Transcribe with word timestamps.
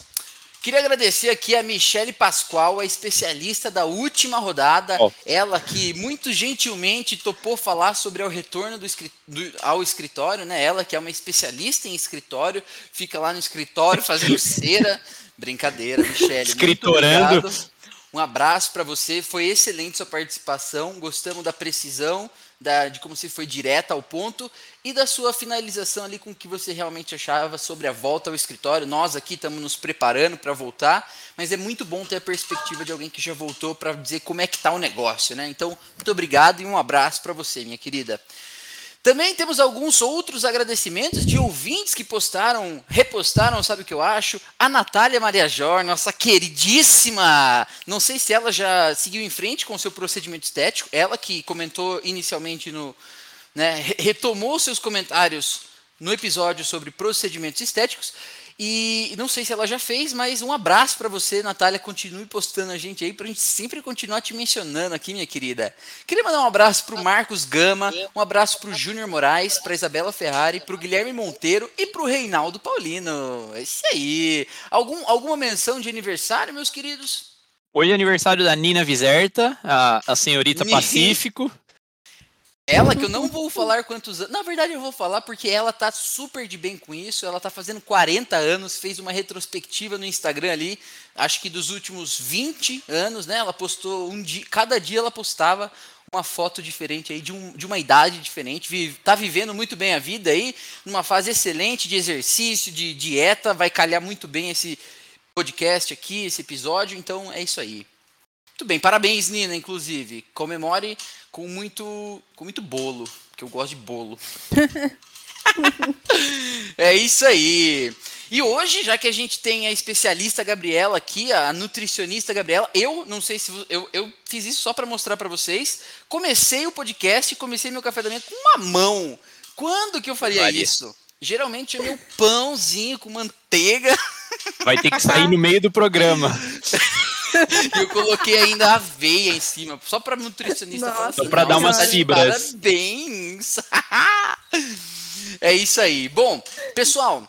Queria 0.60 0.80
agradecer 0.80 1.30
aqui 1.30 1.54
a 1.54 1.62
Michele 1.62 2.12
Pascoal, 2.12 2.80
a 2.80 2.84
especialista 2.84 3.70
da 3.70 3.84
última 3.84 4.38
rodada. 4.38 4.96
Ó. 5.00 5.10
Ela 5.24 5.60
que 5.60 5.94
muito 5.94 6.32
gentilmente 6.32 7.16
topou 7.16 7.56
falar 7.56 7.94
sobre 7.94 8.22
o 8.22 8.28
retorno 8.28 8.76
do 8.78 8.86
do- 9.26 9.52
ao 9.62 9.82
escritório, 9.82 10.44
né? 10.44 10.62
Ela 10.62 10.84
que 10.84 10.96
é 10.96 10.98
uma 10.98 11.10
especialista 11.10 11.86
em 11.88 11.94
escritório, 11.94 12.62
fica 12.92 13.18
lá 13.20 13.32
no 13.32 13.38
escritório 13.38 14.02
fazendo 14.02 14.36
cera. 14.38 15.00
Brincadeira, 15.36 16.02
Michele. 16.02 16.42
Escritorando. 16.50 17.52
Um 18.12 18.18
abraço 18.18 18.72
para 18.72 18.82
você, 18.82 19.20
foi 19.22 19.46
excelente 19.46 19.98
sua 19.98 20.06
participação. 20.06 20.94
Gostamos 20.98 21.44
da 21.44 21.52
precisão, 21.52 22.28
da, 22.60 22.88
de 22.88 22.98
como 22.98 23.14
você 23.14 23.28
foi 23.28 23.46
direta 23.46 23.94
ao 23.94 24.02
ponto 24.02 24.50
e 24.84 24.92
da 24.92 25.06
sua 25.06 25.32
finalização 25.32 26.04
ali 26.04 26.18
com 26.18 26.30
o 26.30 26.34
que 26.34 26.48
você 26.48 26.72
realmente 26.72 27.14
achava 27.14 27.56
sobre 27.56 27.86
a 27.86 27.92
volta 27.92 28.30
ao 28.30 28.34
escritório. 28.34 28.86
Nós 28.86 29.14
aqui 29.14 29.34
estamos 29.34 29.60
nos 29.60 29.76
preparando 29.76 30.36
para 30.36 30.52
voltar, 30.52 31.08
mas 31.36 31.52
é 31.52 31.56
muito 31.56 31.84
bom 31.84 32.04
ter 32.04 32.16
a 32.16 32.20
perspectiva 32.20 32.84
de 32.84 32.90
alguém 32.90 33.08
que 33.08 33.22
já 33.22 33.32
voltou 33.32 33.74
para 33.74 33.92
dizer 33.92 34.20
como 34.20 34.40
é 34.40 34.46
que 34.46 34.58
tá 34.58 34.72
o 34.72 34.78
negócio, 34.78 35.36
né? 35.36 35.48
Então, 35.48 35.76
muito 35.96 36.10
obrigado 36.10 36.60
e 36.60 36.66
um 36.66 36.76
abraço 36.76 37.22
para 37.22 37.32
você, 37.32 37.64
minha 37.64 37.78
querida. 37.78 38.20
Também 39.02 39.34
temos 39.34 39.60
alguns 39.60 40.02
outros 40.02 40.44
agradecimentos 40.44 41.24
de 41.24 41.38
ouvintes 41.38 41.94
que 41.94 42.04
postaram, 42.04 42.84
repostaram, 42.88 43.62
sabe 43.62 43.82
o 43.82 43.84
que 43.84 43.94
eu 43.94 44.02
acho? 44.02 44.40
A 44.58 44.68
Natália 44.68 45.20
Maria 45.20 45.48
Jor, 45.48 45.84
nossa 45.84 46.12
queridíssima. 46.12 47.66
Não 47.86 48.00
sei 48.00 48.18
se 48.18 48.32
ela 48.32 48.50
já 48.52 48.94
seguiu 48.94 49.22
em 49.22 49.30
frente 49.30 49.64
com 49.64 49.74
o 49.74 49.78
seu 49.78 49.90
procedimento 49.90 50.44
estético. 50.44 50.88
Ela 50.92 51.16
que 51.16 51.42
comentou 51.44 52.00
inicialmente 52.04 52.70
no. 52.72 52.94
Né, 53.54 53.76
re- 53.76 53.96
retomou 53.98 54.58
seus 54.58 54.78
comentários 54.78 55.60
no 55.98 56.12
episódio 56.12 56.64
sobre 56.64 56.90
procedimentos 56.90 57.60
estéticos. 57.60 58.12
E 58.60 59.14
não 59.16 59.28
sei 59.28 59.44
se 59.44 59.52
ela 59.52 59.68
já 59.68 59.78
fez, 59.78 60.12
mas 60.12 60.42
um 60.42 60.52
abraço 60.52 60.98
para 60.98 61.08
você, 61.08 61.44
Natália. 61.44 61.78
Continue 61.78 62.26
postando 62.26 62.72
a 62.72 62.76
gente 62.76 63.04
aí 63.04 63.12
pra 63.12 63.28
gente 63.28 63.40
sempre 63.40 63.80
continuar 63.80 64.20
te 64.20 64.34
mencionando 64.34 64.96
aqui, 64.96 65.12
minha 65.12 65.26
querida. 65.28 65.72
Queria 66.04 66.24
mandar 66.24 66.40
um 66.40 66.46
abraço 66.46 66.84
pro 66.84 67.00
Marcos 67.00 67.44
Gama, 67.44 67.94
um 68.16 68.20
abraço 68.20 68.58
pro 68.58 68.74
Júnior 68.74 69.06
Moraes, 69.06 69.60
pra 69.60 69.74
Isabela 69.74 70.10
Ferrari, 70.10 70.58
pro 70.58 70.76
Guilherme 70.76 71.12
Monteiro 71.12 71.70
e 71.78 71.86
pro 71.86 72.04
Reinaldo 72.04 72.58
Paulino. 72.58 73.52
É 73.54 73.62
isso 73.62 73.82
aí. 73.92 74.48
Algum, 74.72 75.08
alguma 75.08 75.36
menção 75.36 75.80
de 75.80 75.88
aniversário, 75.88 76.52
meus 76.52 76.68
queridos? 76.68 77.38
Hoje 77.72 77.92
é 77.92 77.94
aniversário 77.94 78.44
da 78.44 78.56
Nina 78.56 78.82
Viserta, 78.82 79.56
a, 79.62 80.02
a 80.04 80.16
senhorita 80.16 80.64
Pacífico. 80.64 81.48
Ela 82.70 82.94
que 82.94 83.02
eu 83.02 83.08
não 83.08 83.28
vou 83.28 83.48
falar 83.48 83.82
quantos 83.82 84.20
anos. 84.20 84.30
Na 84.30 84.42
verdade, 84.42 84.74
eu 84.74 84.80
vou 84.80 84.92
falar 84.92 85.22
porque 85.22 85.48
ela 85.48 85.72
tá 85.72 85.90
super 85.90 86.46
de 86.46 86.58
bem 86.58 86.76
com 86.76 86.94
isso. 86.94 87.24
Ela 87.24 87.40
tá 87.40 87.48
fazendo 87.48 87.80
40 87.80 88.36
anos, 88.36 88.76
fez 88.76 88.98
uma 88.98 89.10
retrospectiva 89.10 89.96
no 89.96 90.04
Instagram 90.04 90.52
ali, 90.52 90.78
acho 91.14 91.40
que 91.40 91.48
dos 91.48 91.70
últimos 91.70 92.20
20 92.20 92.84
anos, 92.86 93.26
né? 93.26 93.36
Ela 93.36 93.54
postou 93.54 94.10
um 94.10 94.20
dia, 94.20 94.44
cada 94.50 94.78
dia 94.78 94.98
ela 94.98 95.10
postava 95.10 95.72
uma 96.12 96.22
foto 96.22 96.62
diferente 96.62 97.10
aí 97.10 97.22
de, 97.22 97.32
um, 97.32 97.52
de 97.52 97.64
uma 97.64 97.78
idade 97.78 98.18
diferente. 98.18 98.68
Vi, 98.68 98.92
tá 99.02 99.14
vivendo 99.14 99.54
muito 99.54 99.74
bem 99.74 99.94
a 99.94 99.98
vida 99.98 100.28
aí, 100.28 100.54
numa 100.84 101.02
fase 101.02 101.30
excelente 101.30 101.88
de 101.88 101.96
exercício, 101.96 102.70
de 102.70 102.92
dieta. 102.92 103.54
Vai 103.54 103.70
calhar 103.70 104.02
muito 104.02 104.28
bem 104.28 104.50
esse 104.50 104.78
podcast 105.34 105.94
aqui, 105.94 106.26
esse 106.26 106.42
episódio. 106.42 106.98
Então 106.98 107.32
é 107.32 107.40
isso 107.40 107.62
aí. 107.62 107.86
Muito 108.58 108.66
bem, 108.66 108.80
parabéns, 108.80 109.28
Nina, 109.28 109.54
inclusive. 109.54 110.24
Comemore 110.34 110.98
com 111.30 111.46
muito, 111.46 112.20
com 112.34 112.42
muito 112.42 112.60
bolo, 112.60 113.08
que 113.36 113.44
eu 113.44 113.48
gosto 113.48 113.68
de 113.68 113.76
bolo. 113.76 114.18
é 116.76 116.92
isso 116.92 117.24
aí. 117.24 117.94
E 118.28 118.42
hoje, 118.42 118.82
já 118.82 118.98
que 118.98 119.06
a 119.06 119.12
gente 119.12 119.38
tem 119.38 119.68
a 119.68 119.70
especialista 119.70 120.42
Gabriela 120.42 120.98
aqui, 120.98 121.32
a 121.32 121.52
nutricionista 121.52 122.34
Gabriela, 122.34 122.68
eu 122.74 123.06
não 123.06 123.20
sei 123.20 123.38
se 123.38 123.52
eu, 123.70 123.88
eu 123.92 124.12
fiz 124.24 124.44
isso 124.44 124.60
só 124.60 124.72
para 124.72 124.84
mostrar 124.84 125.16
para 125.16 125.28
vocês. 125.28 125.82
Comecei 126.08 126.66
o 126.66 126.72
podcast, 126.72 127.36
comecei 127.36 127.70
meu 127.70 127.80
café 127.80 128.02
da 128.02 128.08
manhã 128.08 128.20
com 128.28 128.34
uma 128.34 128.66
mão. 128.66 129.16
Quando 129.54 130.02
que 130.02 130.10
eu 130.10 130.16
faria 130.16 130.42
Faria. 130.42 130.60
isso? 130.60 130.92
Geralmente 131.20 131.76
é 131.76 131.80
meu 131.80 131.96
pãozinho 132.16 132.98
com 132.98 133.08
manteiga. 133.08 133.96
Vai 134.64 134.76
ter 134.78 134.90
que 134.90 134.98
sair 134.98 135.28
no 135.28 135.38
meio 135.38 135.60
do 135.60 135.70
programa. 135.70 136.28
E 137.74 137.78
eu 137.80 137.88
coloquei 137.88 138.38
ainda 138.38 138.74
aveia 138.74 139.32
em 139.32 139.40
cima, 139.40 139.80
só 139.84 140.00
para 140.00 140.16
nutricionista 140.16 140.86
Nossa, 140.86 140.96
falar 140.96 141.08
assim, 141.10 141.22
Só 141.22 141.28
pra 141.28 141.44
dar 141.44 141.60
"Nossa, 141.60 141.80
umas 141.80 141.90
fibras." 141.90 142.52
Parabéns! 142.52 143.58
é 145.40 145.52
isso 145.52 145.80
aí. 145.80 146.08
Bom, 146.08 146.42
pessoal, 146.74 147.26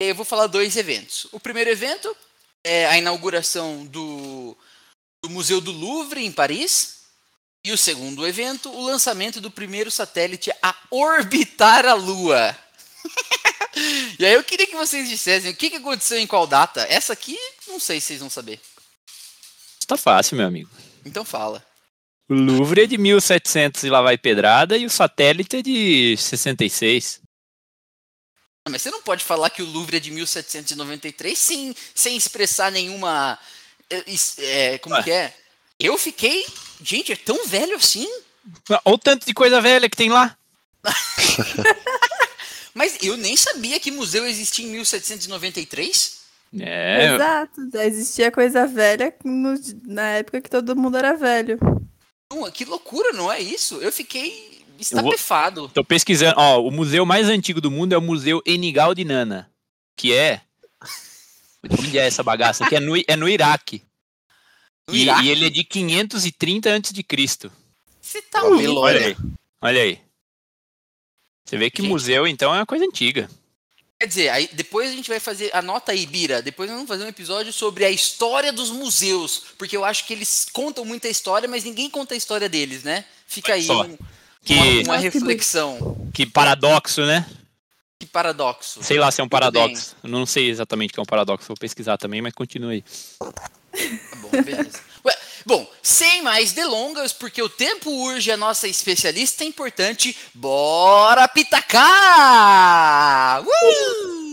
Eu 0.00 0.14
vou 0.14 0.24
falar 0.24 0.46
dois 0.46 0.76
eventos. 0.76 1.26
O 1.32 1.40
primeiro 1.40 1.70
evento 1.70 2.16
é 2.62 2.86
a 2.86 2.96
inauguração 2.96 3.84
do, 3.86 4.56
do 5.24 5.28
Museu 5.28 5.60
do 5.60 5.72
Louvre, 5.72 6.24
em 6.24 6.30
Paris. 6.30 6.98
E 7.64 7.72
o 7.72 7.78
segundo 7.78 8.24
evento, 8.24 8.70
o 8.70 8.86
lançamento 8.86 9.40
do 9.40 9.50
primeiro 9.50 9.90
satélite 9.90 10.52
a 10.62 10.74
orbitar 10.88 11.84
a 11.84 11.94
Lua. 11.94 12.56
e 14.20 14.24
aí 14.24 14.34
eu 14.34 14.44
queria 14.44 14.68
que 14.68 14.76
vocês 14.76 15.08
dissessem 15.08 15.50
o 15.50 15.56
que, 15.56 15.68
que 15.68 15.76
aconteceu 15.76 16.18
em 16.18 16.28
qual 16.28 16.46
data. 16.46 16.86
Essa 16.88 17.12
aqui, 17.12 17.36
não 17.66 17.80
sei 17.80 18.00
se 18.00 18.06
vocês 18.06 18.20
vão 18.20 18.30
saber. 18.30 18.60
Tá 19.84 19.96
fácil, 19.96 20.36
meu 20.36 20.46
amigo. 20.46 20.70
Então 21.04 21.24
fala. 21.24 21.64
O 22.30 22.34
Louvre 22.34 22.82
é 22.82 22.86
de 22.86 22.96
1700 22.96 23.82
e 23.82 23.90
lá 23.90 24.00
vai 24.00 24.16
pedrada 24.16 24.76
e 24.76 24.86
o 24.86 24.90
satélite 24.90 25.56
é 25.56 25.62
de 25.62 26.16
66. 26.16 27.20
Ah, 28.68 28.70
Mas 28.70 28.82
você 28.82 28.90
não 28.90 29.00
pode 29.02 29.24
falar 29.24 29.48
que 29.50 29.62
o 29.62 29.66
Louvre 29.66 29.96
é 29.96 30.00
de 30.00 30.10
1793 30.10 31.38
sem, 31.38 31.74
sem 31.94 32.16
expressar 32.16 32.70
nenhuma. 32.70 33.38
é, 34.38 34.78
como 34.78 34.94
Ué. 34.94 35.02
que 35.02 35.10
é? 35.10 35.34
Eu 35.80 35.96
fiquei. 35.96 36.44
Gente, 36.82 37.12
é 37.12 37.16
tão 37.16 37.46
velho 37.46 37.76
assim? 37.76 38.06
Olha 38.68 38.80
o 38.84 38.98
tanto 38.98 39.26
de 39.26 39.32
coisa 39.34 39.60
velha 39.60 39.88
que 39.88 39.96
tem 39.96 40.10
lá. 40.10 40.36
Mas 42.74 42.98
eu 43.02 43.16
nem 43.16 43.36
sabia 43.36 43.80
que 43.80 43.90
museu 43.90 44.26
existia 44.26 44.66
em 44.66 44.70
1793. 44.70 46.18
É, 46.60 47.14
Exato, 47.14 47.68
já 47.72 47.84
existia 47.84 48.30
coisa 48.30 48.66
velha 48.66 49.14
no- 49.24 49.60
na 49.86 50.08
época 50.12 50.40
que 50.40 50.48
todo 50.48 50.76
mundo 50.76 50.96
era 50.96 51.14
velho. 51.16 51.58
Não, 52.32 52.50
que 52.50 52.64
loucura, 52.64 53.12
não 53.12 53.30
é 53.32 53.40
isso? 53.40 53.76
Eu 53.76 53.90
fiquei 53.92 54.47
estapefado. 54.82 55.68
tô 55.68 55.84
pesquisando. 55.84 56.34
Ó, 56.38 56.62
o 56.62 56.70
museu 56.70 57.04
mais 57.06 57.28
antigo 57.28 57.60
do 57.60 57.70
mundo 57.70 57.92
é 57.92 57.98
o 57.98 58.02
Museu 58.02 58.42
Enigal 58.46 58.94
de 58.94 59.04
Nana, 59.04 59.50
que 59.96 60.12
é. 60.14 60.42
Onde 61.70 61.98
é 61.98 62.06
essa 62.06 62.22
bagaça? 62.22 62.66
Que 62.68 62.76
é 62.76 62.80
no, 62.80 62.94
é 62.96 63.16
no 63.16 63.28
Iraque. 63.28 63.82
No 64.88 64.94
E, 64.94 65.02
Iraque? 65.02 65.24
e 65.24 65.28
ele 65.30 65.46
é 65.46 65.50
de 65.50 65.64
530 65.64 66.70
a.C. 66.74 67.50
Você 68.00 68.22
tá 68.22 68.42
Ô, 68.44 68.50
maluco? 68.54 68.80
Olha 68.80 69.06
aí. 69.06 69.16
Olha 69.60 69.82
aí. 69.82 70.00
Você 71.44 71.56
vê 71.56 71.70
que 71.70 71.82
Gente. 71.82 71.90
museu, 71.90 72.26
então, 72.26 72.54
é 72.54 72.58
uma 72.58 72.66
coisa 72.66 72.84
antiga. 72.84 73.28
Quer 74.00 74.06
dizer, 74.06 74.28
aí 74.28 74.48
depois 74.52 74.90
a 74.90 74.94
gente 74.94 75.08
vai 75.08 75.18
fazer. 75.18 75.50
Anota 75.52 75.90
aí, 75.92 76.06
Bira. 76.06 76.40
Depois 76.40 76.68
nós 76.70 76.76
vamos 76.76 76.88
fazer 76.88 77.04
um 77.04 77.08
episódio 77.08 77.52
sobre 77.52 77.84
a 77.84 77.90
história 77.90 78.52
dos 78.52 78.70
museus. 78.70 79.42
Porque 79.58 79.76
eu 79.76 79.84
acho 79.84 80.06
que 80.06 80.12
eles 80.12 80.46
contam 80.52 80.84
muita 80.84 81.08
história, 81.08 81.48
mas 81.48 81.64
ninguém 81.64 81.90
conta 81.90 82.14
a 82.14 82.16
história 82.16 82.48
deles, 82.48 82.84
né? 82.84 83.04
Fica 83.26 83.54
aí 83.54 83.64
Só. 83.64 83.82
um- 83.84 83.98
Que, 84.44 84.54
uma, 84.54 84.94
uma 84.94 84.96
reflexão. 84.96 86.08
que 86.14 86.24
paradoxo, 86.24 87.04
né? 87.04 87.26
Que 87.98 88.06
paradoxo. 88.06 88.82
Sei 88.82 88.98
lá 88.98 89.10
se 89.10 89.20
é 89.20 89.24
um 89.24 89.28
paradoxo. 89.28 89.96
Eu 90.02 90.08
não 90.08 90.24
sei 90.24 90.48
exatamente 90.48 90.90
o 90.90 90.94
que 90.94 91.00
é 91.00 91.02
um 91.02 91.06
paradoxo. 91.06 91.48
Vou 91.48 91.56
pesquisar 91.56 91.98
também, 91.98 92.22
mas 92.22 92.32
continue 92.32 92.74
aí. 92.74 92.84
Tá 93.18 94.16
bom, 94.22 94.30
beleza. 94.42 94.80
Ué, 95.04 95.16
bom, 95.44 95.68
sem 95.82 96.22
mais 96.22 96.52
delongas, 96.52 97.12
porque 97.12 97.42
o 97.42 97.48
tempo 97.48 97.90
urge 97.90 98.30
a 98.30 98.36
nossa 98.36 98.68
especialista 98.68 99.42
importante, 99.44 100.16
bora 100.34 101.26
pitacar! 101.28 101.82
Uh! 103.42 104.27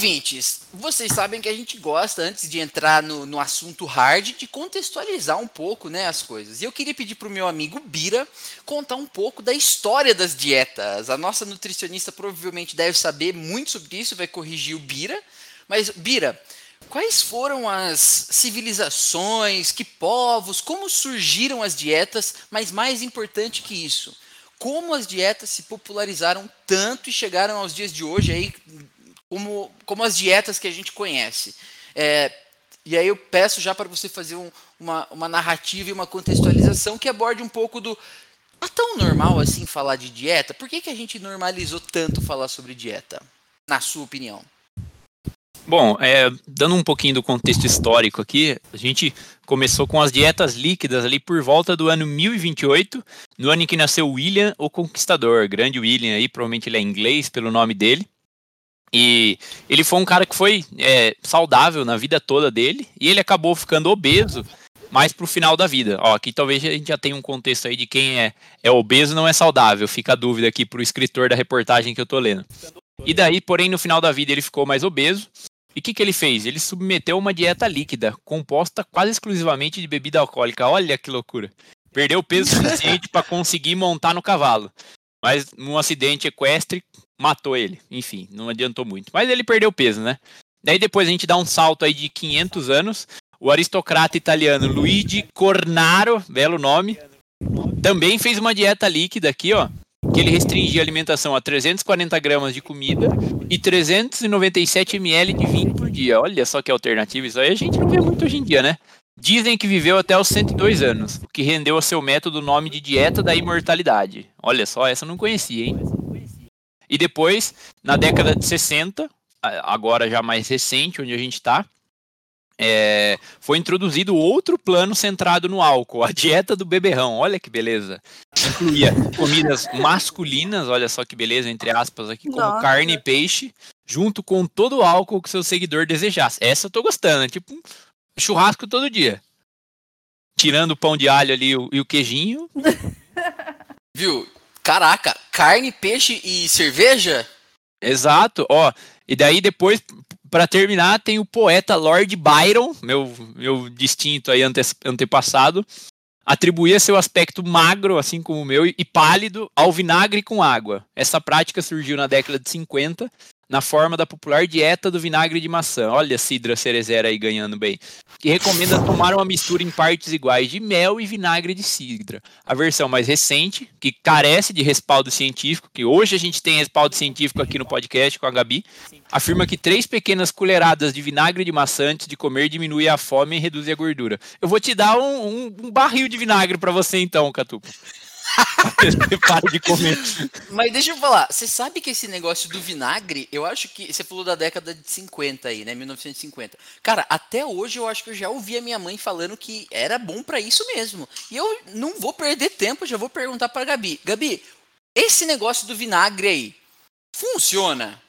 Ouvintes, 0.00 0.62
vocês 0.72 1.12
sabem 1.12 1.42
que 1.42 1.48
a 1.48 1.52
gente 1.52 1.76
gosta, 1.76 2.22
antes 2.22 2.48
de 2.48 2.58
entrar 2.58 3.02
no, 3.02 3.26
no 3.26 3.38
assunto 3.38 3.84
hard, 3.84 4.34
de 4.34 4.46
contextualizar 4.46 5.38
um 5.38 5.46
pouco 5.46 5.90
né, 5.90 6.06
as 6.06 6.22
coisas. 6.22 6.62
E 6.62 6.64
eu 6.64 6.72
queria 6.72 6.94
pedir 6.94 7.16
para 7.16 7.28
o 7.28 7.30
meu 7.30 7.46
amigo 7.46 7.78
Bira 7.84 8.26
contar 8.64 8.96
um 8.96 9.04
pouco 9.04 9.42
da 9.42 9.52
história 9.52 10.14
das 10.14 10.34
dietas. 10.34 11.10
A 11.10 11.18
nossa 11.18 11.44
nutricionista 11.44 12.10
provavelmente 12.10 12.74
deve 12.74 12.96
saber 12.96 13.34
muito 13.34 13.72
sobre 13.72 13.98
isso, 13.98 14.16
vai 14.16 14.26
corrigir 14.26 14.74
o 14.74 14.78
Bira. 14.78 15.22
Mas, 15.68 15.90
Bira, 15.90 16.40
quais 16.88 17.20
foram 17.20 17.68
as 17.68 18.00
civilizações, 18.30 19.70
que 19.70 19.84
povos, 19.84 20.62
como 20.62 20.88
surgiram 20.88 21.62
as 21.62 21.76
dietas, 21.76 22.36
mas 22.50 22.72
mais 22.72 23.02
importante 23.02 23.60
que 23.60 23.84
isso, 23.84 24.16
como 24.58 24.94
as 24.94 25.06
dietas 25.06 25.50
se 25.50 25.64
popularizaram 25.64 26.50
tanto 26.66 27.10
e 27.10 27.12
chegaram 27.12 27.58
aos 27.58 27.74
dias 27.74 27.92
de 27.92 28.02
hoje 28.02 28.32
aí 28.32 28.54
como, 29.30 29.70
como 29.86 30.02
as 30.02 30.16
dietas 30.16 30.58
que 30.58 30.66
a 30.68 30.70
gente 30.72 30.92
conhece. 30.92 31.54
É, 31.94 32.30
e 32.84 32.98
aí 32.98 33.06
eu 33.06 33.16
peço 33.16 33.60
já 33.60 33.74
para 33.74 33.88
você 33.88 34.08
fazer 34.08 34.34
um- 34.34 34.50
uma, 34.78 35.06
uma 35.10 35.28
narrativa 35.28 35.88
e 35.88 35.92
uma 35.92 36.06
contextualização 36.06 36.98
que 36.98 37.08
aborde 37.08 37.42
um 37.42 37.48
pouco 37.48 37.80
do. 37.80 37.96
É 38.60 38.68
tão 38.68 38.98
normal 38.98 39.38
assim 39.38 39.64
falar 39.64 39.96
de 39.96 40.10
dieta? 40.10 40.52
Por 40.52 40.68
que, 40.68 40.80
que 40.82 40.90
a 40.90 40.94
gente 40.94 41.18
normalizou 41.18 41.80
tanto 41.80 42.20
falar 42.20 42.48
sobre 42.48 42.74
dieta? 42.74 43.22
Na 43.68 43.80
sua 43.80 44.02
opinião? 44.02 44.42
Bom, 45.66 45.96
é, 46.00 46.30
dando 46.48 46.74
um 46.74 46.82
pouquinho 46.82 47.14
do 47.14 47.22
contexto 47.22 47.64
histórico 47.64 48.20
aqui, 48.20 48.58
a 48.72 48.76
gente 48.76 49.14
começou 49.46 49.86
com 49.86 50.00
as 50.02 50.10
dietas 50.10 50.54
líquidas 50.54 51.04
ali 51.04 51.20
por 51.20 51.40
volta 51.42 51.76
do 51.76 51.88
ano 51.88 52.06
1028, 52.06 53.04
no 53.38 53.50
ano 53.50 53.62
em 53.62 53.66
que 53.66 53.76
nasceu 53.76 54.08
William 54.10 54.54
o 54.58 54.68
Conquistador, 54.68 55.46
grande 55.48 55.78
William 55.78 56.16
aí, 56.16 56.28
provavelmente 56.28 56.68
ele 56.68 56.78
é 56.78 56.80
inglês 56.80 57.28
pelo 57.28 57.50
nome 57.50 57.74
dele. 57.74 58.06
E 58.92 59.38
ele 59.68 59.84
foi 59.84 60.00
um 60.00 60.04
cara 60.04 60.26
que 60.26 60.34
foi 60.34 60.64
é, 60.78 61.16
saudável 61.22 61.84
na 61.84 61.96
vida 61.96 62.20
toda 62.20 62.50
dele, 62.50 62.88
e 63.00 63.08
ele 63.08 63.20
acabou 63.20 63.54
ficando 63.54 63.90
obeso 63.90 64.44
mais 64.90 65.12
pro 65.12 65.26
final 65.26 65.56
da 65.56 65.66
vida. 65.66 65.98
Ó, 66.00 66.14
aqui 66.14 66.32
talvez 66.32 66.64
a 66.64 66.70
gente 66.70 66.88
já 66.88 66.98
tenha 66.98 67.14
um 67.14 67.22
contexto 67.22 67.68
aí 67.68 67.76
de 67.76 67.86
quem 67.86 68.18
é, 68.18 68.32
é 68.62 68.70
obeso 68.70 69.14
não 69.14 69.28
é 69.28 69.32
saudável, 69.32 69.86
fica 69.86 70.12
a 70.12 70.16
dúvida 70.16 70.48
aqui 70.48 70.66
pro 70.66 70.82
escritor 70.82 71.28
da 71.28 71.36
reportagem 71.36 71.94
que 71.94 72.00
eu 72.00 72.06
tô 72.06 72.18
lendo. 72.18 72.44
E 73.06 73.14
daí, 73.14 73.40
porém, 73.40 73.68
no 73.68 73.78
final 73.78 74.00
da 74.00 74.12
vida 74.12 74.32
ele 74.32 74.42
ficou 74.42 74.66
mais 74.66 74.82
obeso, 74.82 75.28
e 75.74 75.78
o 75.78 75.82
que, 75.82 75.94
que 75.94 76.02
ele 76.02 76.12
fez? 76.12 76.46
Ele 76.46 76.58
submeteu 76.58 77.16
uma 77.16 77.32
dieta 77.32 77.68
líquida, 77.68 78.14
composta 78.24 78.84
quase 78.90 79.12
exclusivamente 79.12 79.80
de 79.80 79.86
bebida 79.86 80.18
alcoólica. 80.18 80.68
Olha 80.68 80.98
que 80.98 81.10
loucura. 81.10 81.50
Perdeu 81.92 82.22
peso 82.22 82.56
suficiente 82.56 83.08
para 83.08 83.22
conseguir 83.22 83.76
montar 83.76 84.14
no 84.14 84.22
cavalo. 84.22 84.70
Mas 85.22 85.46
num 85.56 85.76
acidente 85.76 86.26
equestre, 86.26 86.82
matou 87.20 87.56
ele. 87.56 87.78
Enfim, 87.90 88.28
não 88.32 88.48
adiantou 88.48 88.84
muito. 88.84 89.10
Mas 89.12 89.28
ele 89.28 89.44
perdeu 89.44 89.70
peso, 89.70 90.00
né? 90.00 90.18
Daí 90.64 90.78
depois 90.78 91.08
a 91.08 91.10
gente 91.10 91.26
dá 91.26 91.36
um 91.36 91.44
salto 91.44 91.84
aí 91.84 91.92
de 91.92 92.08
500 92.08 92.70
anos. 92.70 93.08
O 93.38 93.50
aristocrata 93.50 94.16
italiano 94.16 94.66
Luigi 94.66 95.26
Cornaro, 95.32 96.22
belo 96.28 96.58
nome, 96.58 96.98
também 97.82 98.18
fez 98.18 98.38
uma 98.38 98.54
dieta 98.54 98.86
líquida 98.86 99.30
aqui, 99.30 99.52
ó. 99.52 99.68
Que 100.12 100.20
ele 100.20 100.30
restringia 100.30 100.80
a 100.80 100.84
alimentação 100.84 101.36
a 101.36 101.40
340 101.40 102.18
gramas 102.18 102.52
de 102.52 102.60
comida 102.60 103.08
e 103.48 103.58
397 103.58 104.96
ml 104.96 105.32
de 105.34 105.46
vinho 105.46 105.74
por 105.74 105.90
dia. 105.90 106.20
Olha 106.20 106.44
só 106.44 106.60
que 106.60 106.70
alternativa. 106.70 107.26
Isso 107.26 107.40
aí 107.40 107.50
a 107.50 107.54
gente 107.54 107.78
não 107.78 107.88
vê 107.88 108.00
muito 108.00 108.24
hoje 108.24 108.36
em 108.36 108.44
dia, 108.44 108.62
né? 108.62 108.76
Dizem 109.20 109.56
que 109.58 109.66
viveu 109.66 109.98
até 109.98 110.18
os 110.18 110.28
102 110.28 110.82
anos, 110.82 111.16
o 111.16 111.28
que 111.28 111.42
rendeu 111.42 111.76
a 111.76 111.82
seu 111.82 112.00
método 112.00 112.38
o 112.38 112.42
nome 112.42 112.70
de 112.70 112.80
dieta 112.80 113.22
da 113.22 113.34
imortalidade. 113.34 114.26
Olha 114.42 114.64
só, 114.64 114.86
essa 114.86 115.04
eu 115.04 115.08
não 115.08 115.16
conhecia, 115.18 115.66
hein? 115.66 115.78
E 116.88 116.96
depois, 116.98 117.54
na 117.84 117.96
década 117.96 118.34
de 118.34 118.44
60, 118.44 119.08
a- 119.42 119.72
agora 119.74 120.08
já 120.10 120.22
mais 120.22 120.48
recente, 120.48 121.00
onde 121.02 121.12
a 121.12 121.18
gente 121.18 121.34
está, 121.34 121.64
é, 122.58 123.16
foi 123.38 123.58
introduzido 123.58 124.14
outro 124.16 124.58
plano 124.58 124.94
centrado 124.94 125.48
no 125.48 125.62
álcool, 125.62 126.02
a 126.02 126.10
dieta 126.12 126.56
do 126.56 126.64
beberrão. 126.64 127.18
Olha 127.18 127.38
que 127.38 127.48
beleza. 127.48 128.02
Incluía 128.48 128.92
comidas 129.16 129.66
masculinas, 129.74 130.66
olha 130.68 130.88
só 130.88 131.04
que 131.04 131.14
beleza, 131.14 131.48
entre 131.48 131.70
aspas, 131.70 132.10
aqui, 132.10 132.28
como 132.28 132.40
Nossa. 132.40 132.60
carne 132.62 132.94
e 132.94 132.98
peixe, 132.98 133.54
junto 133.86 134.22
com 134.22 134.46
todo 134.46 134.78
o 134.78 134.82
álcool 134.82 135.22
que 135.22 135.30
seu 135.30 135.42
seguidor 135.44 135.86
desejasse. 135.86 136.38
Essa 136.40 136.66
eu 136.66 136.70
tô 136.70 136.82
gostando, 136.82 137.24
é 137.24 137.28
tipo 137.28 137.54
churrasco 138.18 138.66
todo 138.66 138.90
dia. 138.90 139.20
Tirando 140.38 140.72
o 140.72 140.76
pão 140.76 140.96
de 140.96 141.08
alho 141.08 141.34
ali 141.34 141.56
o- 141.56 141.68
e 141.72 141.80
o 141.80 141.84
queijinho. 141.84 142.48
Viu? 143.96 144.26
Caraca, 144.62 145.16
carne, 145.32 145.72
peixe 145.72 146.20
e 146.22 146.48
cerveja? 146.48 147.28
Exato, 147.82 148.46
ó. 148.50 148.72
E 149.08 149.16
daí 149.16 149.40
depois, 149.40 149.82
pra 150.30 150.46
terminar, 150.46 151.00
tem 151.00 151.18
o 151.18 151.24
poeta 151.24 151.74
Lord 151.76 152.14
Byron, 152.14 152.74
meu, 152.82 153.12
meu 153.34 153.68
distinto 153.68 154.30
aí 154.30 154.42
ante, 154.42 154.60
antepassado, 154.84 155.66
atribuía 156.24 156.78
seu 156.78 156.96
aspecto 156.96 157.42
magro, 157.42 157.98
assim 157.98 158.22
como 158.22 158.42
o 158.42 158.44
meu, 158.44 158.64
e 158.66 158.84
pálido 158.84 159.50
ao 159.56 159.72
vinagre 159.72 160.22
com 160.22 160.42
água. 160.42 160.86
Essa 160.94 161.20
prática 161.20 161.60
surgiu 161.62 161.96
na 161.96 162.06
década 162.06 162.38
de 162.38 162.48
50, 162.48 163.10
na 163.50 163.60
forma 163.60 163.96
da 163.96 164.06
popular 164.06 164.46
dieta 164.46 164.90
do 164.92 165.00
vinagre 165.00 165.40
de 165.40 165.48
maçã. 165.48 165.90
Olha 165.90 166.14
a 166.14 166.18
Cidra 166.18 166.54
Cerezera 166.54 167.08
aí 167.08 167.18
ganhando 167.18 167.58
bem. 167.58 167.78
Que 168.20 168.28
recomenda 168.30 168.78
tomar 168.82 169.12
uma 169.12 169.24
mistura 169.24 169.60
em 169.62 169.70
partes 169.70 170.12
iguais 170.12 170.48
de 170.48 170.60
mel 170.60 171.00
e 171.00 171.06
vinagre 171.06 171.52
de 171.52 171.62
cidra. 171.64 172.22
A 172.46 172.54
versão 172.54 172.88
mais 172.88 173.08
recente, 173.08 173.68
que 173.80 173.90
carece 173.90 174.52
de 174.52 174.62
respaldo 174.62 175.10
científico, 175.10 175.68
que 175.74 175.84
hoje 175.84 176.14
a 176.14 176.18
gente 176.18 176.40
tem 176.40 176.58
respaldo 176.58 176.94
científico 176.94 177.42
aqui 177.42 177.58
no 177.58 177.66
podcast 177.66 178.18
com 178.20 178.26
a 178.26 178.30
Gabi, 178.30 178.64
afirma 179.10 179.46
que 179.46 179.56
três 179.56 179.84
pequenas 179.86 180.30
colheradas 180.30 180.92
de 180.92 181.02
vinagre 181.02 181.44
de 181.44 181.50
maçã 181.50 181.86
antes 181.90 182.06
de 182.06 182.16
comer 182.16 182.48
diminui 182.48 182.88
a 182.88 182.96
fome 182.96 183.36
e 183.36 183.40
reduz 183.40 183.68
a 183.68 183.74
gordura. 183.74 184.20
Eu 184.40 184.48
vou 184.48 184.60
te 184.60 184.74
dar 184.76 184.96
um, 184.96 185.26
um- 185.26 185.56
um 185.64 185.70
barril 185.72 186.06
de 186.08 186.16
vinagre 186.16 186.56
pra 186.56 186.70
você 186.70 186.98
então, 186.98 187.32
Catupa. 187.32 187.68
Para 189.26 189.50
de 189.50 189.60
comer. 189.60 189.98
Mas 190.50 190.72
deixa 190.72 190.90
eu 190.90 190.96
falar, 190.96 191.28
você 191.30 191.46
sabe 191.46 191.80
que 191.80 191.90
esse 191.90 192.08
negócio 192.08 192.48
do 192.48 192.60
vinagre, 192.60 193.28
eu 193.32 193.44
acho 193.44 193.68
que. 193.68 193.92
Você 193.92 194.04
falou 194.04 194.24
da 194.24 194.34
década 194.34 194.74
de 194.74 194.88
50 194.88 195.48
aí, 195.48 195.64
né? 195.64 195.74
1950. 195.74 196.58
Cara, 196.82 197.06
até 197.08 197.44
hoje 197.44 197.78
eu 197.78 197.88
acho 197.88 198.04
que 198.04 198.10
eu 198.10 198.14
já 198.14 198.28
ouvi 198.28 198.56
a 198.56 198.62
minha 198.62 198.78
mãe 198.78 198.96
falando 198.96 199.36
que 199.36 199.66
era 199.70 199.98
bom 199.98 200.22
pra 200.22 200.40
isso 200.40 200.64
mesmo. 200.74 201.08
E 201.30 201.36
eu 201.36 201.60
não 201.74 201.98
vou 201.98 202.12
perder 202.12 202.50
tempo, 202.50 202.86
já 202.86 202.96
vou 202.96 203.08
perguntar 203.08 203.48
pra 203.48 203.64
Gabi. 203.64 204.00
Gabi, 204.04 204.42
esse 204.94 205.26
negócio 205.26 205.66
do 205.66 205.76
vinagre 205.76 206.28
aí, 206.28 206.54
funciona? 207.14 208.00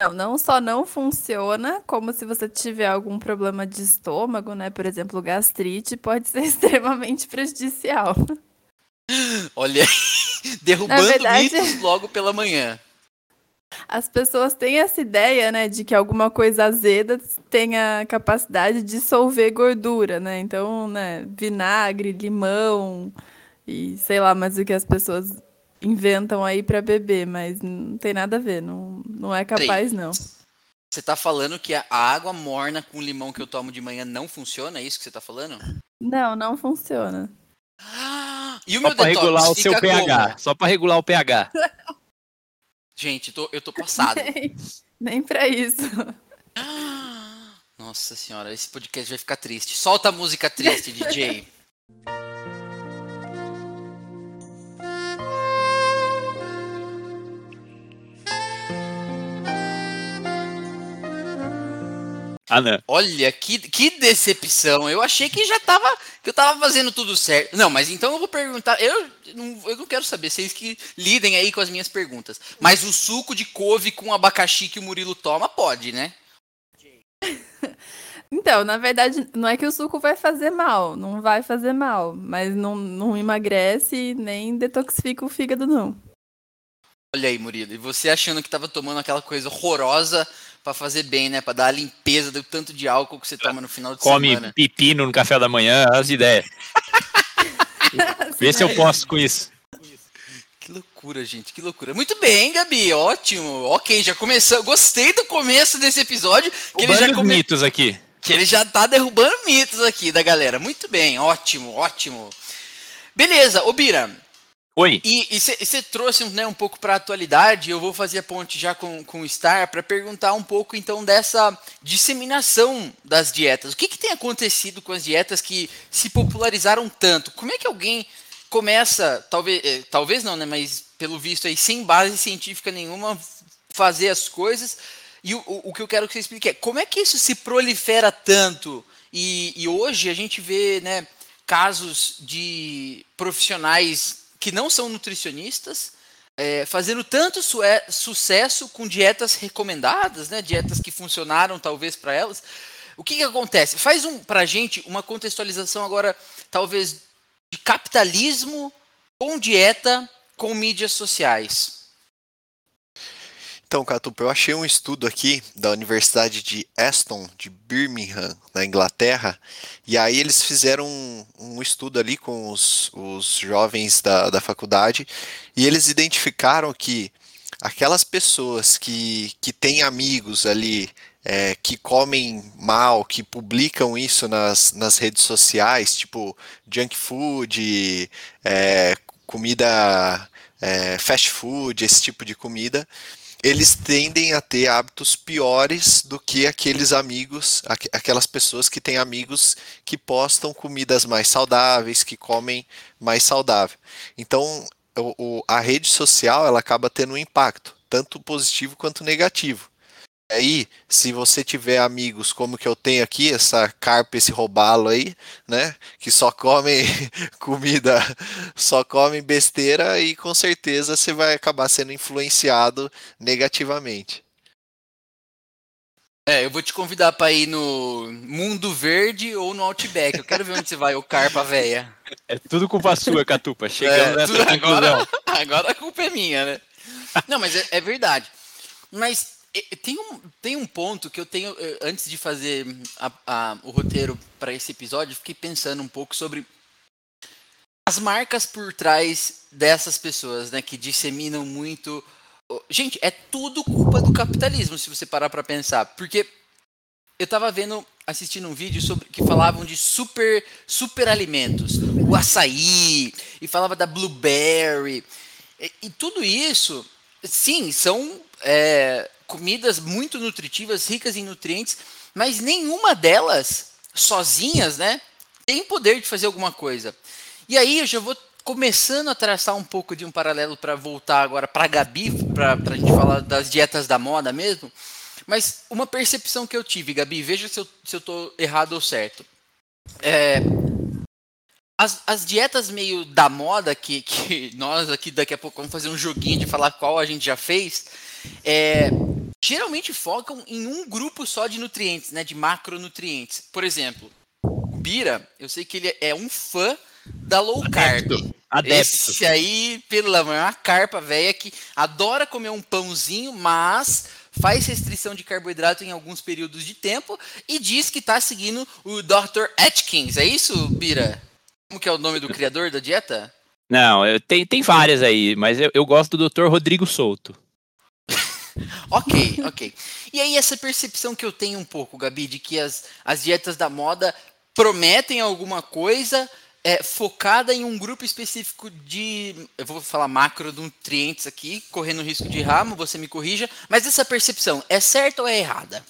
Não, 0.00 0.12
não 0.12 0.38
só 0.38 0.60
não 0.60 0.84
funciona, 0.84 1.80
como 1.86 2.12
se 2.12 2.24
você 2.24 2.48
tiver 2.48 2.86
algum 2.86 3.18
problema 3.18 3.66
de 3.66 3.82
estômago, 3.82 4.54
né? 4.54 4.68
Por 4.70 4.86
exemplo, 4.86 5.22
gastrite, 5.22 5.96
pode 5.96 6.26
ser 6.28 6.42
extremamente 6.42 7.28
prejudicial. 7.28 8.14
Olha 9.54 9.82
aí, 9.82 9.88
derrubando 10.62 11.02
verdade- 11.06 11.44
mitos 11.54 11.80
logo 11.80 12.08
pela 12.08 12.32
manhã. 12.32 12.78
As 13.88 14.08
pessoas 14.08 14.54
têm 14.54 14.78
essa 14.78 15.00
ideia, 15.00 15.50
né, 15.50 15.68
de 15.68 15.82
que 15.84 15.94
alguma 15.96 16.30
coisa 16.30 16.66
azeda 16.66 17.18
tem 17.50 17.76
a 17.76 18.06
capacidade 18.06 18.82
de 18.82 18.98
dissolver 18.98 19.50
gordura, 19.52 20.20
né? 20.20 20.38
Então, 20.38 20.86
né, 20.86 21.26
vinagre, 21.36 22.12
limão 22.12 23.12
e 23.66 23.96
sei 23.98 24.20
lá 24.20 24.32
mais 24.32 24.56
o 24.58 24.64
que 24.64 24.72
as 24.72 24.84
pessoas 24.84 25.32
inventam 25.84 26.44
aí 26.44 26.62
pra 26.62 26.80
beber, 26.82 27.26
mas 27.26 27.60
não 27.60 27.96
tem 27.98 28.12
nada 28.14 28.36
a 28.36 28.40
ver, 28.40 28.60
não, 28.62 29.02
não 29.08 29.34
é 29.34 29.44
capaz 29.44 29.92
não. 29.92 30.10
Você 30.12 31.02
tá 31.02 31.16
falando 31.16 31.58
que 31.58 31.74
a 31.74 31.84
água 31.90 32.32
morna 32.32 32.80
com 32.82 33.00
limão 33.02 33.32
que 33.32 33.42
eu 33.42 33.46
tomo 33.46 33.72
de 33.72 33.80
manhã 33.80 34.04
não 34.04 34.28
funciona? 34.28 34.78
É 34.78 34.82
isso 34.82 34.96
que 34.98 35.04
você 35.04 35.10
tá 35.10 35.20
falando? 35.20 35.58
Não, 36.00 36.36
não 36.36 36.56
funciona. 36.56 37.30
Ah, 37.80 38.60
E 38.66 38.78
o 38.78 38.80
Só 38.80 38.86
meu 38.88 38.96
pra 38.96 39.04
detox 39.06 39.24
regular 39.24 39.50
o 39.50 39.54
seu 39.54 39.80
pH. 39.80 40.26
como? 40.28 40.38
Só 40.38 40.54
pra 40.54 40.66
regular 40.68 40.96
o 40.98 41.02
pH. 41.02 41.50
Gente, 42.96 43.32
tô- 43.32 43.50
eu 43.52 43.60
tô 43.60 43.72
passado. 43.72 44.20
Nem, 44.22 44.54
nem 45.00 45.22
pra 45.22 45.48
isso. 45.48 45.82
Nossa 47.78 48.14
senhora, 48.14 48.52
esse 48.54 48.68
podcast 48.68 49.10
vai 49.10 49.18
ficar 49.18 49.36
triste. 49.36 49.76
Solta 49.76 50.08
a 50.08 50.12
música 50.12 50.48
triste, 50.48 50.92
DJ. 50.94 51.46
Ah, 62.54 62.60
não. 62.60 62.78
Olha, 62.86 63.32
que, 63.32 63.58
que 63.58 63.98
decepção. 63.98 64.88
Eu 64.88 65.02
achei 65.02 65.28
que 65.28 65.44
já 65.44 65.58
tava. 65.58 65.92
que 66.22 66.30
eu 66.30 66.32
tava 66.32 66.60
fazendo 66.60 66.92
tudo 66.92 67.16
certo. 67.16 67.56
Não, 67.56 67.68
mas 67.68 67.90
então 67.90 68.12
eu 68.12 68.18
vou 68.20 68.28
perguntar. 68.28 68.80
Eu 68.80 69.10
não, 69.34 69.60
eu 69.66 69.76
não 69.76 69.86
quero 69.86 70.04
saber, 70.04 70.30
vocês 70.30 70.52
que 70.52 70.78
lidem 70.96 71.34
aí 71.34 71.50
com 71.50 71.60
as 71.60 71.68
minhas 71.68 71.88
perguntas. 71.88 72.40
Mas 72.60 72.84
o 72.84 72.92
suco 72.92 73.34
de 73.34 73.44
couve 73.44 73.90
com 73.90 74.14
abacaxi 74.14 74.68
que 74.68 74.78
o 74.78 74.82
Murilo 74.82 75.16
toma, 75.16 75.48
pode, 75.48 75.90
né? 75.90 76.14
Então, 78.32 78.64
na 78.64 78.76
verdade, 78.76 79.28
não 79.32 79.48
é 79.48 79.56
que 79.56 79.66
o 79.66 79.70
suco 79.70 80.00
vai 80.00 80.16
fazer 80.16 80.50
mal, 80.50 80.96
não 80.96 81.22
vai 81.22 81.40
fazer 81.40 81.72
mal, 81.72 82.16
mas 82.16 82.52
não, 82.52 82.74
não 82.74 83.16
emagrece 83.16 84.12
nem 84.14 84.58
detoxifica 84.58 85.24
o 85.24 85.28
fígado, 85.28 85.68
não. 85.68 85.94
Olha 87.14 87.28
aí, 87.28 87.38
Murilo. 87.38 87.72
E 87.72 87.76
você 87.76 88.10
achando 88.10 88.42
que 88.42 88.50
tava 88.50 88.66
tomando 88.66 88.98
aquela 88.98 89.22
coisa 89.22 89.48
horrorosa 89.48 90.26
pra 90.64 90.72
fazer 90.72 91.02
bem, 91.02 91.28
né? 91.28 91.42
Pra 91.42 91.52
dar 91.52 91.66
a 91.66 91.70
limpeza 91.70 92.32
do 92.32 92.42
tanto 92.42 92.72
de 92.72 92.88
álcool 92.88 93.20
que 93.20 93.28
você 93.28 93.36
toma 93.36 93.60
no 93.60 93.68
final 93.68 93.94
de 93.94 94.00
Come 94.00 94.28
semana. 94.28 94.52
pepino 94.56 95.04
no 95.04 95.12
café 95.12 95.38
da 95.38 95.48
manhã, 95.48 95.84
as 95.92 96.08
ideias. 96.08 96.46
Vê 98.40 98.52
se 98.52 98.64
eu 98.64 98.74
posso 98.74 99.06
com 99.06 99.18
isso. 99.18 99.52
Que 100.58 100.72
loucura, 100.72 101.22
gente, 101.22 101.52
que 101.52 101.60
loucura. 101.60 101.92
Muito 101.92 102.18
bem, 102.18 102.50
Gabi, 102.50 102.90
ótimo. 102.94 103.64
Ok, 103.64 104.02
já 104.02 104.14
começou. 104.14 104.62
Gostei 104.62 105.12
do 105.12 105.26
começo 105.26 105.78
desse 105.78 106.00
episódio. 106.00 106.50
Que 106.50 106.84
ele, 106.84 106.96
já 106.96 107.12
come... 107.12 107.36
mitos 107.36 107.62
aqui. 107.62 107.98
que 108.22 108.32
ele 108.32 108.46
já 108.46 108.64
tá 108.64 108.86
derrubando 108.86 109.44
mitos 109.44 109.82
aqui 109.82 110.10
da 110.10 110.22
galera. 110.22 110.58
Muito 110.58 110.88
bem, 110.88 111.18
ótimo, 111.18 111.74
ótimo. 111.74 112.30
Beleza, 113.14 113.62
ô 113.64 113.74
Bira, 113.74 114.10
Oi. 114.76 115.00
e 115.04 115.38
você 115.38 115.80
trouxe 115.80 116.24
né, 116.30 116.44
um 116.48 116.52
pouco 116.52 116.80
para 116.80 116.94
a 116.94 116.96
atualidade, 116.96 117.70
eu 117.70 117.78
vou 117.78 117.92
fazer 117.92 118.18
a 118.18 118.22
ponte 118.24 118.58
já 118.58 118.74
com, 118.74 119.04
com 119.04 119.20
o 119.20 119.28
Star 119.28 119.70
para 119.70 119.84
perguntar 119.84 120.32
um 120.32 120.42
pouco 120.42 120.74
então 120.74 121.04
dessa 121.04 121.56
disseminação 121.80 122.92
das 123.04 123.30
dietas. 123.30 123.72
O 123.72 123.76
que, 123.76 123.86
que 123.86 123.96
tem 123.96 124.10
acontecido 124.10 124.82
com 124.82 124.92
as 124.92 125.04
dietas 125.04 125.40
que 125.40 125.70
se 125.92 126.10
popularizaram 126.10 126.88
tanto? 126.88 127.30
Como 127.30 127.52
é 127.52 127.58
que 127.58 127.68
alguém 127.68 128.04
começa, 128.50 129.24
talvez, 129.30 129.60
eh, 129.64 129.84
talvez 129.92 130.24
não, 130.24 130.34
né, 130.34 130.44
mas 130.44 130.82
pelo 130.98 131.20
visto 131.20 131.46
aí, 131.46 131.56
sem 131.56 131.84
base 131.84 132.18
científica 132.18 132.72
nenhuma, 132.72 133.16
fazer 133.70 134.08
as 134.08 134.28
coisas? 134.28 134.78
E 135.22 135.36
o, 135.36 135.44
o, 135.46 135.72
que 135.72 135.82
eu 135.82 135.88
quero 135.88 136.08
que 136.08 136.14
você 136.14 136.18
explique 136.18 136.48
é 136.48 136.54
como 136.54 136.80
é 136.80 136.84
que 136.84 136.98
isso 136.98 137.16
se 137.16 137.36
prolifera 137.36 138.10
tanto? 138.10 138.84
E, 139.12 139.54
e 139.56 139.68
hoje 139.68 140.10
a 140.10 140.14
gente 140.14 140.40
vê 140.40 140.80
né, 140.80 141.06
casos 141.46 142.16
de 142.18 143.06
profissionais 143.16 144.23
que 144.44 144.52
não 144.52 144.68
são 144.68 144.90
nutricionistas 144.90 145.92
é, 146.36 146.66
fazendo 146.66 147.02
tanto 147.02 147.40
sue- 147.42 147.64
sucesso 147.88 148.68
com 148.68 148.86
dietas 148.86 149.36
recomendadas, 149.36 150.28
né, 150.28 150.42
dietas 150.42 150.80
que 150.82 150.90
funcionaram 150.90 151.58
talvez 151.58 151.96
para 151.96 152.12
elas. 152.12 152.42
O 152.94 153.02
que, 153.02 153.16
que 153.16 153.22
acontece? 153.22 153.78
Faz 153.78 154.04
um, 154.04 154.18
para 154.18 154.40
a 154.40 154.44
gente 154.44 154.82
uma 154.86 155.02
contextualização 155.02 155.82
agora, 155.82 156.14
talvez, 156.50 157.04
de 157.50 157.56
capitalismo 157.56 158.70
com 159.18 159.38
dieta 159.38 160.06
com 160.36 160.52
mídias 160.54 160.92
sociais. 160.92 161.83
Então, 163.74 163.84
Catupa, 163.84 164.22
eu 164.22 164.30
achei 164.30 164.54
um 164.54 164.64
estudo 164.64 165.04
aqui 165.04 165.42
da 165.56 165.72
Universidade 165.72 166.44
de 166.44 166.64
Aston, 166.76 167.28
de 167.36 167.50
Birmingham, 167.50 168.32
na 168.54 168.64
Inglaterra, 168.64 169.36
e 169.84 169.98
aí 169.98 170.16
eles 170.16 170.40
fizeram 170.40 170.86
um, 170.86 171.26
um 171.40 171.60
estudo 171.60 171.98
ali 171.98 172.16
com 172.16 172.52
os, 172.52 172.88
os 172.92 173.36
jovens 173.36 174.00
da, 174.00 174.30
da 174.30 174.40
faculdade, 174.40 175.08
e 175.56 175.66
eles 175.66 175.88
identificaram 175.88 176.72
que 176.72 177.10
aquelas 177.60 178.04
pessoas 178.04 178.78
que, 178.78 179.32
que 179.40 179.52
têm 179.52 179.82
amigos 179.82 180.46
ali, 180.46 180.88
é, 181.24 181.56
que 181.60 181.76
comem 181.76 182.44
mal, 182.54 183.04
que 183.04 183.24
publicam 183.24 183.98
isso 183.98 184.28
nas, 184.28 184.72
nas 184.72 184.98
redes 184.98 185.24
sociais, 185.24 185.96
tipo 185.96 186.36
junk 186.72 186.96
food, 186.96 188.08
é, 188.44 188.96
comida, 189.26 190.30
é, 190.60 190.96
fast 190.96 191.28
food, 191.28 191.84
esse 191.84 192.00
tipo 192.00 192.24
de 192.24 192.36
comida, 192.36 192.86
eles 193.44 193.76
tendem 193.76 194.32
a 194.32 194.40
ter 194.40 194.68
hábitos 194.68 195.16
piores 195.16 196.02
do 196.04 196.18
que 196.18 196.46
aqueles 196.46 196.92
amigos, 196.94 197.62
aqu- 197.66 197.90
aquelas 197.92 198.26
pessoas 198.26 198.70
que 198.70 198.80
têm 198.80 198.96
amigos 198.96 199.56
que 199.84 199.98
postam 199.98 200.54
comidas 200.54 201.04
mais 201.04 201.28
saudáveis, 201.28 202.02
que 202.02 202.16
comem 202.16 202.66
mais 202.98 203.22
saudável. 203.22 203.78
Então, 204.18 204.66
o- 204.98 205.14
o- 205.40 205.44
a 205.46 205.60
rede 205.60 205.88
social 205.88 206.46
ela 206.46 206.60
acaba 206.60 206.90
tendo 206.90 207.14
um 207.14 207.18
impacto, 207.18 207.76
tanto 207.90 208.18
positivo 208.20 208.76
quanto 208.76 209.04
negativo. 209.04 209.70
Aí, 210.30 210.66
se 210.88 211.12
você 211.12 211.44
tiver 211.44 211.78
amigos 211.78 212.32
como 212.32 212.58
que 212.58 212.66
eu 212.66 212.74
tenho 212.74 213.02
aqui, 213.02 213.32
essa 213.32 213.68
carpa, 213.80 214.16
esse 214.16 214.32
robalo 214.32 214.88
aí, 214.88 215.14
né, 215.46 215.74
que 215.98 216.10
só 216.10 216.30
comem 216.30 216.84
comida, 217.38 218.00
só 218.54 218.84
comem 218.84 219.22
besteira 219.22 220.00
e 220.00 220.16
com 220.16 220.34
certeza 220.34 220.96
você 220.96 221.12
vai 221.12 221.34
acabar 221.34 221.68
sendo 221.68 221.92
influenciado 221.92 222.90
negativamente. 223.18 224.24
É, 226.26 226.42
eu 226.42 226.50
vou 226.50 226.62
te 226.62 226.72
convidar 226.72 227.12
para 227.12 227.30
ir 227.30 227.46
no 227.46 228.10
Mundo 228.10 228.72
Verde 228.72 229.36
ou 229.36 229.52
no 229.52 229.62
Outback. 229.62 230.16
Eu 230.16 230.24
quero 230.24 230.42
ver 230.42 230.54
onde 230.54 230.66
você 230.66 230.74
vai, 230.74 230.94
o 230.94 231.02
Carpa 231.02 231.44
Véia. 231.44 231.92
É 232.26 232.38
tudo 232.38 232.66
culpa 232.66 232.96
sua, 232.96 233.26
Catupa. 233.26 233.68
Chegamos 233.68 234.00
é, 234.00 234.16
nessa 234.16 234.52
agora, 234.54 235.06
agora 235.26 235.70
a 235.70 235.74
culpa 235.74 236.02
é 236.02 236.08
minha, 236.08 236.46
né? 236.46 236.60
Não, 237.28 237.38
mas 237.38 237.54
é, 237.54 237.66
é 237.72 237.80
verdade. 237.80 238.26
Mas 238.90 239.33
tem 239.82 239.98
um, 239.98 240.20
tem 240.42 240.56
um 240.56 240.66
ponto 240.66 241.08
que 241.08 241.20
eu 241.20 241.26
tenho, 241.26 241.54
eh, 241.58 241.78
antes 241.82 242.10
de 242.10 242.16
fazer 242.16 242.66
a, 242.98 243.12
a, 243.26 243.58
o 243.62 243.70
roteiro 243.70 244.18
para 244.38 244.52
esse 244.52 244.72
episódio, 244.72 245.14
fiquei 245.14 245.34
pensando 245.34 245.82
um 245.82 245.88
pouco 245.88 246.14
sobre 246.14 246.44
as 247.86 247.98
marcas 247.98 248.46
por 248.46 248.72
trás 248.72 249.42
dessas 249.52 249.96
pessoas, 249.96 250.50
né, 250.50 250.60
que 250.60 250.76
disseminam 250.76 251.44
muito. 251.46 252.02
Gente, 252.68 252.98
é 253.00 253.10
tudo 253.10 253.62
culpa 253.62 254.00
do 254.00 254.12
capitalismo, 254.12 254.78
se 254.78 254.90
você 254.90 255.06
parar 255.06 255.30
para 255.30 255.42
pensar, 255.44 255.84
porque 255.84 256.26
eu 257.18 257.26
tava 257.26 257.50
vendo, 257.52 257.86
assistindo 258.06 258.48
um 258.48 258.54
vídeo 258.54 258.82
sobre 258.82 259.08
que 259.08 259.24
falavam 259.24 259.64
de 259.64 259.76
super 259.76 260.44
super 260.66 261.08
alimentos, 261.08 261.78
o 262.08 262.14
açaí 262.14 263.14
e 263.40 263.46
falava 263.46 263.76
da 263.76 263.86
blueberry 263.86 265.04
e, 265.60 265.72
e 265.82 265.90
tudo 265.90 266.24
isso, 266.24 266.84
sim, 267.22 267.70
são 267.70 268.20
é, 268.42 269.10
comidas 269.34 269.80
muito 269.80 270.20
nutritivas, 270.20 270.86
ricas 270.86 271.16
em 271.16 271.24
nutrientes, 271.24 271.78
mas 272.14 272.38
nenhuma 272.38 272.94
delas, 272.94 273.72
sozinhas, 273.92 274.78
né, 274.78 275.00
tem 275.44 275.64
poder 275.64 276.00
de 276.00 276.06
fazer 276.06 276.26
alguma 276.26 276.52
coisa. 276.52 276.94
E 277.48 277.58
aí 277.58 277.80
eu 277.80 277.86
já 277.86 277.98
vou 277.98 278.16
começando 278.44 279.08
a 279.08 279.14
traçar 279.14 279.56
um 279.56 279.64
pouco 279.64 279.96
de 279.96 280.04
um 280.04 280.12
paralelo 280.12 280.56
para 280.56 280.76
voltar 280.76 281.22
agora 281.22 281.48
para 281.48 281.64
a 281.64 281.68
Gabi, 281.68 282.12
para 282.32 282.52
a 282.52 282.76
gente 282.76 282.92
falar 282.92 283.20
das 283.20 283.50
dietas 283.50 283.88
da 283.88 283.98
moda 283.98 284.32
mesmo. 284.32 284.70
Mas 285.26 285.64
uma 285.68 285.86
percepção 285.86 286.46
que 286.46 286.56
eu 286.56 286.62
tive, 286.62 286.94
Gabi, 286.94 287.20
veja 287.20 287.48
se 287.48 287.58
eu, 287.58 287.66
eu 287.92 288.34
errado 288.38 288.74
ou 288.74 288.80
certo. 288.80 289.26
É, 290.00 290.40
as, 291.76 292.02
as 292.06 292.24
dietas 292.24 292.70
meio 292.70 293.04
da 293.04 293.28
moda, 293.28 293.74
que, 293.74 294.00
que 294.00 294.52
nós 294.54 294.88
aqui 294.88 295.10
daqui 295.10 295.34
a 295.34 295.38
pouco 295.38 295.56
vamos 295.56 295.72
fazer 295.72 295.88
um 295.88 295.98
joguinho 295.98 296.38
de 296.38 296.46
falar 296.46 296.70
qual 296.70 297.00
a 297.00 297.04
gente 297.04 297.24
já 297.24 297.36
fez, 297.36 297.86
é, 298.44 298.90
geralmente 299.44 299.92
focam 299.92 300.42
em 300.46 300.66
um 300.66 300.88
grupo 300.88 301.26
só 301.26 301.46
de 301.46 301.58
nutrientes, 301.58 302.12
né, 302.12 302.24
de 302.24 302.34
macronutrientes. 302.34 303.42
Por 303.52 303.62
exemplo, 303.62 304.10
o 304.42 304.76
Bira, 304.76 305.28
eu 305.38 305.48
sei 305.48 305.64
que 305.64 305.76
ele 305.76 305.94
é 306.00 306.14
um 306.14 306.28
fã 306.28 306.76
da 307.06 307.40
low 307.40 307.62
carb. 307.70 308.12
Adepto. 308.50 308.80
Esse 308.80 309.26
aí, 309.26 309.82
pelo 309.88 310.14
amor, 310.14 310.34
é 310.34 310.40
uma 310.40 310.52
carpa 310.52 311.00
velha 311.00 311.34
que 311.34 311.52
adora 311.74 312.24
comer 312.24 312.50
um 312.50 312.62
pãozinho, 312.62 313.32
mas 313.32 314.06
faz 314.40 314.66
restrição 314.66 315.14
de 315.14 315.24
carboidrato 315.24 315.84
em 315.84 315.90
alguns 315.90 316.20
períodos 316.20 316.64
de 316.64 316.72
tempo 316.72 317.18
e 317.48 317.58
diz 317.58 317.90
que 317.90 317.98
está 317.98 318.20
seguindo 318.20 318.66
o 318.84 319.02
Dr. 319.02 319.46
Atkins. 319.58 320.16
É 320.16 320.24
isso, 320.24 320.68
Bira? 320.68 321.20
Como 321.68 321.80
que 321.80 321.88
é 321.88 321.92
o 321.92 321.98
nome 321.98 322.20
do 322.20 322.28
criador 322.28 322.70
da 322.70 322.78
dieta? 322.78 323.32
Não, 323.68 324.02
tem, 324.26 324.46
tem 324.46 324.62
várias 324.62 325.02
aí, 325.02 325.34
mas 325.34 325.60
eu, 325.60 325.70
eu 325.74 325.84
gosto 325.84 326.16
do 326.16 326.28
Dr. 326.28 326.46
Rodrigo 326.46 326.86
Souto. 326.86 327.43
Ok, 328.90 329.40
ok. 329.44 329.74
E 330.12 330.20
aí 330.20 330.36
essa 330.36 330.56
percepção 330.56 331.14
que 331.14 331.24
eu 331.24 331.32
tenho 331.32 331.58
um 331.58 331.64
pouco, 331.64 331.98
Gabi, 331.98 332.26
de 332.26 332.38
que 332.38 332.58
as, 332.58 332.84
as 333.04 333.22
dietas 333.22 333.56
da 333.56 333.68
moda 333.68 334.14
prometem 334.54 335.20
alguma 335.20 335.60
coisa 335.60 336.28
é, 336.62 336.82
focada 336.82 337.52
em 337.52 337.64
um 337.64 337.76
grupo 337.76 338.04
específico 338.04 338.70
de, 338.70 339.48
eu 339.58 339.66
vou 339.66 339.82
falar 339.82 340.08
macronutrientes 340.08 341.26
aqui, 341.26 341.60
correndo 341.70 342.02
risco 342.02 342.28
de 342.28 342.40
ramo, 342.40 342.74
você 342.74 342.96
me 342.96 343.06
corrija, 343.06 343.48
mas 343.68 343.86
essa 343.86 344.04
percepção 344.04 344.64
é 344.68 344.80
certa 344.80 345.22
ou 345.22 345.28
é 345.28 345.38
errada? 345.38 345.84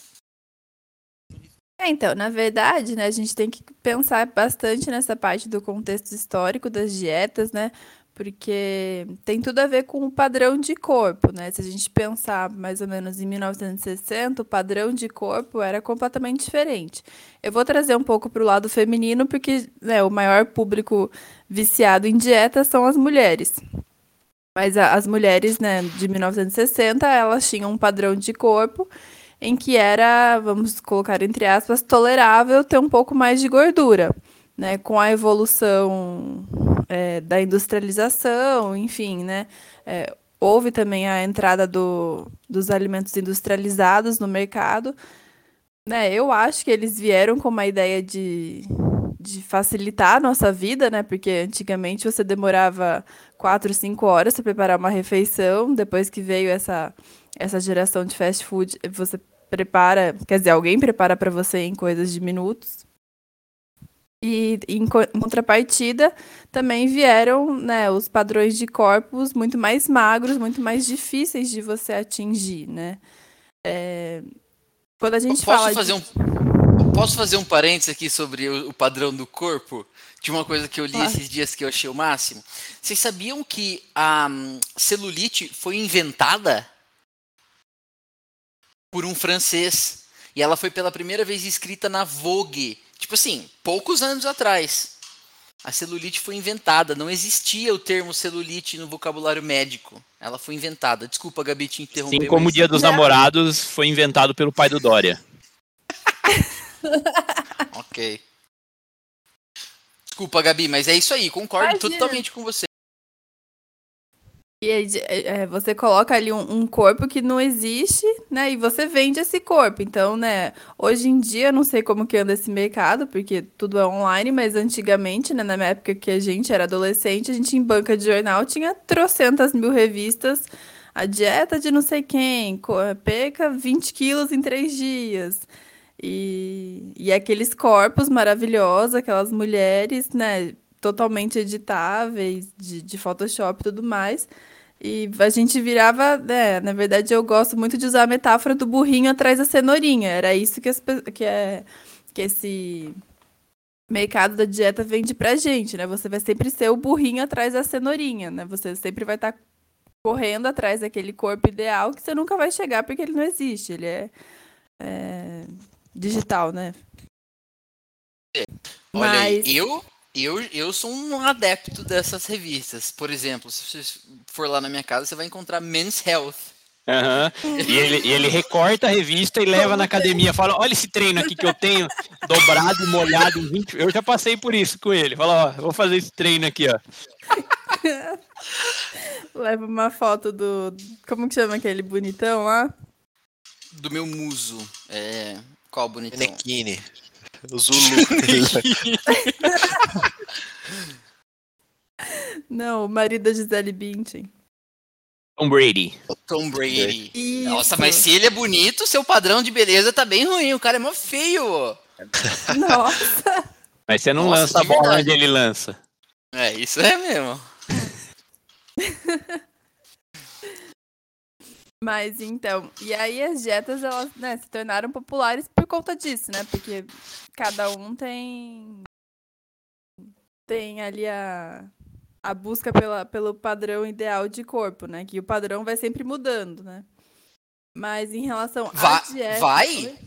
É, 1.79 1.89
então, 1.89 2.15
na 2.15 2.29
verdade, 2.29 2.97
né, 2.97 3.07
a 3.07 3.11
gente 3.11 3.35
tem 3.35 3.51
que 3.51 3.63
pensar 3.83 4.27
bastante 4.27 4.91
nessa 4.91 5.15
parte 5.15 5.49
do 5.49 5.61
contexto 5.61 6.13
histórico 6.13 6.71
das 6.71 6.93
dietas, 6.93 7.53
né? 7.53 7.71
Porque 8.15 9.07
tem 9.25 9.41
tudo 9.41 9.59
a 9.59 9.67
ver 9.67 9.83
com 9.83 10.07
o 10.07 10.11
padrão 10.11 10.57
de 10.57 10.77
corpo, 10.77 11.33
né? 11.33 11.51
Se 11.51 11.61
a 11.61 11.65
gente 11.65 11.91
pensar 11.91 12.49
mais 12.49 12.81
ou 12.81 12.87
menos 12.87 13.21
em 13.21 13.27
1960, 13.27 14.43
o 14.43 14.45
padrão 14.45 14.95
de 14.95 15.09
corpo 15.09 15.61
era 15.61 15.83
completamente 15.83 16.45
diferente. 16.45 17.03
Eu 17.43 17.51
vou 17.51 17.65
trazer 17.65 17.97
um 17.97 18.05
pouco 18.05 18.31
para 18.31 18.43
o 18.43 18.47
lado 18.47 18.69
feminino, 18.69 19.27
porque 19.27 19.69
né, 19.83 20.03
o 20.03 20.11
maior 20.11 20.47
público 20.47 21.11
viciado 21.49 22.07
em 22.07 22.17
dieta 22.17 22.63
são 22.63 22.87
as 22.87 22.97
mulheres. 22.97 23.55
Mas 24.55 24.77
a, 24.77 24.95
as 24.95 25.09
mulheres 25.09 25.59
né, 25.59 25.83
de 25.83 26.07
1960, 26.07 27.07
elas 27.09 27.51
tinham 27.51 27.73
um 27.73 27.79
padrão 27.79 28.15
de 28.15 28.33
corpo 28.33 28.89
em 29.41 29.57
que 29.57 29.77
era, 29.77 30.39
vamos 30.39 30.81
colocar 30.81 31.21
entre 31.21 31.47
aspas, 31.47 31.83
tolerável 31.83 32.63
ter 32.63 32.79
um 32.79 32.89
pouco 32.89 33.13
mais 33.13 33.41
de 33.41 33.49
gordura. 33.49 34.15
Né, 34.57 34.79
com 34.79 35.01
a 35.01 35.11
evolução 35.11 36.47
é, 36.95 37.21
da 37.21 37.41
industrialização, 37.41 38.77
enfim, 38.77 39.25
né? 39.25 39.49
É, 39.85 40.17
houve 40.39 40.71
também 40.71 41.09
a 41.09 41.25
entrada 41.25 41.67
do, 41.67 42.31
dos 42.49 42.71
alimentos 42.71 43.17
industrializados 43.17 44.21
no 44.21 44.29
mercado. 44.29 44.95
Né, 45.87 46.13
eu 46.15 46.31
acho 46.33 46.65
que 46.65 46.71
eles 46.71 46.99
vieram 46.99 47.39
com 47.39 47.49
uma 47.49 47.67
ideia 47.67 48.03
de, 48.03 48.63
de 49.21 49.43
facilitar 49.43 50.17
a 50.17 50.21
nossa 50.21 50.53
vida, 50.53 50.89
né? 50.89 51.03
Porque 51.03 51.45
antigamente 51.47 52.11
você 52.11 52.23
demorava 52.23 53.05
quatro, 53.37 53.75
cinco 53.75 54.07
horas 54.07 54.35
para 54.35 54.45
preparar 54.45 54.79
uma 54.79 54.89
refeição. 54.89 55.75
Depois 55.75 56.09
que 56.09 56.23
veio 56.23 56.49
essa, 56.49 56.95
essa 57.37 57.59
geração 57.59 58.05
de 58.05 58.17
fast 58.17 58.45
food, 58.45 58.79
você 58.89 59.21
prepara, 59.51 60.15
quer 60.29 60.39
dizer, 60.39 60.51
alguém 60.51 60.79
prepara 60.79 61.17
para 61.17 61.31
você 61.31 61.59
em 61.59 61.75
coisas 61.75 62.13
de 62.13 62.21
minutos. 62.21 62.84
E 64.27 64.59
em, 64.67 64.87
contrapartida, 64.87 66.11
também 66.51 66.89
vieram 66.89 67.59
né, 67.59 67.91
os 67.91 68.09
padrões 68.09 68.57
de 68.57 68.67
corpos 68.67 69.35
muito 69.35 69.59
mais 69.59 69.87
magros, 69.87 70.39
muito 70.39 70.63
mais 70.63 70.87
difíceis 70.87 71.51
de 71.51 71.61
você 71.61 71.93
atingir, 71.93 72.67
né? 72.67 72.97
É... 73.63 74.23
Quando 74.99 75.13
a 75.13 75.19
gente 75.19 75.45
posso 75.45 75.45
fala 75.45 75.75
fazer 75.75 75.93
de... 75.93 75.99
um 75.99 76.35
Posso 76.95 77.17
fazer 77.17 77.37
um 77.37 77.45
parênteses 77.45 77.91
aqui 77.91 78.09
sobre 78.09 78.49
o, 78.49 78.71
o 78.71 78.73
padrão 78.73 79.15
do 79.15 79.27
corpo? 79.27 79.85
De 80.23 80.31
uma 80.31 80.43
coisa 80.43 80.69
que 80.69 80.81
eu 80.81 80.87
li 80.87 80.99
esses 81.03 81.29
dias 81.29 81.55
que 81.55 81.65
eu 81.65 81.69
achei 81.69 81.91
o 81.91 81.95
máximo. 81.95 82.43
Vocês 82.81 82.99
sabiam 82.99 83.45
que 83.45 83.83
a 83.95 84.27
um, 84.31 84.59
celulite 84.75 85.49
foi 85.53 85.77
inventada 85.77 86.67
por 88.91 89.05
um 89.05 89.15
francês? 89.15 90.05
E 90.35 90.43
ela 90.43 90.57
foi 90.57 90.71
pela 90.71 90.91
primeira 90.91 91.27
vez 91.27 91.45
escrita 91.45 91.91
na 91.91 92.05
Vogue 92.05 92.83
Tipo 93.05 93.17
assim, 93.17 93.47
poucos 93.63 94.01
anos 94.01 94.25
atrás, 94.25 94.93
a 95.63 95.71
celulite 95.71 96.19
foi 96.19 96.37
inventada. 96.37 96.95
Não 96.95 97.11
existia 97.11 97.75
o 97.75 97.79
termo 97.79 98.15
celulite 98.15 98.79
no 98.79 98.87
vocabulário 98.87 99.43
médico. 99.43 100.03
Ela 100.19 100.39
foi 100.39 100.55
inventada. 100.55 101.07
Desculpa, 101.07 101.45
Gabi, 101.45 101.69
te 101.69 101.83
interromper. 101.83 102.17
Assim 102.17 102.27
como 102.27 102.49
o 102.49 102.51
Dia 102.51 102.67
dos 102.67 102.81
Namorados 102.81 103.63
foi 103.63 103.89
inventado 103.89 104.35
pelo 104.35 104.51
pai 104.51 104.71
do 104.71 104.81
Dória. 104.81 105.23
ok. 107.77 108.23
Desculpa, 110.07 110.41
Gabi, 110.41 110.67
mas 110.67 110.89
é 110.89 110.97
isso 110.97 111.13
aí. 111.13 111.29
Concordo 111.29 111.73
Imagina. 111.73 111.91
totalmente 111.91 112.33
com 112.33 112.43
você. 112.43 112.65
E 114.65 114.99
é, 114.99 115.43
é, 115.43 115.47
você 115.47 115.75
coloca 115.75 116.15
ali 116.15 116.33
um, 116.33 116.61
um, 116.61 116.67
corpo 116.67 117.07
que 117.07 117.21
não 117.21 117.39
existe, 117.39 118.07
né? 118.31 118.53
E 118.53 118.57
você 118.57 118.87
vende 118.87 119.21
esse 119.21 119.39
corpo. 119.39 119.83
Então, 119.83 120.17
né? 120.17 120.53
Hoje 120.79 121.09
em 121.09 121.21
dia, 121.21 121.53
não 121.53 121.63
sei 121.63 121.83
como 121.83 122.07
que 122.07 122.17
anda 122.17 122.33
esse 122.33 122.51
mercado, 122.51 123.07
porque 123.07 123.43
tudo 123.43 123.79
é 123.79 123.87
online, 123.87 124.33
mas 124.33 124.57
antigamente, 124.57 125.35
né? 125.35 125.43
Na 125.43 125.57
minha 125.57 125.71
época 125.71 125.95
que 125.95 126.11
a 126.11 126.19
gente 126.19 126.51
era 126.53 126.65
adolescente, 126.65 127.31
a 127.31 127.35
gente 127.35 127.55
em 127.57 127.63
banca 127.63 127.95
de 127.97 128.07
jornal 128.07 128.47
tinha 128.47 128.75
trocentas 128.75 129.53
mil 129.53 129.71
revistas. 129.71 130.47
A 130.95 131.07
dieta 131.07 131.59
de 131.59 131.71
não 131.71 131.83
sei 131.83 132.03
quem, 132.03 132.61
perca 133.03 133.51
20 133.51 133.93
quilos 133.93 134.33
em 134.33 134.41
três 134.41 134.73
dias. 134.77 135.47
E, 136.03 136.93
e 136.97 137.13
aqueles 137.13 137.53
corpos 137.53 138.09
maravilhosos, 138.09 138.95
aquelas 138.95 139.31
mulheres, 139.31 140.11
né? 140.11 140.55
Totalmente 140.81 141.39
editáveis, 141.39 142.53
de, 142.57 142.83
de 142.83 142.99
Photoshop 142.99 143.61
e 143.61 143.65
tudo 143.65 143.83
mais. 143.83 144.29
E 144.87 145.11
a 145.19 145.31
gente 145.31 145.59
virava, 145.63 146.19
né, 146.19 146.61
na 146.61 146.75
verdade 146.75 147.15
eu 147.15 147.23
gosto 147.23 147.57
muito 147.57 147.79
de 147.79 147.87
usar 147.87 148.03
a 148.03 148.07
metáfora 148.07 148.55
do 148.55 148.67
burrinho 148.67 149.11
atrás 149.11 149.39
da 149.39 149.45
cenourinha. 149.47 150.11
Era 150.11 150.35
isso 150.35 150.61
que, 150.61 150.69
as, 150.69 150.83
que, 151.15 151.25
é, 151.25 151.65
que 152.13 152.21
esse 152.21 152.95
mercado 153.91 154.37
da 154.37 154.45
dieta 154.45 154.85
vende 154.85 155.15
pra 155.15 155.37
gente, 155.37 155.75
né? 155.79 155.87
Você 155.87 156.07
vai 156.07 156.21
sempre 156.21 156.51
ser 156.51 156.69
o 156.69 156.77
burrinho 156.77 157.23
atrás 157.23 157.55
da 157.55 157.65
cenourinha, 157.65 158.31
né? 158.31 158.45
Você 158.45 158.77
sempre 158.77 159.07
vai 159.07 159.15
estar 159.15 159.33
tá 159.33 159.39
correndo 160.05 160.45
atrás 160.45 160.81
daquele 160.81 161.15
corpo 161.15 161.49
ideal 161.49 161.91
que 161.91 162.03
você 162.03 162.15
nunca 162.15 162.37
vai 162.37 162.53
chegar 162.53 162.83
porque 162.83 163.01
ele 163.01 163.13
não 163.13 163.23
existe. 163.23 163.73
Ele 163.73 163.87
é, 163.87 164.11
é 164.83 165.47
digital, 165.95 166.53
né? 166.53 166.75
Olha 168.93 169.19
aí, 169.19 169.43
eu, 169.47 169.83
eu, 170.15 170.41
eu 170.53 170.73
sou 170.73 170.93
um 170.93 171.21
adepto 171.21 171.83
dessas 171.83 172.27
revistas. 172.27 172.91
Por 172.91 173.11
exemplo, 173.11 173.51
se 173.51 173.65
você 173.65 173.99
for 174.27 174.49
lá 174.49 174.61
na 174.61 174.69
minha 174.69 174.83
casa, 174.83 175.07
você 175.07 175.15
vai 175.15 175.27
encontrar 175.27 175.61
Men's 175.61 176.07
Health. 176.07 176.55
Uhum. 176.87 177.59
E, 177.67 177.79
ele, 177.79 178.07
e 178.07 178.13
ele 178.13 178.29
recorta 178.29 178.87
a 178.87 178.91
revista 178.91 179.43
e 179.43 179.47
leva 179.47 179.77
na 179.77 179.85
academia. 179.85 180.35
Fala: 180.35 180.55
Olha 180.59 180.73
esse 180.73 180.87
treino 180.87 181.19
aqui 181.19 181.35
que 181.35 181.47
eu 181.47 181.55
tenho, 181.55 181.89
dobrado 182.29 182.87
molhado 182.89 183.39
em 183.39 183.47
20. 183.49 183.79
Eu 183.79 183.91
já 183.91 184.03
passei 184.03 184.37
por 184.37 184.55
isso 184.55 184.79
com 184.79 184.93
ele. 184.93 185.17
Fala: 185.17 185.47
Ó, 185.47 185.63
vou 185.63 185.73
fazer 185.73 185.97
esse 185.97 186.13
treino 186.13 186.47
aqui, 186.47 186.67
ó. 186.69 186.79
Leva 189.35 189.65
uma 189.65 189.91
foto 189.91 190.31
do. 190.31 190.77
Como 191.09 191.27
que 191.27 191.35
chama 191.35 191.57
aquele 191.57 191.83
bonitão 191.83 192.45
lá? 192.45 192.73
Do 193.73 193.91
meu 193.91 194.07
muso. 194.07 194.59
É. 194.91 195.39
Qual 195.71 195.89
bonitão? 195.89 196.21
Enequine. 196.23 196.81
O 197.53 197.59
Zulu. 197.59 197.79
Não, 202.49 202.85
o 202.85 202.89
marido 202.89 203.23
da 203.23 203.33
Gisele 203.33 203.73
Bündchen. 203.73 204.31
Tom 205.37 205.49
Brady. 205.49 205.99
Tom 206.27 206.51
Brady. 206.51 207.11
Isso. 207.13 207.51
Nossa, 207.51 207.77
mas 207.77 207.97
se 207.97 208.11
ele 208.11 208.27
é 208.27 208.31
bonito, 208.31 208.87
seu 208.87 209.03
padrão 209.03 209.43
de 209.43 209.51
beleza 209.51 209.93
tá 209.93 210.05
bem 210.05 210.25
ruim. 210.25 210.55
O 210.55 210.61
cara 210.61 210.77
é 210.77 210.81
mó 210.81 210.93
feio. 210.93 211.77
Nossa! 212.57 213.45
Mas 213.87 214.03
você 214.03 214.13
não 214.13 214.31
Nossa, 214.31 214.41
lança 214.41 214.61
a 214.61 214.65
bola 214.65 214.97
onde 214.97 215.11
ele 215.11 215.27
lança. 215.27 215.79
É, 216.33 216.53
isso 216.55 216.81
é 216.81 216.97
mesmo. 216.97 217.41
Mas 221.85 222.19
então, 222.19 222.71
e 222.81 222.95
aí 222.95 223.23
as 223.23 223.43
dietas 223.43 223.85
elas 223.85 224.11
né, 224.17 224.39
se 224.39 224.49
tornaram 224.49 224.91
populares 224.91 225.47
por 225.55 225.67
conta 225.67 225.95
disso, 225.95 226.31
né? 226.33 226.43
Porque 226.51 226.83
cada 227.35 227.69
um 227.73 227.95
tem 227.95 228.83
tem 230.47 230.81
ali 230.81 231.07
a, 231.07 231.69
a 232.23 232.33
busca 232.33 232.73
pela, 232.73 233.05
pelo 233.05 233.35
padrão 233.35 233.85
ideal 233.87 234.29
de 234.31 234.43
corpo, 234.43 234.87
né? 234.87 235.05
Que 235.05 235.19
o 235.19 235.23
padrão 235.23 235.63
vai 235.63 235.77
sempre 235.77 236.03
mudando, 236.03 236.65
né? 236.65 236.87
Mas 237.77 238.15
em 238.15 238.25
relação 238.25 238.71
Va- 238.73 238.97
à 238.97 239.01
dieta. 239.01 239.41
vai? 239.41 239.99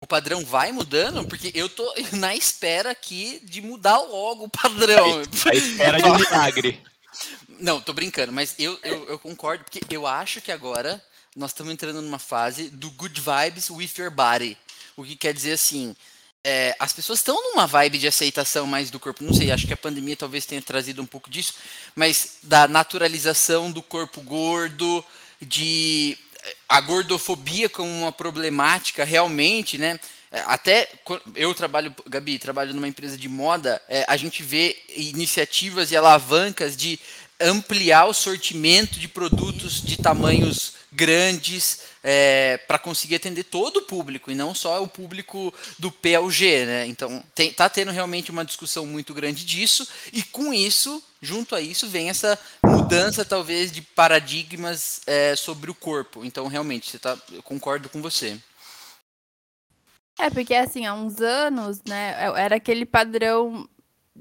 O 0.00 0.06
padrão 0.06 0.44
vai 0.44 0.70
mudando? 0.70 1.26
Porque 1.26 1.50
eu 1.56 1.68
tô 1.68 1.92
na 2.20 2.36
espera 2.36 2.92
aqui 2.92 3.44
de 3.44 3.60
mudar 3.60 3.98
logo 3.98 4.44
o 4.44 4.48
padrão. 4.48 5.22
A 5.50 5.54
espera 5.56 6.00
de 6.00 6.08
um 6.08 6.14
milagre. 6.14 6.80
Não, 7.62 7.80
tô 7.80 7.92
brincando, 7.92 8.32
mas 8.32 8.56
eu, 8.58 8.76
eu, 8.82 9.08
eu 9.10 9.18
concordo, 9.20 9.62
porque 9.62 9.80
eu 9.88 10.04
acho 10.04 10.40
que 10.40 10.50
agora 10.50 11.00
nós 11.36 11.52
estamos 11.52 11.72
entrando 11.72 12.02
numa 12.02 12.18
fase 12.18 12.68
do 12.68 12.90
good 12.90 13.20
vibes 13.20 13.70
with 13.70 13.92
your 13.98 14.10
body. 14.10 14.58
O 14.96 15.04
que 15.04 15.14
quer 15.14 15.32
dizer 15.32 15.52
assim, 15.52 15.94
é, 16.42 16.74
as 16.76 16.92
pessoas 16.92 17.20
estão 17.20 17.40
numa 17.40 17.64
vibe 17.64 17.98
de 17.98 18.08
aceitação 18.08 18.66
mais 18.66 18.90
do 18.90 18.98
corpo. 18.98 19.22
Não 19.22 19.32
sei, 19.32 19.52
acho 19.52 19.68
que 19.68 19.72
a 19.72 19.76
pandemia 19.76 20.16
talvez 20.16 20.44
tenha 20.44 20.60
trazido 20.60 21.00
um 21.00 21.06
pouco 21.06 21.30
disso, 21.30 21.54
mas 21.94 22.38
da 22.42 22.66
naturalização 22.66 23.70
do 23.70 23.80
corpo 23.80 24.20
gordo, 24.22 25.04
de 25.40 26.18
a 26.68 26.80
gordofobia 26.80 27.68
como 27.68 27.88
uma 27.88 28.10
problemática 28.10 29.04
realmente, 29.04 29.78
né? 29.78 30.00
Até 30.46 30.88
eu 31.36 31.54
trabalho, 31.54 31.94
Gabi, 32.08 32.38
trabalho 32.38 32.72
numa 32.72 32.88
empresa 32.88 33.18
de 33.18 33.28
moda, 33.28 33.80
é, 33.86 34.04
a 34.08 34.16
gente 34.16 34.42
vê 34.42 34.82
iniciativas 34.96 35.90
e 35.90 35.96
alavancas 35.96 36.74
de 36.74 36.98
ampliar 37.42 38.06
o 38.06 38.14
sortimento 38.14 38.98
de 38.98 39.08
produtos 39.08 39.82
de 39.82 39.96
tamanhos 39.96 40.74
grandes 40.92 41.80
para 42.66 42.78
conseguir 42.78 43.14
atender 43.14 43.44
todo 43.44 43.78
o 43.78 43.82
público 43.82 44.30
e 44.30 44.34
não 44.34 44.54
só 44.54 44.82
o 44.82 44.88
público 44.88 45.54
do 45.78 45.90
P 45.90 46.16
ao 46.16 46.30
G, 46.30 46.66
né? 46.66 46.86
Então 46.86 47.22
tem, 47.34 47.52
tá 47.52 47.68
tendo 47.68 47.92
realmente 47.92 48.30
uma 48.30 48.44
discussão 48.44 48.84
muito 48.84 49.14
grande 49.14 49.44
disso 49.44 49.86
e 50.12 50.22
com 50.22 50.52
isso, 50.52 51.02
junto 51.20 51.54
a 51.54 51.60
isso, 51.60 51.88
vem 51.88 52.10
essa 52.10 52.38
mudança 52.64 53.24
talvez 53.24 53.70
de 53.70 53.80
paradigmas 53.80 55.00
é, 55.06 55.36
sobre 55.36 55.70
o 55.70 55.74
corpo. 55.74 56.24
Então 56.24 56.46
realmente, 56.48 56.90
você 56.90 56.98
tá, 56.98 57.16
eu 57.30 57.42
concordo 57.42 57.88
com 57.88 58.02
você. 58.02 58.38
É, 60.18 60.28
porque 60.28 60.54
assim, 60.54 60.84
há 60.84 60.94
uns 60.94 61.20
anos, 61.20 61.80
né, 61.86 62.16
era 62.36 62.56
aquele 62.56 62.84
padrão 62.84 63.66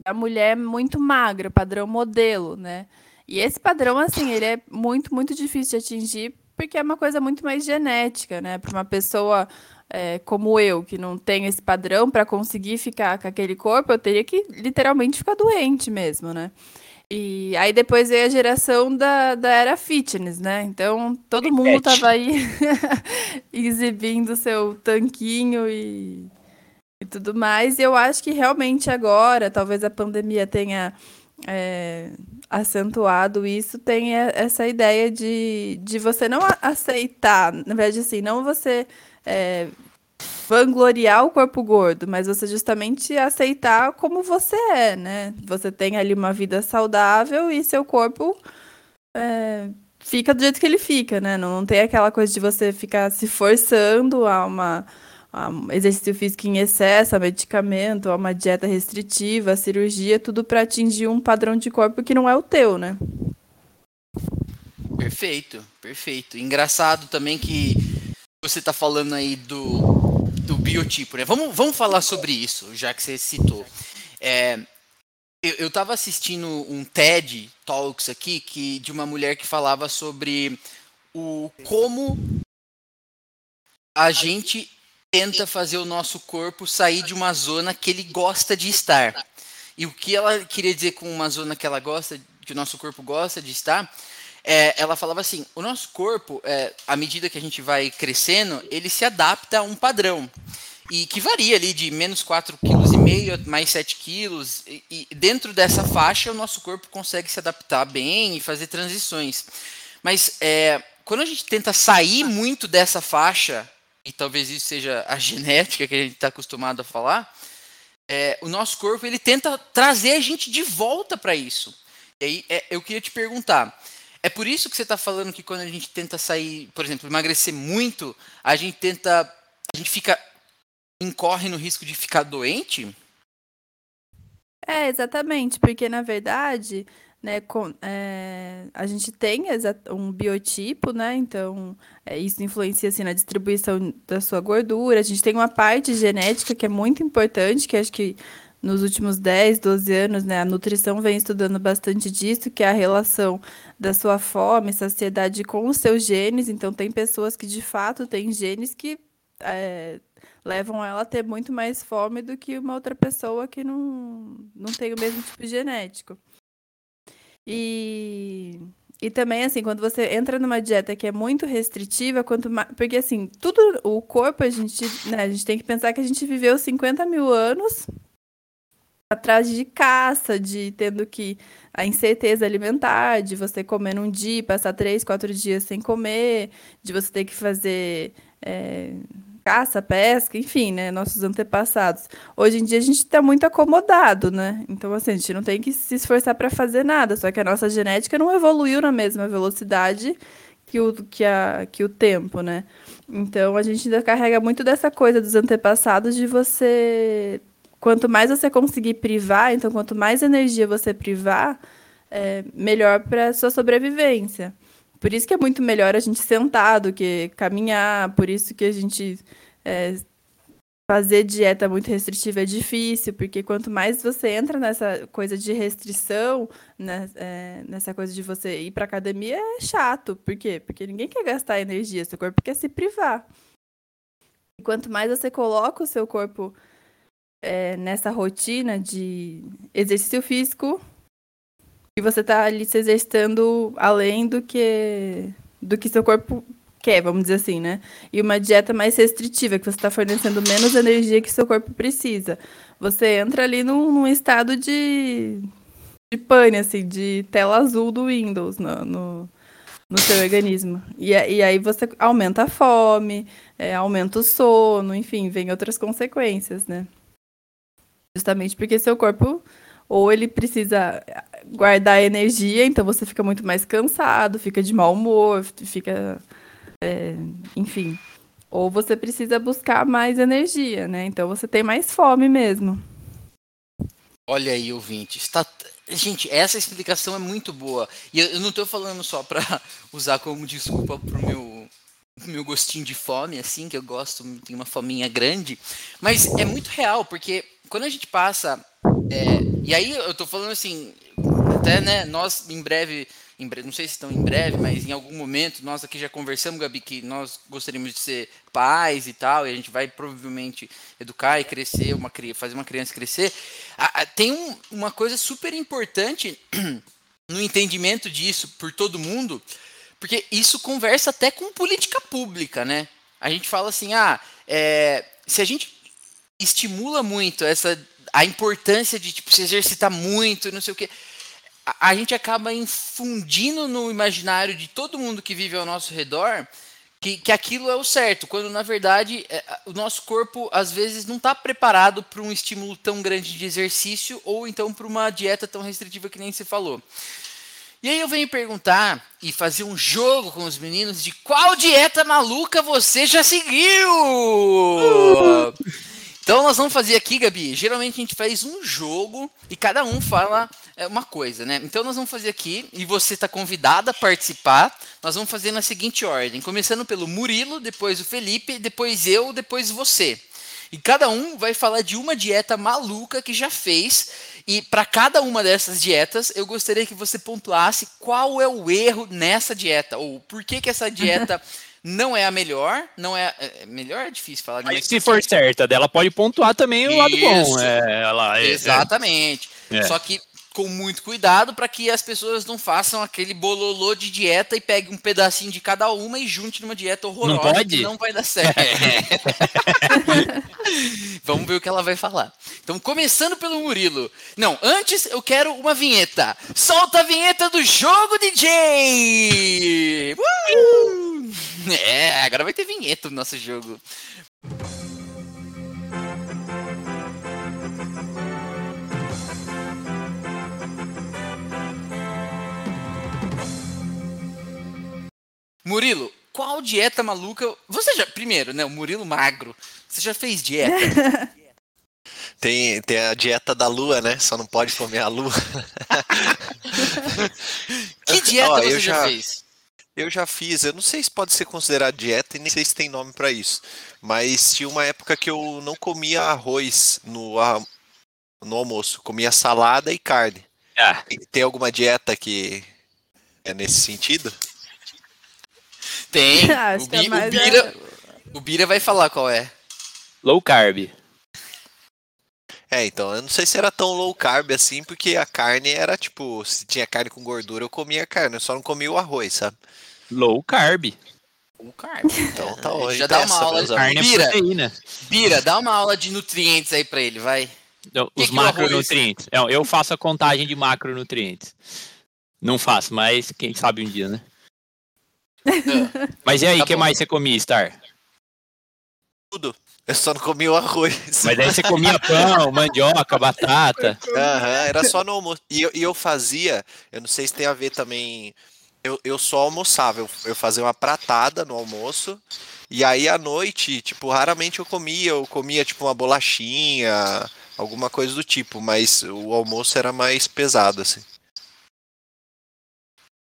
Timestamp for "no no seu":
258.84-260.24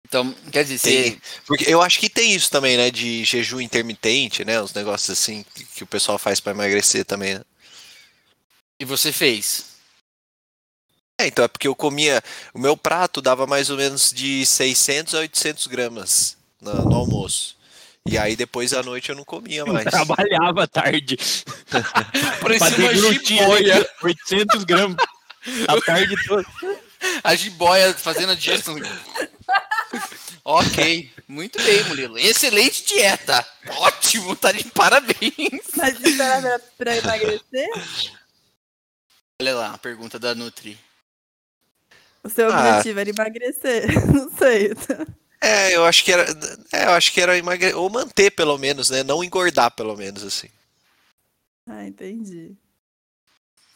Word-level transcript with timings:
Então, 0.08 0.34
quer 0.50 0.64
dizer, 0.64 0.78
Tem- 0.80 1.10
você, 1.12 1.20
Porque 1.46 1.64
eu 1.68 1.82
acho 1.82 1.98
que 2.00 2.08
tem 2.08 2.32
isso 2.34 2.50
também, 2.50 2.76
né? 2.78 2.90
De 2.90 3.24
jejum 3.24 3.60
intermitente, 3.60 4.42
né? 4.44 4.60
Os 4.60 4.72
negócios 4.72 5.10
assim 5.10 5.44
que, 5.54 5.64
que 5.64 5.82
o 5.84 5.86
pessoal 5.86 6.18
faz 6.18 6.40
pra 6.40 6.52
emagrecer 6.52 7.04
também, 7.04 7.34
né? 7.34 7.42
e 8.80 8.84
você 8.84 9.10
fez. 9.12 9.66
É, 11.20 11.26
então 11.26 11.44
é 11.44 11.48
porque 11.48 11.66
eu 11.66 11.74
comia. 11.74 12.22
O 12.54 12.58
meu 12.60 12.76
prato 12.76 13.20
dava 13.20 13.44
mais 13.46 13.70
ou 13.70 13.76
menos 13.76 14.12
de 14.12 14.46
600 14.46 15.14
a 15.16 15.18
800 15.18 15.66
gramas 15.66 16.36
no, 16.60 16.72
no 16.84 16.94
almoço. 16.94 17.56
E 18.08 18.16
aí 18.16 18.36
depois 18.36 18.72
à 18.72 18.82
noite 18.82 19.10
eu 19.10 19.16
não 19.16 19.24
comia 19.24 19.60
Eu 19.62 19.66
mais. 19.66 19.84
trabalhava 19.84 20.62
à 20.62 20.66
tarde. 20.68 21.18
Parecia 22.40 22.78
uma 22.78 23.12
jiboia. 23.24 23.76
ali, 23.76 23.86
800 24.02 24.64
gramas. 24.64 24.96
A 25.66 25.80
tarde 25.82 26.14
toda. 26.26 26.46
A 27.24 27.34
jiboia 27.34 27.92
fazendo 27.94 28.30
a 28.30 28.34
digestão. 28.36 28.76
ok, 30.44 31.10
muito 31.26 31.62
bem, 31.62 31.84
Murilo. 31.84 32.18
Excelente 32.18 32.84
dieta. 32.84 33.46
Ótimo, 33.68 34.34
tá 34.36 34.52
de 34.52 34.64
parabéns. 34.70 35.62
Mas 35.76 36.00
isso 36.00 36.22
era 36.22 36.58
pra, 36.76 36.96
emagrecer? 36.96 37.68
Olha 39.40 39.54
lá, 39.54 39.74
a 39.74 39.78
pergunta 39.78 40.18
da 40.18 40.34
Nutri. 40.34 40.78
O 42.22 42.28
seu 42.28 42.52
Ah. 42.52 42.68
objetivo 42.70 43.00
era 43.00 43.10
emagrecer? 43.10 43.86
Não 44.12 44.30
sei. 44.36 44.72
É, 45.40 45.74
eu 45.76 45.84
acho 45.84 46.04
que 46.04 46.12
era. 46.12 46.26
É, 46.72 46.84
eu 46.86 46.90
acho 46.90 47.12
que 47.12 47.20
era 47.20 47.38
emagre... 47.38 47.72
ou 47.74 47.88
manter 47.88 48.30
pelo 48.32 48.58
menos, 48.58 48.90
né? 48.90 49.02
Não 49.04 49.22
engordar 49.22 49.70
pelo 49.70 49.96
menos 49.96 50.24
assim. 50.24 50.48
Ah, 51.66 51.84
entendi. 51.86 52.56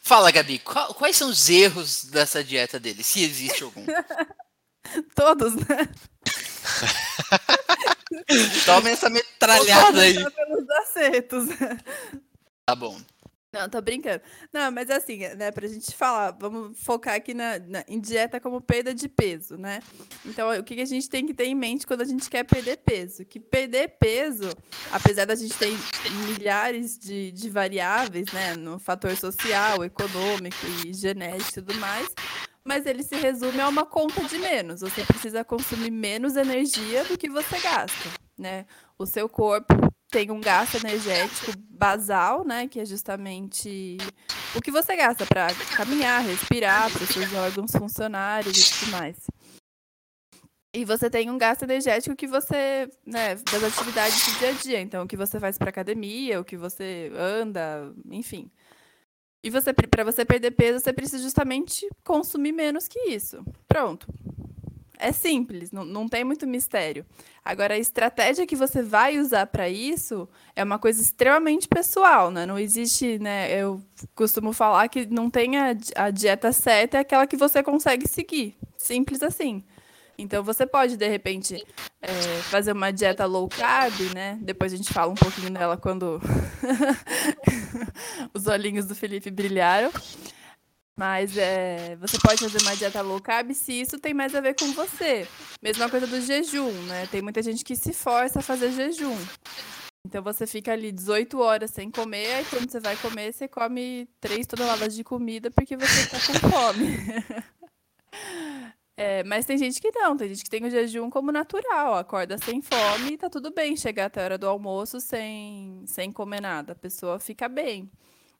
Fala, 0.01 0.29
Gabi, 0.31 0.59
qual- 0.59 0.93
quais 0.95 1.15
são 1.15 1.29
os 1.29 1.49
erros 1.49 2.03
dessa 2.05 2.43
dieta 2.43 2.77
dele, 2.77 3.01
se 3.03 3.23
existe 3.23 3.63
algum? 3.63 3.85
Todos, 5.15 5.55
né? 5.55 5.89
Toma 8.65 8.89
essa 8.89 9.09
metralhada 9.09 10.01
aí. 10.01 10.13
Pelos 10.13 10.69
acertos. 10.69 11.45
Tá 12.65 12.75
bom. 12.75 12.99
Não, 13.51 13.69
tô 13.69 13.79
brincando. 13.81 14.23
Não, 14.51 14.71
mas 14.71 14.89
assim, 14.89 15.19
né, 15.35 15.51
pra 15.51 15.67
gente 15.67 15.95
falar, 15.95 16.31
vamos 16.39 16.75
focar 16.79 17.13
aqui 17.13 17.35
na, 17.35 17.59
na- 17.59 17.83
em 17.87 17.99
dieta 17.99 18.39
como 18.39 18.59
perda 18.59 18.95
de 18.95 19.07
peso, 19.07 19.57
né? 19.57 19.79
Então, 20.25 20.49
o 20.57 20.63
que, 20.63 20.73
que 20.73 20.81
a 20.81 20.85
gente 20.85 21.07
tem 21.07 21.23
que 21.23 21.35
ter 21.35 21.45
em 21.45 21.53
mente 21.53 21.85
quando 21.85 22.01
a 22.01 22.05
gente 22.05 22.27
quer 22.31 22.43
perder 22.45 22.77
peso? 22.77 23.23
Que 23.23 23.39
perder 23.39 23.89
peso, 23.99 24.49
apesar 24.91 25.25
da 25.25 25.35
gente 25.35 25.55
ter 25.55 25.71
milhares 26.25 26.97
de, 26.97 27.31
de 27.31 27.47
variáveis, 27.47 28.31
né, 28.31 28.55
no 28.55 28.79
fator 28.79 29.15
social, 29.15 29.83
econômico 29.83 30.57
e 30.83 30.91
genético 30.91 31.59
e 31.59 31.61
tudo 31.61 31.75
mais, 31.75 32.07
mas 32.63 32.85
ele 32.85 33.03
se 33.03 33.15
resume 33.15 33.59
a 33.59 33.67
uma 33.67 33.85
conta 33.85 34.23
de 34.23 34.37
menos. 34.37 34.81
Você 34.81 35.03
precisa 35.05 35.43
consumir 35.43 35.91
menos 35.91 36.35
energia 36.35 37.03
do 37.05 37.17
que 37.17 37.29
você 37.29 37.59
gasta, 37.59 38.09
né? 38.37 38.65
O 38.97 39.05
seu 39.05 39.27
corpo 39.27 39.73
tem 40.09 40.29
um 40.29 40.39
gasto 40.39 40.75
energético 40.77 41.51
basal, 41.69 42.45
né, 42.45 42.67
que 42.67 42.79
é 42.79 42.85
justamente 42.85 43.97
o 44.55 44.61
que 44.61 44.69
você 44.69 44.95
gasta 44.95 45.25
para 45.25 45.47
caminhar, 45.75 46.23
respirar, 46.23 46.91
para 46.91 47.03
os 47.03 47.09
seus 47.09 47.33
órgãos 47.33 47.71
funcionarem 47.71 48.51
e 48.51 48.79
tudo 48.79 48.91
mais. 48.91 49.17
E 50.71 50.85
você 50.85 51.09
tem 51.09 51.29
um 51.31 51.37
gasto 51.37 51.63
energético 51.63 52.15
que 52.15 52.27
você, 52.27 52.89
né, 53.05 53.35
das 53.35 53.63
atividades 53.63 54.25
do 54.25 54.39
dia 54.39 54.49
a 54.49 54.51
dia, 54.53 54.81
então 54.81 55.03
o 55.03 55.07
que 55.07 55.17
você 55.17 55.39
faz 55.39 55.57
para 55.57 55.69
academia, 55.69 56.39
o 56.39 56.45
que 56.45 56.57
você 56.57 57.11
anda, 57.15 57.91
enfim. 58.11 58.51
E 59.43 59.49
você 59.49 59.73
para 59.73 60.03
você 60.05 60.23
perder 60.23 60.51
peso, 60.51 60.79
você 60.79 60.93
precisa 60.93 61.21
justamente 61.21 61.87
consumir 62.03 62.53
menos 62.53 62.87
que 62.87 62.99
isso. 63.09 63.43
Pronto. 63.67 64.07
É 64.97 65.11
simples, 65.11 65.69
não, 65.69 65.83
não 65.83 66.07
tem 66.07 66.23
muito 66.23 66.47
mistério. 66.47 67.05
Agora, 67.43 67.73
a 67.73 67.77
estratégia 67.77 68.47
que 68.47 68.55
você 68.55 68.81
vai 68.81 69.19
usar 69.19 69.47
para 69.47 69.67
isso 69.67 70.29
é 70.55 70.63
uma 70.63 70.79
coisa 70.79 71.01
extremamente 71.01 71.67
pessoal, 71.67 72.31
né? 72.31 72.45
Não 72.45 72.57
existe, 72.57 73.19
né? 73.19 73.51
Eu 73.51 73.83
costumo 74.15 74.53
falar 74.53 74.87
que 74.87 75.05
não 75.05 75.29
tem 75.29 75.57
a, 75.57 75.75
a 75.97 76.09
dieta 76.09 76.53
certa, 76.53 76.97
é 76.97 77.01
aquela 77.01 77.27
que 77.27 77.35
você 77.35 77.61
consegue 77.61 78.07
seguir. 78.07 78.55
Simples 78.77 79.21
assim. 79.21 79.61
Então, 80.17 80.43
você 80.43 80.65
pode, 80.65 80.95
de 80.95 81.07
repente, 81.07 81.65
é, 82.01 82.11
fazer 82.43 82.71
uma 82.71 82.91
dieta 82.91 83.25
low 83.25 83.47
carb, 83.47 83.93
né? 84.13 84.37
Depois 84.41 84.73
a 84.73 84.75
gente 84.75 84.93
fala 84.93 85.11
um 85.11 85.15
pouquinho 85.15 85.49
dela 85.49 85.77
quando 85.77 86.21
os 88.33 88.47
olhinhos 88.47 88.85
do 88.85 88.95
Felipe 88.95 89.31
brilharam. 89.31 89.91
Mas 90.95 91.35
é, 91.37 91.95
você 91.95 92.19
pode 92.19 92.39
fazer 92.39 92.61
uma 92.61 92.75
dieta 92.75 93.01
low 93.01 93.19
carb 93.19 93.51
se 93.53 93.73
isso 93.73 93.97
tem 93.97 94.13
mais 94.13 94.35
a 94.35 94.41
ver 94.41 94.55
com 94.55 94.71
você. 94.73 95.27
Mesma 95.61 95.89
coisa 95.89 96.05
do 96.05 96.21
jejum, 96.21 96.71
né? 96.83 97.07
Tem 97.07 97.21
muita 97.21 97.41
gente 97.41 97.63
que 97.63 97.75
se 97.75 97.91
força 97.93 98.39
a 98.39 98.43
fazer 98.43 98.71
jejum. 98.71 99.17
Então 100.05 100.21
você 100.21 100.45
fica 100.45 100.71
ali 100.73 100.91
18 100.91 101.39
horas 101.39 101.71
sem 101.71 101.89
comer, 101.89 102.33
aí 102.33 102.45
quando 102.45 102.69
você 102.69 102.79
vai 102.79 102.95
comer, 102.97 103.33
você 103.33 103.47
come 103.47 104.07
3 104.19 104.45
toneladas 104.45 104.93
de 104.93 105.03
comida 105.03 105.49
porque 105.49 105.77
você 105.77 106.07
tá 106.09 106.17
com 106.19 106.49
fome. 106.49 106.97
É, 108.95 109.23
mas 109.23 109.45
tem 109.45 109.57
gente 109.57 109.81
que 109.81 109.91
não, 109.91 110.15
tem 110.15 110.29
gente 110.29 110.43
que 110.43 110.49
tem 110.49 110.63
o 110.63 110.69
jejum 110.69 111.09
como 111.09 111.31
natural, 111.31 111.95
acorda 111.95 112.37
sem 112.37 112.61
fome 112.61 113.13
e 113.13 113.17
tá 113.17 113.27
tudo 113.27 113.51
bem 113.51 113.75
chegar 113.75 114.05
até 114.05 114.21
a 114.21 114.23
hora 114.25 114.37
do 114.37 114.47
almoço 114.47 114.99
sem, 115.01 115.83
sem 115.87 116.11
comer 116.11 116.41
nada. 116.41 116.73
A 116.73 116.75
pessoa 116.75 117.19
fica 117.19 117.49
bem. 117.49 117.89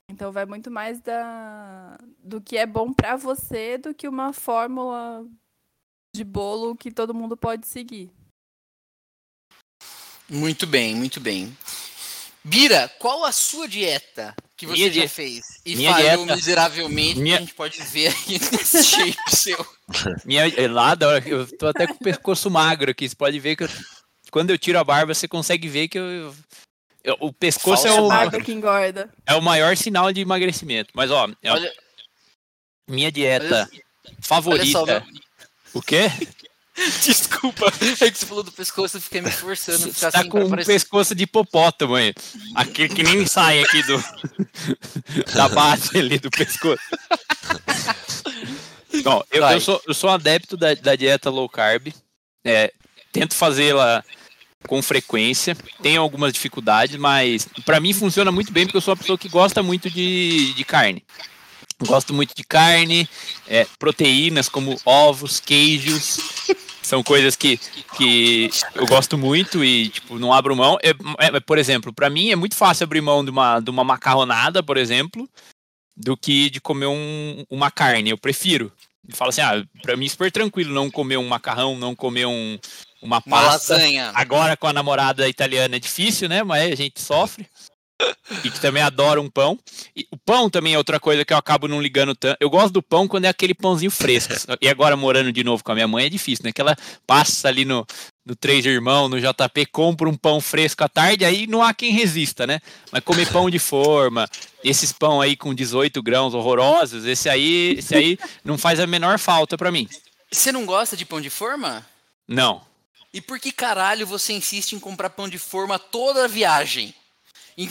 Então 0.09 0.31
vai 0.31 0.45
muito 0.45 0.69
mais 0.69 1.01
da, 1.01 1.97
do 2.19 2.39
que 2.39 2.57
é 2.57 2.67
bom 2.67 2.93
pra 2.93 3.15
você 3.15 3.77
do 3.77 3.93
que 3.95 4.07
uma 4.07 4.31
fórmula 4.31 5.25
de 6.15 6.23
bolo 6.23 6.75
que 6.75 6.91
todo 6.91 7.15
mundo 7.15 7.35
pode 7.35 7.65
seguir. 7.65 8.11
Muito 10.29 10.67
bem, 10.67 10.95
muito 10.95 11.19
bem. 11.19 11.57
Bira, 12.43 12.87
qual 12.99 13.25
a 13.25 13.31
sua 13.31 13.67
dieta 13.67 14.35
que 14.55 14.65
você 14.65 14.73
Minha 14.89 14.93
já 14.93 15.07
fez? 15.09 15.41
E 15.65 15.75
minha 15.75 15.91
falhou 15.93 16.17
dieta- 16.17 16.35
miseravelmente, 16.35 17.19
Minha- 17.19 17.37
que 17.37 17.43
a 17.43 17.45
gente 17.45 17.55
pode 17.55 17.81
ver 17.83 18.07
aí 18.07 18.39
nesse 18.51 18.83
shape 18.83 19.17
seu. 19.35 19.65
Minha, 20.25 20.47
é 20.47 20.67
lá, 20.67 20.95
da 20.95 21.07
hora 21.07 21.27
eu 21.27 21.45
tô 21.57 21.67
até 21.67 21.87
com 21.87 21.93
o 21.95 21.99
pescoço 21.99 22.49
magro 22.49 22.91
aqui. 22.91 23.07
Você 23.09 23.15
pode 23.15 23.39
ver 23.39 23.55
que 23.55 23.63
eu- 23.63 23.69
quando 24.31 24.49
eu 24.51 24.57
tiro 24.57 24.79
a 24.79 24.83
barba, 24.83 25.13
você 25.13 25.27
consegue 25.27 25.67
ver 25.67 25.87
que 25.87 25.97
eu. 25.99 26.33
eu- 27.03 27.17
o 27.19 27.33
pescoço 27.33 27.87
é 27.87 27.91
o, 27.91 28.07
Barba 28.07 28.39
que 28.41 28.51
engorda. 28.53 29.11
é 29.25 29.35
o 29.35 29.41
maior 29.41 29.75
sinal 29.75 30.11
de 30.13 30.21
emagrecimento. 30.21 30.91
Mas, 30.95 31.11
ó, 31.11 31.27
é 31.41 31.51
Olha, 31.51 31.73
minha 32.87 33.11
dieta 33.11 33.67
olha 33.69 34.15
favorita. 34.21 34.65
só, 34.71 34.85
meu- 34.85 35.03
O 35.73 35.81
quê? 35.81 36.03
desculpa, 37.05 37.71
é 38.01 38.09
que 38.09 38.17
você 38.17 38.25
falou 38.25 38.43
do 38.43 38.51
pescoço, 38.51 38.97
eu 38.97 39.01
fiquei 39.01 39.21
me 39.21 39.29
forçando 39.29 39.77
Você 39.77 40.09
tá 40.09 40.19
assim 40.19 40.29
com 40.29 40.43
um 40.43 40.49
parecer. 40.49 40.73
pescoço 40.73 41.13
de 41.13 41.23
hipopótamo 41.23 41.95
aí. 41.95 42.13
Aqui 42.55 42.89
que 42.89 43.03
nem 43.03 43.25
sai 43.27 43.61
aqui 43.61 43.83
do. 43.83 44.03
da 45.35 45.47
base 45.49 45.97
ali 45.97 46.17
do 46.17 46.31
pescoço. 46.31 46.81
Bom, 49.03 49.23
eu, 49.31 49.43
eu 49.43 49.61
sou, 49.61 49.81
eu 49.87 49.93
sou 49.93 50.09
adepto 50.09 50.57
da, 50.57 50.73
da 50.73 50.95
dieta 50.95 51.29
low 51.29 51.47
carb. 51.47 51.93
É, 52.43 52.71
tento 53.11 53.35
fazê-la 53.35 54.03
com 54.67 54.81
frequência. 54.81 55.55
Tenho 55.81 56.01
algumas 56.01 56.33
dificuldades, 56.33 56.95
mas 56.95 57.47
pra 57.65 57.79
mim 57.79 57.93
funciona 57.93 58.31
muito 58.31 58.51
bem 58.51 58.65
porque 58.65 58.77
eu 58.77 58.81
sou 58.81 58.93
uma 58.93 58.99
pessoa 58.99 59.17
que 59.17 59.29
gosta 59.29 59.61
muito 59.61 59.89
de, 59.89 60.53
de 60.53 60.63
carne. 60.63 61.03
Gosto 61.85 62.13
muito 62.13 62.35
de 62.35 62.43
carne, 62.43 63.07
é, 63.47 63.65
proteínas 63.77 64.49
como 64.49 64.79
ovos, 64.85 65.39
queijos. 65.39 66.19
São 66.81 67.01
coisas 67.01 67.35
que, 67.35 67.57
que 67.95 68.49
eu 68.75 68.85
gosto 68.85 69.17
muito 69.17 69.63
e, 69.63 69.87
tipo, 69.89 70.19
não 70.19 70.33
abro 70.33 70.55
mão. 70.55 70.77
É, 70.83 70.89
é, 71.25 71.39
por 71.39 71.57
exemplo, 71.57 71.93
para 71.93 72.09
mim 72.09 72.31
é 72.31 72.35
muito 72.35 72.55
fácil 72.55 72.83
abrir 72.83 73.01
mão 73.01 73.23
de 73.23 73.31
uma, 73.31 73.59
de 73.61 73.69
uma 73.69 73.85
macarronada, 73.85 74.61
por 74.61 74.75
exemplo, 74.75 75.27
do 75.95 76.17
que 76.17 76.49
de 76.49 76.59
comer 76.59 76.87
um, 76.87 77.45
uma 77.49 77.71
carne. 77.71 78.09
Eu 78.09 78.17
prefiro. 78.17 78.71
E 79.07 79.15
falo 79.15 79.29
assim, 79.29 79.41
ah, 79.41 79.63
pra 79.81 79.95
mim 79.95 80.05
é 80.05 80.09
super 80.09 80.31
tranquilo 80.31 80.73
não 80.73 80.91
comer 80.91 81.17
um 81.17 81.27
macarrão, 81.27 81.77
não 81.77 81.95
comer 81.95 82.25
um, 82.25 82.59
uma 83.01 83.21
pasta. 83.21 83.73
Uma 83.73 83.81
lasanha. 83.81 84.11
Agora 84.13 84.55
com 84.57 84.67
a 84.67 84.73
namorada 84.73 85.27
italiana 85.27 85.75
é 85.75 85.79
difícil, 85.79 86.29
né? 86.29 86.43
Mas 86.43 86.71
a 86.71 86.75
gente 86.75 87.01
sofre. 87.01 87.47
E 88.43 88.49
que 88.49 88.59
também 88.59 88.81
adora 88.81 89.21
um 89.21 89.29
pão. 89.29 89.57
E 89.95 90.07
o 90.11 90.17
pão 90.17 90.49
também 90.49 90.73
é 90.73 90.77
outra 90.77 90.99
coisa 90.99 91.23
que 91.23 91.33
eu 91.33 91.37
acabo 91.37 91.67
não 91.67 91.81
ligando 91.81 92.15
tanto. 92.15 92.37
Eu 92.39 92.49
gosto 92.49 92.73
do 92.73 92.81
pão 92.81 93.07
quando 93.07 93.25
é 93.25 93.27
aquele 93.27 93.53
pãozinho 93.53 93.91
fresco. 93.91 94.33
E 94.61 94.67
agora 94.67 94.95
morando 94.95 95.31
de 95.31 95.43
novo 95.43 95.63
com 95.63 95.71
a 95.71 95.75
minha 95.75 95.87
mãe 95.87 96.05
é 96.05 96.09
difícil, 96.09 96.45
né? 96.45 96.51
Que 96.51 96.61
ela 96.61 96.75
passa 97.05 97.47
ali 97.47 97.65
no, 97.65 97.85
no 98.25 98.35
Três 98.35 98.65
Irmãos, 98.65 99.09
no 99.09 99.19
JP, 99.19 99.65
compra 99.71 100.07
um 100.07 100.15
pão 100.15 100.39
fresco 100.39 100.83
à 100.83 100.89
tarde, 100.89 101.25
aí 101.25 101.47
não 101.47 101.61
há 101.61 101.73
quem 101.73 101.91
resista, 101.91 102.47
né? 102.47 102.59
Mas 102.91 103.03
comer 103.03 103.29
pão 103.29 103.49
de 103.49 103.59
forma, 103.59 104.27
esses 104.63 104.91
pão 104.93 105.19
aí 105.19 105.35
com 105.35 105.53
18 105.53 106.01
grãos 106.01 106.33
horrorosos, 106.33 107.05
esse 107.05 107.29
aí, 107.29 107.75
esse 107.77 107.95
aí 107.95 108.17
não 108.43 108.57
faz 108.57 108.79
a 108.79 108.87
menor 108.87 109.19
falta 109.19 109.57
para 109.57 109.71
mim. 109.71 109.87
Você 110.31 110.51
não 110.51 110.65
gosta 110.65 110.95
de 110.95 111.05
pão 111.05 111.19
de 111.19 111.29
forma? 111.29 111.85
Não. 112.27 112.61
E 113.13 113.21
por 113.21 113.39
que 113.39 113.51
caralho 113.51 114.07
você 114.07 114.33
insiste 114.33 114.73
em 114.73 114.79
comprar 114.79 115.09
pão 115.09 115.27
de 115.27 115.37
forma 115.37 115.77
toda 115.77 116.25
a 116.25 116.27
viagem? 116.27 116.95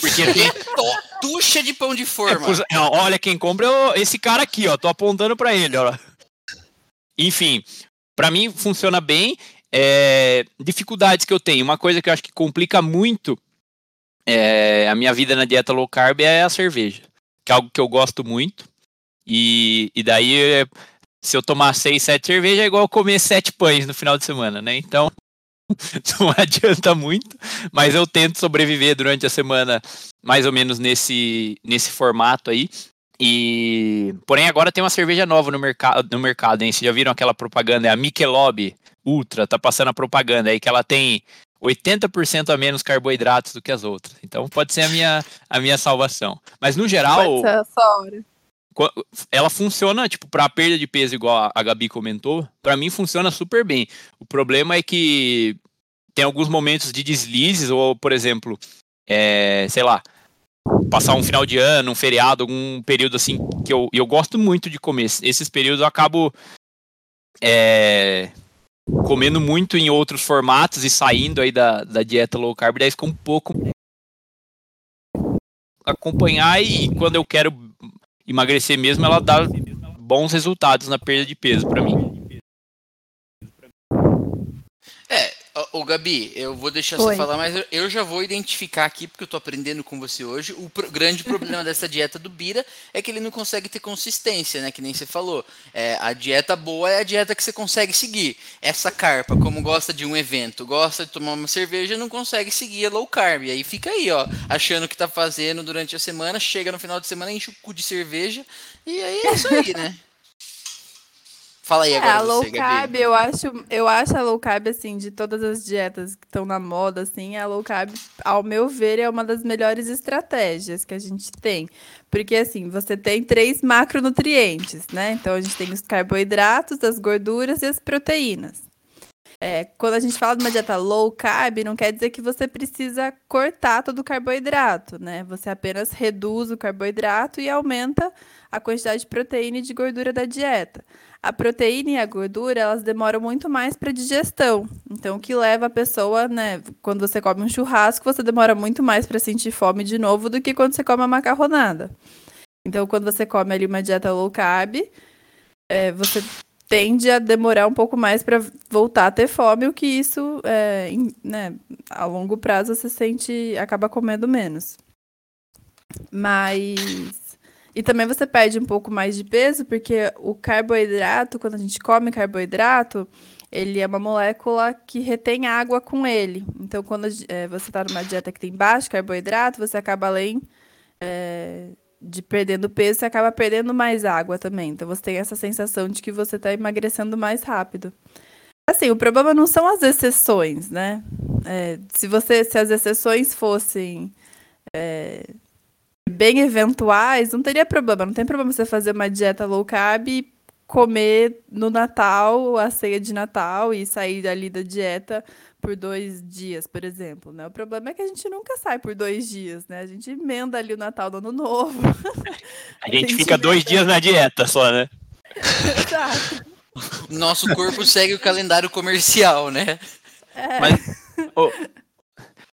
Porque 0.01 0.25
tem 0.33 0.51
tuxa 1.21 1.63
de 1.63 1.73
pão 1.73 1.95
de 1.95 2.07
forma. 2.07 2.47
É, 2.71 2.79
olha, 2.79 3.19
quem 3.19 3.39
compra 3.39 3.67
é 3.95 4.01
esse 4.01 4.19
cara 4.19 4.43
aqui, 4.43 4.67
ó. 4.69 4.77
Tô 4.77 4.89
apontando 4.89 5.37
para 5.37 5.55
ele, 5.55 5.77
ó. 5.77 5.97
Enfim, 7.19 7.63
para 8.17 8.31
mim 8.31 8.53
funciona 8.53 9.01
bem. 9.01 9.37
É, 9.75 10.45
dificuldades 10.61 11.25
que 11.25 11.33
eu 11.33 11.41
tenho. 11.41 11.65
Uma 11.65 11.79
coisa 11.79 12.03
que 12.03 12.09
eu 12.09 12.13
acho 12.13 12.23
que 12.23 12.33
complica 12.33 12.83
muito 12.83 13.39
é, 14.27 14.89
a 14.89 14.95
minha 14.95 15.13
vida 15.13 15.35
na 15.35 15.45
dieta 15.45 15.73
low 15.73 15.89
carb 15.89 16.21
é 16.21 16.43
a 16.43 16.51
cerveja, 16.51 17.03
que 17.45 17.53
é 17.53 17.55
algo 17.55 17.71
que 17.73 17.81
eu 17.81 17.89
gosto 17.89 18.25
muito. 18.25 18.69
E, 19.27 19.91
e 19.95 20.03
daí, 20.03 20.67
se 21.23 21.37
eu 21.37 21.43
tomar 21.43 21.75
seis, 21.75 22.03
sete 22.03 22.27
cervejas, 22.27 22.61
é 22.61 22.67
igual 22.67 22.89
comer 22.89 23.19
sete 23.19 23.53
pães 23.53 23.87
no 23.87 23.95
final 23.95 24.19
de 24.19 24.25
semana, 24.25 24.61
né? 24.61 24.77
Então, 24.77 25.11
não 26.21 26.35
adianta 26.37 26.95
muito, 26.95 27.37
mas 27.73 27.95
eu 27.95 28.07
tento 28.07 28.39
sobreviver 28.39 28.97
durante 28.97 29.27
a 29.27 29.31
semana 29.31 29.81
mais 30.23 30.47
ou 30.47 30.53
menos 30.53 30.79
nesse, 30.79 31.59
nesse 31.65 31.91
formato 31.91 32.51
aí. 32.51 32.69
E 33.21 34.15
porém 34.27 34.49
agora 34.49 34.73
tem 34.73 34.83
uma 34.83 34.91
cerveja 34.91 35.25
nova 35.25 35.51
no 35.51 35.59
mercado, 35.59 36.09
no 36.11 36.19
mercado, 36.19 36.63
hein? 36.63 36.73
Vocês 36.73 36.85
já 36.85 36.93
viram 36.93 37.13
aquela 37.13 37.35
propaganda, 37.35 37.87
é 37.87 37.91
a 37.91 37.97
Michelob 37.97 38.75
Ultra, 39.05 39.47
tá 39.47 39.59
passando 39.59 39.89
a 39.89 39.95
propaganda 39.95 40.51
aí 40.51 40.59
que 40.59 40.69
ela 40.69 40.83
tem 40.83 41.23
80% 41.63 42.53
a 42.53 42.57
menos 42.57 42.83
carboidratos 42.83 43.53
do 43.53 43.63
que 43.63 43.71
as 43.71 43.85
outras. 43.85 44.17
Então 44.23 44.49
pode 44.49 44.73
ser 44.73 44.83
a 44.83 44.89
minha, 44.89 45.25
a 45.49 45.61
minha 45.61 45.79
salvação. 45.79 46.39
Mas 46.61 46.77
no 46.77 46.89
geral, 46.89 47.43
Pode 47.43 47.43
ser 47.43 47.81
hora. 47.81 48.25
Ela 49.31 49.51
funciona, 49.51 50.09
tipo, 50.09 50.27
para 50.29 50.49
perda 50.49 50.79
de 50.79 50.87
peso, 50.87 51.15
igual 51.15 51.51
a 51.55 51.63
Gabi 51.63 51.89
comentou, 51.89 52.47
para 52.63 52.77
mim 52.77 52.91
funciona 52.91 53.31
super 53.31 53.65
bem. 53.65 53.87
O 54.19 54.25
problema 54.25 54.77
é 54.77 54.83
que 54.83 55.57
tem 56.15 56.25
alguns 56.25 56.49
momentos 56.49 56.93
de 56.93 57.03
deslizes, 57.03 57.71
ou, 57.71 57.97
por 57.97 58.13
exemplo, 58.13 58.59
é, 59.09 59.67
sei 59.69 59.83
lá, 59.83 60.03
passar 60.91 61.15
um 61.15 61.23
final 61.23 61.45
de 61.45 61.59
ano, 61.59 61.93
um 61.93 61.95
feriado, 61.95 62.43
algum 62.43 62.83
período 62.83 63.17
assim 63.17 63.39
que 63.65 63.73
eu, 63.73 63.89
eu 63.93 64.07
gosto 64.07 64.39
muito 64.39 64.71
de 64.71 64.79
comer. 64.79 65.05
Esses 65.23 65.49
períodos 65.49 65.81
eu 65.81 65.87
acabo 65.87 66.33
é, 67.43 68.31
comendo 69.07 69.41
muito 69.41 69.77
em 69.77 69.91
outros 69.91 70.23
formatos 70.23 70.85
e 70.85 70.91
saindo 70.91 71.41
aí 71.41 71.51
da, 71.51 71.85
da 71.85 72.03
dieta 72.03 72.39
low 72.39 72.55
carb, 72.55 72.79
daí 72.79 72.91
fica 72.91 73.07
um 73.07 73.15
pouco 73.15 73.55
acompanhar 75.85 76.63
e 76.63 76.95
quando 76.95 77.17
eu 77.17 77.25
quero 77.25 77.51
emagrecer 78.27 78.79
mesmo, 78.79 79.05
ela 79.05 79.21
dá 79.21 79.47
bons 79.99 80.33
resultados 80.33 80.89
na 80.89 80.99
perda 80.99 81.27
de 81.27 81.35
peso 81.35 81.67
para 81.67 81.83
mim. 81.83 82.12
Ô, 85.71 85.85
Gabi, 85.85 86.33
eu 86.35 86.57
vou 86.57 86.71
deixar 86.71 86.99
Oi. 86.99 87.03
você 87.13 87.17
falar, 87.17 87.37
mas 87.37 87.55
eu- 87.55 87.65
eu 87.71 87.91
já 87.91 88.03
vou 88.03 88.23
identificar 88.23 88.87
aqui, 88.87 89.07
porque 89.07 89.25
eu 89.25 89.29
tô 89.29 89.37
aprendendo 89.37 89.85
com 89.85 90.01
você 90.01 90.25
hoje. 90.25 90.55
O 90.55 90.71
pro- 90.71 90.91
grande 90.91 91.23
problema 91.23 91.63
dessa 91.65 91.87
dieta 91.87 92.19
do 92.19 92.31
Bira 92.31 92.65
é 92.95 93.03
que 93.03 93.11
ele 93.11 93.21
não 93.21 93.31
consegue 93.31 93.69
ter 93.69 93.79
consistência, 93.79 94.63
né? 94.63 94.71
Que 94.73 94.81
nem 94.81 94.95
você 94.95 95.05
falou. 95.05 95.45
É, 95.75 95.99
a 96.01 96.15
dieta 96.15 96.57
boa 96.57 96.89
é 96.91 97.01
a 97.01 97.03
dieta 97.03 97.35
que 97.35 97.45
você 97.45 97.53
consegue 97.53 97.93
seguir. 97.93 98.39
Essa 98.63 98.91
carpa, 98.91 99.37
como 99.37 99.61
gosta 99.61 99.93
de 99.93 100.07
um 100.07 100.17
evento, 100.17 100.65
gosta 100.65 101.05
de 101.05 101.13
tomar 101.13 101.35
uma 101.35 101.47
cerveja, 101.49 101.99
não 101.99 102.09
consegue 102.09 102.51
seguir 102.51 102.87
a 102.87 102.91
low 102.91 103.07
carb. 103.07 103.43
E 103.45 103.51
aí 103.51 103.63
fica 103.63 103.91
aí, 103.91 104.11
ó, 104.11 104.27
achando 104.49 104.89
que 104.89 104.97
tá 104.97 105.07
fazendo 105.07 105.63
durante 105.63 105.95
a 105.95 105.99
semana, 105.99 106.41
chega 106.41 106.73
no 106.73 106.79
final 106.79 106.99
de 106.99 107.07
semana, 107.07 107.31
enche 107.31 107.51
o 107.51 107.55
cu 107.61 107.75
de 107.75 107.83
cerveja, 107.83 108.43
e 108.87 109.03
aí 109.03 109.21
é 109.25 109.35
isso 109.35 109.49
aí, 109.55 109.75
né? 109.75 109.95
Fala 111.73 111.85
aí 111.85 111.93
É, 111.93 111.97
agora 111.97 112.15
a 112.15 112.21
low 112.21 112.43
você, 112.43 112.51
carb, 112.51 112.95
eu 112.97 113.15
acho, 113.15 113.65
eu 113.71 113.89
acho 113.89 114.17
a 114.17 114.23
low 114.23 114.39
carb, 114.39 114.69
assim, 114.69 114.99
de 114.99 115.11
todas 115.11 115.43
as 115.43 115.65
dietas 115.65 116.15
que 116.15 116.27
estão 116.27 116.45
na 116.45 116.59
moda, 116.59 117.01
assim, 117.03 117.37
a 117.37 117.47
low 117.47 117.63
carb, 117.63 117.91
ao 118.25 118.43
meu 118.43 118.69
ver, 118.69 118.99
é 118.99 119.09
uma 119.09 119.25
das 119.25 119.43
melhores 119.43 119.89
estratégias 119.89 120.85
que 120.85 120.93
a 120.93 120.99
gente 120.99 121.33
tem. 121.33 121.69
Porque, 122.11 122.37
assim, 122.37 122.69
você 122.69 122.97
tem 122.97 123.25
três 123.25 123.63
macronutrientes, 123.63 124.87
né? 124.93 125.13
Então, 125.13 125.35
a 125.35 125.41
gente 125.41 125.57
tem 125.57 125.73
os 125.73 125.81
carboidratos, 125.81 126.83
as 126.85 126.99
gorduras 126.99 127.63
e 127.63 127.67
as 127.67 127.79
proteínas. 127.79 128.71
É, 129.41 129.65
quando 129.65 129.95
a 129.95 130.01
gente 130.01 130.17
fala 130.17 130.37
de 130.37 130.45
uma 130.45 130.53
dieta 130.53 130.77
low 130.77 131.11
carb, 131.11 131.65
não 131.65 131.75
quer 131.75 131.93
dizer 131.93 132.11
que 132.11 132.23
você 132.23 132.47
precisa 132.47 133.13
cortar 133.27 133.83
todo 133.83 133.99
o 133.99 134.05
carboidrato, 134.05 135.03
né? 135.03 135.25
Você 135.25 135.51
apenas 135.51 135.91
reduz 135.91 136.53
o 136.53 136.57
carboidrato 136.57 137.41
e 137.41 137.51
aumenta 137.51 138.13
a 138.53 138.61
quantidade 138.61 139.01
de 139.01 139.09
proteína 139.09 139.59
e 139.59 139.63
de 139.63 139.75
gordura 139.75 140.13
da 140.13 140.27
dieta. 140.27 140.85
A 141.23 141.33
proteína 141.33 141.91
e 141.91 141.97
a 141.99 142.05
gordura, 142.07 142.59
elas 142.61 142.83
demoram 142.83 143.21
muito 143.21 143.49
mais 143.49 143.77
para 143.77 143.93
digestão. 143.93 144.69
Então, 144.91 145.17
o 145.17 145.21
que 145.21 145.35
leva 145.35 145.67
a 145.67 145.71
pessoa, 145.71 146.27
né, 146.27 146.61
quando 146.83 147.07
você 147.07 147.21
come 147.21 147.43
um 147.43 147.49
churrasco, 147.49 148.05
você 148.13 148.25
demora 148.25 148.57
muito 148.57 148.83
mais 148.83 149.07
para 149.07 149.21
sentir 149.21 149.53
fome 149.53 149.85
de 149.85 149.99
novo 149.99 150.29
do 150.29 150.41
que 150.43 150.53
quando 150.53 150.75
você 150.75 150.83
come 150.83 151.03
uma 151.03 151.09
macarronada. 151.09 151.91
Então, 152.67 152.87
quando 152.89 153.05
você 153.05 153.25
come 153.25 153.55
ali 153.55 153.67
uma 153.67 153.83
dieta 153.83 154.13
low 154.13 154.31
carb, 154.33 154.77
é, 155.71 155.93
você 155.93 156.23
tende 156.69 157.11
a 157.11 157.19
demorar 157.21 157.67
um 157.69 157.75
pouco 157.75 157.97
mais 157.97 158.23
para 158.23 158.41
voltar 158.69 159.07
a 159.07 159.11
ter 159.13 159.29
fome, 159.29 159.69
o 159.69 159.73
que 159.73 159.87
isso, 159.87 160.41
é, 160.45 160.89
em- 160.91 161.15
né, 161.23 161.55
a 161.91 162.05
longo 162.05 162.37
prazo 162.37 162.75
você 162.75 162.89
sente, 162.89 163.57
acaba 163.59 163.89
comendo 163.89 164.27
menos. 164.27 164.77
Mas 166.11 167.22
e 167.75 167.83
também 167.83 168.07
você 168.07 168.27
perde 168.27 168.59
um 168.59 168.65
pouco 168.65 168.91
mais 168.91 169.17
de 169.17 169.25
peso, 169.25 169.65
porque 169.65 170.13
o 170.19 170.35
carboidrato, 170.35 171.39
quando 171.39 171.55
a 171.55 171.59
gente 171.59 171.79
come 171.79 172.11
carboidrato, 172.11 173.09
ele 173.51 173.81
é 173.81 173.87
uma 173.87 173.99
molécula 173.99 174.75
que 174.75 175.01
retém 175.01 175.47
água 175.47 175.81
com 175.81 176.07
ele. 176.07 176.45
Então, 176.61 176.83
quando 176.83 177.07
eh, 177.29 177.49
você 177.49 177.71
está 177.71 177.85
numa 177.85 178.05
dieta 178.05 178.31
que 178.31 178.41
tem 178.41 178.53
baixo 178.53 178.91
carboidrato, 178.91 179.59
você 179.59 179.77
acaba 179.79 180.07
além 180.09 180.43
eh, 181.01 181.71
de 182.01 182.21
perdendo 182.21 182.69
peso, 182.69 183.01
você 183.01 183.07
acaba 183.07 183.33
perdendo 183.33 183.73
mais 183.73 184.05
água 184.05 184.39
também. 184.39 184.71
Então, 184.71 184.87
você 184.87 185.03
tem 185.03 185.17
essa 185.17 185.37
sensação 185.37 185.89
de 185.89 186.03
que 186.03 186.13
você 186.13 186.37
está 186.37 186.53
emagrecendo 186.53 187.17
mais 187.17 187.43
rápido. 187.43 187.93
Assim, 188.69 188.91
o 188.91 188.97
problema 188.97 189.35
não 189.35 189.47
são 189.47 189.67
as 189.67 189.83
exceções, 189.83 190.71
né? 190.71 191.03
Eh, 191.47 191.79
se 191.93 192.07
você, 192.07 192.45
se 192.45 192.59
as 192.59 192.71
exceções 192.71 193.35
fossem 193.35 194.13
bem 196.09 196.41
eventuais, 196.41 197.33
não 197.33 197.43
teria 197.43 197.65
problema. 197.65 198.07
Não 198.07 198.13
tem 198.13 198.27
problema 198.27 198.53
você 198.53 198.65
fazer 198.65 198.93
uma 198.93 199.09
dieta 199.09 199.47
low 199.47 199.65
carb 199.65 200.09
e 200.09 200.33
comer 200.67 201.41
no 201.51 201.69
Natal, 201.69 202.57
a 202.57 202.71
ceia 202.71 202.99
de 202.99 203.13
Natal 203.13 203.75
e 203.75 203.85
sair 203.85 204.23
dali 204.23 204.49
da 204.49 204.63
dieta 204.63 205.25
por 205.61 205.77
dois 205.77 206.23
dias, 206.27 206.67
por 206.67 206.83
exemplo, 206.83 207.33
né? 207.33 207.47
O 207.47 207.51
problema 207.51 207.91
é 207.91 207.95
que 207.95 208.03
a 208.03 208.07
gente 208.07 208.29
nunca 208.29 208.57
sai 208.57 208.79
por 208.79 208.95
dois 208.95 209.29
dias, 209.29 209.69
né? 209.69 209.81
A 209.81 209.87
gente 209.87 210.11
emenda 210.11 210.59
ali 210.59 210.75
o 210.75 210.79
Natal 210.79 211.11
do 211.11 211.19
Ano 211.19 211.31
Novo. 211.31 211.81
A 212.83 212.91
gente 212.91 213.09
Tem 213.09 213.17
fica 213.17 213.39
dois 213.39 213.63
dias 213.65 213.87
na 213.87 214.01
dieta 214.01 214.47
só, 214.47 214.73
né? 214.73 214.89
Exato. 215.37 216.45
Nosso 217.11 217.47
corpo 217.55 217.85
segue 217.85 218.15
o 218.15 218.19
calendário 218.19 218.69
comercial, 218.69 219.51
né? 219.51 219.79
É. 220.35 220.59
Mas, 220.59 220.81
ô, 221.37 221.53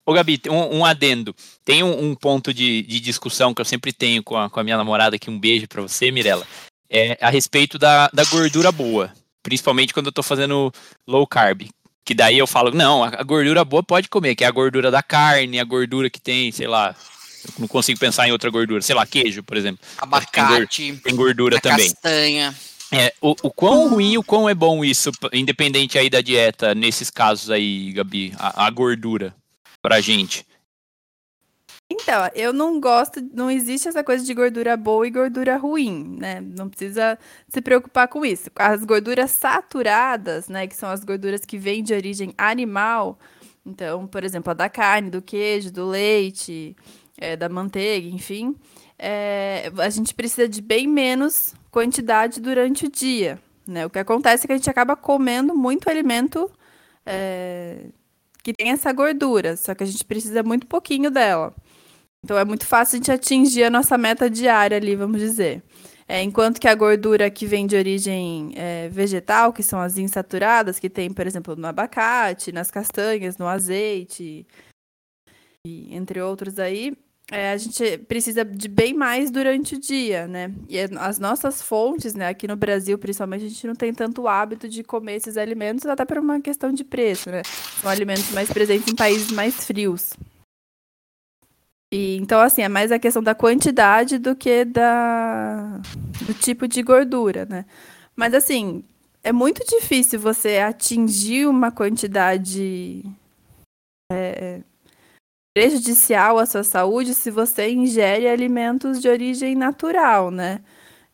ô 0.08 0.12
Gabi, 0.14 0.40
um, 0.48 0.78
um 0.78 0.84
adendo. 0.86 1.36
Tem 1.62 1.82
um, 1.82 2.10
um 2.10 2.14
ponto 2.14 2.54
de, 2.54 2.82
de 2.82 2.98
discussão 2.98 3.52
que 3.52 3.60
eu 3.60 3.64
sempre 3.64 3.92
tenho 3.92 4.22
com 4.22 4.38
a, 4.38 4.48
com 4.48 4.58
a 4.58 4.64
minha 4.64 4.78
namorada 4.78 5.16
aqui. 5.16 5.28
Um 5.28 5.38
beijo 5.38 5.68
pra 5.68 5.82
você, 5.82 6.10
Mirella. 6.10 6.46
É 6.88 7.18
a 7.20 7.28
respeito 7.28 7.78
da, 7.78 8.08
da 8.08 8.24
gordura 8.24 8.72
boa. 8.72 9.12
Principalmente 9.42 9.92
quando 9.92 10.06
eu 10.06 10.12
tô 10.12 10.22
fazendo 10.22 10.72
low 11.06 11.26
carb. 11.26 11.68
Que 12.06 12.14
daí 12.14 12.38
eu 12.38 12.46
falo, 12.46 12.70
não, 12.70 13.04
a 13.04 13.22
gordura 13.22 13.66
boa 13.66 13.82
pode 13.82 14.08
comer, 14.08 14.34
que 14.34 14.44
é 14.44 14.46
a 14.46 14.50
gordura 14.50 14.90
da 14.90 15.02
carne, 15.02 15.60
a 15.60 15.64
gordura 15.64 16.08
que 16.08 16.18
tem, 16.18 16.50
sei 16.50 16.66
lá, 16.66 16.96
não 17.58 17.68
consigo 17.68 18.00
pensar 18.00 18.26
em 18.26 18.32
outra 18.32 18.48
gordura. 18.48 18.80
Sei 18.80 18.94
lá, 18.94 19.04
queijo, 19.04 19.42
por 19.42 19.58
exemplo. 19.58 19.86
Abacate. 19.98 20.98
Tem 21.04 21.14
gordura 21.14 21.60
também. 21.60 21.92
Castanha. 21.92 22.54
É, 22.90 23.12
o, 23.20 23.36
o 23.42 23.50
quão 23.50 23.90
ruim 23.90 24.12
e 24.12 24.18
o 24.18 24.24
quão 24.24 24.48
é 24.48 24.54
bom 24.54 24.82
isso, 24.82 25.12
independente 25.34 25.98
aí 25.98 26.08
da 26.08 26.22
dieta, 26.22 26.74
nesses 26.74 27.10
casos 27.10 27.50
aí, 27.50 27.92
Gabi, 27.92 28.32
a, 28.38 28.64
a 28.64 28.70
gordura 28.70 29.34
pra 29.88 30.02
gente. 30.02 30.46
Então, 31.90 32.28
eu 32.34 32.52
não 32.52 32.78
gosto, 32.78 33.26
não 33.32 33.50
existe 33.50 33.88
essa 33.88 34.04
coisa 34.04 34.22
de 34.22 34.34
gordura 34.34 34.76
boa 34.76 35.06
e 35.06 35.10
gordura 35.10 35.56
ruim, 35.56 36.16
né? 36.18 36.42
Não 36.42 36.68
precisa 36.68 37.18
se 37.48 37.62
preocupar 37.62 38.06
com 38.08 38.22
isso. 38.22 38.50
As 38.54 38.84
gorduras 38.84 39.30
saturadas, 39.30 40.48
né, 40.48 40.66
que 40.66 40.76
são 40.76 40.90
as 40.90 41.02
gorduras 41.02 41.40
que 41.46 41.56
vêm 41.56 41.82
de 41.82 41.94
origem 41.94 42.34
animal, 42.36 43.18
então, 43.64 44.06
por 44.06 44.22
exemplo, 44.22 44.50
a 44.50 44.54
da 44.54 44.68
carne, 44.68 45.08
do 45.08 45.22
queijo, 45.22 45.72
do 45.72 45.86
leite, 45.86 46.76
é, 47.16 47.34
da 47.34 47.48
manteiga, 47.48 48.08
enfim, 48.08 48.54
é, 48.98 49.72
a 49.78 49.88
gente 49.88 50.14
precisa 50.14 50.46
de 50.46 50.60
bem 50.60 50.86
menos 50.86 51.54
quantidade 51.70 52.42
durante 52.42 52.84
o 52.84 52.90
dia, 52.90 53.40
né? 53.66 53.86
O 53.86 53.90
que 53.90 53.98
acontece 53.98 54.44
é 54.44 54.46
que 54.46 54.52
a 54.52 54.56
gente 54.56 54.68
acaba 54.68 54.94
comendo 54.94 55.54
muito 55.54 55.88
alimento 55.88 56.50
é, 57.06 57.86
que 58.48 58.54
tem 58.54 58.70
essa 58.70 58.90
gordura, 58.94 59.58
só 59.58 59.74
que 59.74 59.84
a 59.84 59.86
gente 59.86 60.02
precisa 60.06 60.42
muito 60.42 60.66
pouquinho 60.66 61.10
dela. 61.10 61.54
Então 62.24 62.38
é 62.38 62.46
muito 62.46 62.66
fácil 62.66 62.96
a 62.96 62.96
gente 62.96 63.12
atingir 63.12 63.64
a 63.64 63.68
nossa 63.68 63.98
meta 63.98 64.30
diária 64.30 64.74
ali, 64.74 64.96
vamos 64.96 65.20
dizer. 65.20 65.62
É, 66.08 66.22
enquanto 66.22 66.58
que 66.58 66.66
a 66.66 66.74
gordura 66.74 67.30
que 67.30 67.44
vem 67.44 67.66
de 67.66 67.76
origem 67.76 68.52
é, 68.56 68.88
vegetal, 68.88 69.52
que 69.52 69.62
são 69.62 69.78
as 69.78 69.98
insaturadas, 69.98 70.78
que 70.78 70.88
tem, 70.88 71.12
por 71.12 71.26
exemplo, 71.26 71.54
no 71.56 71.66
abacate, 71.66 72.50
nas 72.50 72.70
castanhas, 72.70 73.36
no 73.36 73.46
azeite, 73.46 74.46
e, 75.66 75.94
entre 75.94 76.22
outros 76.22 76.58
aí, 76.58 76.96
é, 77.30 77.52
a 77.52 77.56
gente 77.58 77.98
precisa 77.98 78.42
de 78.42 78.68
bem 78.68 78.94
mais 78.94 79.30
durante 79.30 79.74
o 79.74 79.80
dia, 79.80 80.26
né? 80.26 80.50
E 80.66 80.78
as 80.80 81.18
nossas 81.18 81.60
fontes, 81.60 82.14
né, 82.14 82.28
aqui 82.28 82.48
no 82.48 82.56
Brasil, 82.56 82.96
principalmente, 82.98 83.44
a 83.44 83.48
gente 83.48 83.66
não 83.66 83.74
tem 83.74 83.92
tanto 83.92 84.26
hábito 84.26 84.66
de 84.66 84.82
comer 84.82 85.16
esses 85.16 85.36
alimentos, 85.36 85.84
até 85.84 86.06
por 86.06 86.18
uma 86.18 86.40
questão 86.40 86.72
de 86.72 86.82
preço, 86.84 87.30
né? 87.30 87.42
São 87.82 87.90
alimentos 87.90 88.30
mais 88.30 88.50
presentes 88.50 88.90
em 88.90 88.96
países 88.96 89.30
mais 89.30 89.66
frios. 89.66 90.14
E, 91.92 92.16
então, 92.16 92.40
assim, 92.40 92.62
é 92.62 92.68
mais 92.68 92.90
a 92.90 92.98
questão 92.98 93.22
da 93.22 93.34
quantidade 93.34 94.18
do 94.18 94.34
que 94.34 94.64
da 94.64 95.80
do 96.26 96.34
tipo 96.34 96.66
de 96.66 96.82
gordura, 96.82 97.46
né? 97.46 97.66
Mas, 98.16 98.32
assim, 98.32 98.82
é 99.22 99.32
muito 99.32 99.62
difícil 99.66 100.18
você 100.18 100.58
atingir 100.58 101.46
uma 101.46 101.70
quantidade 101.70 103.04
é, 104.10 104.62
prejudicial 105.58 106.38
à 106.38 106.46
sua 106.46 106.62
saúde 106.62 107.12
se 107.14 107.32
você 107.32 107.68
ingere 107.68 108.28
alimentos 108.28 109.00
de 109.00 109.08
origem 109.08 109.56
natural, 109.56 110.30
né? 110.30 110.60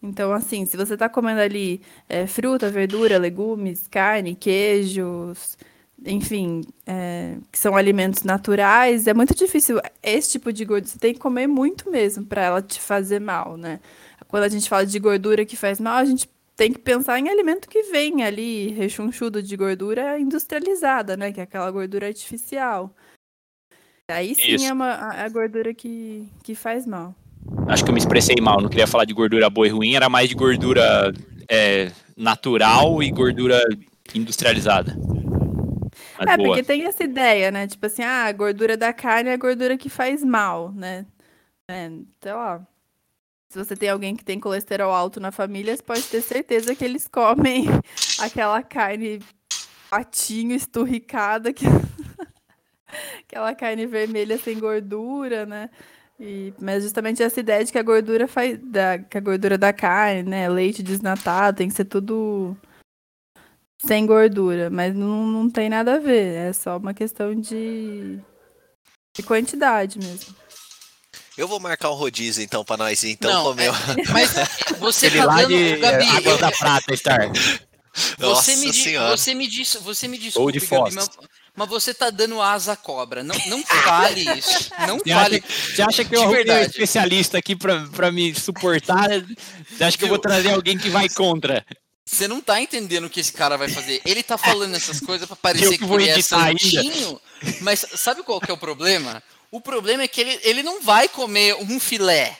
Então, 0.02 0.34
assim, 0.34 0.66
se 0.66 0.76
você 0.76 0.92
está 0.92 1.08
comendo 1.08 1.40
ali 1.40 1.80
é, 2.06 2.26
fruta, 2.26 2.68
verdura, 2.68 3.16
legumes, 3.16 3.88
carne, 3.88 4.34
queijos, 4.34 5.56
enfim, 6.04 6.60
é, 6.86 7.38
que 7.50 7.58
são 7.58 7.74
alimentos 7.74 8.22
naturais, 8.22 9.06
é 9.06 9.14
muito 9.14 9.34
difícil. 9.34 9.80
Esse 10.02 10.32
tipo 10.32 10.52
de 10.52 10.66
gordura, 10.66 10.92
você 10.92 10.98
tem 10.98 11.14
que 11.14 11.20
comer 11.20 11.46
muito 11.46 11.90
mesmo 11.90 12.26
para 12.26 12.42
ela 12.42 12.60
te 12.60 12.78
fazer 12.78 13.20
mal, 13.20 13.56
né? 13.56 13.80
Quando 14.28 14.42
a 14.42 14.48
gente 14.50 14.68
fala 14.68 14.84
de 14.84 14.98
gordura 14.98 15.46
que 15.46 15.56
faz 15.56 15.80
mal, 15.80 15.96
a 15.96 16.04
gente 16.04 16.28
tem 16.54 16.70
que 16.70 16.78
pensar 16.80 17.18
em 17.18 17.30
alimento 17.30 17.66
que 17.66 17.84
vem 17.84 18.22
ali, 18.22 18.68
rechonchudo 18.72 19.42
de 19.42 19.56
gordura 19.56 20.18
industrializada, 20.18 21.16
né? 21.16 21.32
Que 21.32 21.40
é 21.40 21.44
aquela 21.44 21.70
gordura 21.70 22.08
artificial. 22.08 22.94
Aí 24.10 24.34
sim 24.34 24.54
Isso. 24.54 24.66
é 24.66 24.72
uma, 24.72 24.92
a, 24.92 25.28
gordura 25.30 25.72
que, 25.72 26.28
que 26.42 26.54
faz 26.54 26.86
mal. 26.86 27.14
Acho 27.68 27.82
que 27.82 27.90
eu 27.90 27.94
me 27.94 27.98
expressei 27.98 28.36
mal, 28.40 28.60
não 28.60 28.68
queria 28.68 28.86
falar 28.86 29.06
de 29.06 29.14
gordura 29.14 29.48
boa 29.48 29.66
e 29.66 29.70
ruim, 29.70 29.94
era 29.94 30.10
mais 30.10 30.28
de 30.28 30.34
gordura 30.34 31.12
é, 31.48 31.90
natural 32.14 33.02
e 33.02 33.10
gordura 33.10 33.58
industrializada. 34.14 34.94
Mas 36.18 36.28
é, 36.28 36.36
boa. 36.36 36.48
porque 36.48 36.62
tem 36.62 36.84
essa 36.84 37.02
ideia, 37.02 37.50
né? 37.50 37.66
Tipo 37.66 37.86
assim, 37.86 38.02
ah, 38.02 38.24
a 38.26 38.32
gordura 38.32 38.76
da 38.76 38.92
carne 38.92 39.30
é 39.30 39.32
a 39.32 39.38
gordura 39.38 39.76
que 39.78 39.88
faz 39.88 40.22
mal, 40.22 40.70
né? 40.72 41.06
É, 41.68 41.86
então, 41.86 42.38
ó. 42.38 42.60
Se 43.48 43.58
você 43.58 43.76
tem 43.76 43.88
alguém 43.88 44.16
que 44.16 44.24
tem 44.24 44.38
colesterol 44.38 44.92
alto 44.92 45.18
na 45.20 45.30
família, 45.30 45.74
você 45.74 45.82
pode 45.82 46.02
ter 46.02 46.20
certeza 46.20 46.74
que 46.74 46.84
eles 46.84 47.08
comem 47.08 47.66
aquela 48.20 48.62
carne 48.62 49.20
patinho, 49.88 50.54
esturricada, 50.54 51.52
que... 51.52 51.64
aquela 53.28 53.54
carne 53.54 53.86
vermelha 53.86 54.38
sem 54.38 54.58
gordura, 54.58 55.46
né? 55.46 55.70
E, 56.18 56.52
mas 56.60 56.82
justamente 56.82 57.22
essa 57.22 57.40
ideia 57.40 57.64
de 57.64 57.72
que 57.72 57.78
a 57.78 57.82
gordura 57.82 58.28
faz. 58.28 58.58
Da, 58.62 58.98
que 58.98 59.18
a 59.18 59.20
gordura 59.20 59.58
da 59.58 59.72
carne, 59.72 60.22
né? 60.22 60.48
Leite 60.48 60.82
desnatado, 60.82 61.56
tem 61.58 61.68
que 61.68 61.74
ser 61.74 61.84
tudo 61.84 62.56
sem 63.84 64.06
gordura, 64.06 64.70
mas 64.70 64.94
não, 64.94 65.26
não 65.26 65.50
tem 65.50 65.68
nada 65.68 65.96
a 65.96 65.98
ver. 65.98 66.34
É 66.34 66.52
só 66.52 66.76
uma 66.76 66.94
questão 66.94 67.34
de, 67.34 68.18
de 69.14 69.22
quantidade 69.22 69.98
mesmo. 69.98 70.34
Eu 71.36 71.48
vou 71.48 71.58
marcar 71.58 71.90
um 71.90 71.94
rodízio 71.94 72.44
então 72.44 72.64
para 72.64 72.76
nós 72.76 73.02
então 73.02 73.32
não, 73.32 73.44
comer. 73.44 73.70
É, 73.98 74.12
mas 74.12 74.30
você 74.78 75.06
Ele 75.06 75.18
tá 75.18 75.24
lá 75.24 75.36
dando, 75.36 75.48
de 75.48 75.76
Gabi, 75.76 76.04
água 76.04 76.38
da 76.38 76.52
prata, 76.52 76.96
Star. 76.96 77.30
Você 78.18 78.56
me, 78.56 78.72
você 78.72 79.34
me 79.34 79.46
disse, 79.46 79.78
você 79.78 80.08
me 80.08 80.18
disse, 80.18 80.38
de 80.38 80.60
Gabi, 80.60 80.94
mas, 80.94 81.10
mas, 81.56 81.68
você 81.68 81.94
tá 81.94 82.10
dando 82.10 82.40
asa 82.40 82.72
à 82.72 82.76
cobra. 82.76 83.22
Não, 83.22 83.36
não 83.46 83.62
fale 83.64 84.22
isso. 84.38 84.70
Não 84.86 84.98
você 84.98 85.10
fale. 85.10 85.36
Acha, 85.36 85.74
você 85.74 85.82
acha 85.82 86.04
que 86.04 86.16
eu 86.16 86.22
arrumei 86.22 86.50
um 86.50 86.60
especialista 86.60 87.38
aqui 87.38 87.56
para 87.56 88.10
me 88.10 88.34
suportar? 88.34 89.08
Você 89.70 89.84
acha 89.84 89.98
que 89.98 90.04
eu 90.04 90.08
vou 90.08 90.18
trazer 90.18 90.50
alguém 90.50 90.76
que 90.76 90.90
vai 90.90 91.08
contra? 91.08 91.64
Você 92.06 92.28
não 92.28 92.40
tá 92.40 92.60
entendendo 92.60 93.06
o 93.06 93.10
que 93.10 93.20
esse 93.20 93.32
cara 93.32 93.56
vai 93.56 93.68
fazer. 93.68 94.02
Ele 94.04 94.22
tá 94.22 94.36
falando 94.36 94.74
essas 94.74 95.00
coisas 95.00 95.26
para 95.26 95.36
parecer 95.36 95.78
que, 95.78 95.86
que 95.86 95.92
ele 95.92 96.10
é 96.10 96.20
santinho, 96.20 97.20
mas 97.60 97.86
sabe 97.94 98.22
qual 98.22 98.40
que 98.40 98.50
é 98.50 98.54
o 98.54 98.58
problema? 98.58 99.22
O 99.50 99.60
problema 99.60 100.02
é 100.02 100.08
que 100.08 100.20
ele, 100.20 100.38
ele 100.42 100.62
não 100.62 100.82
vai 100.82 101.08
comer 101.08 101.54
um 101.54 101.80
filé. 101.80 102.36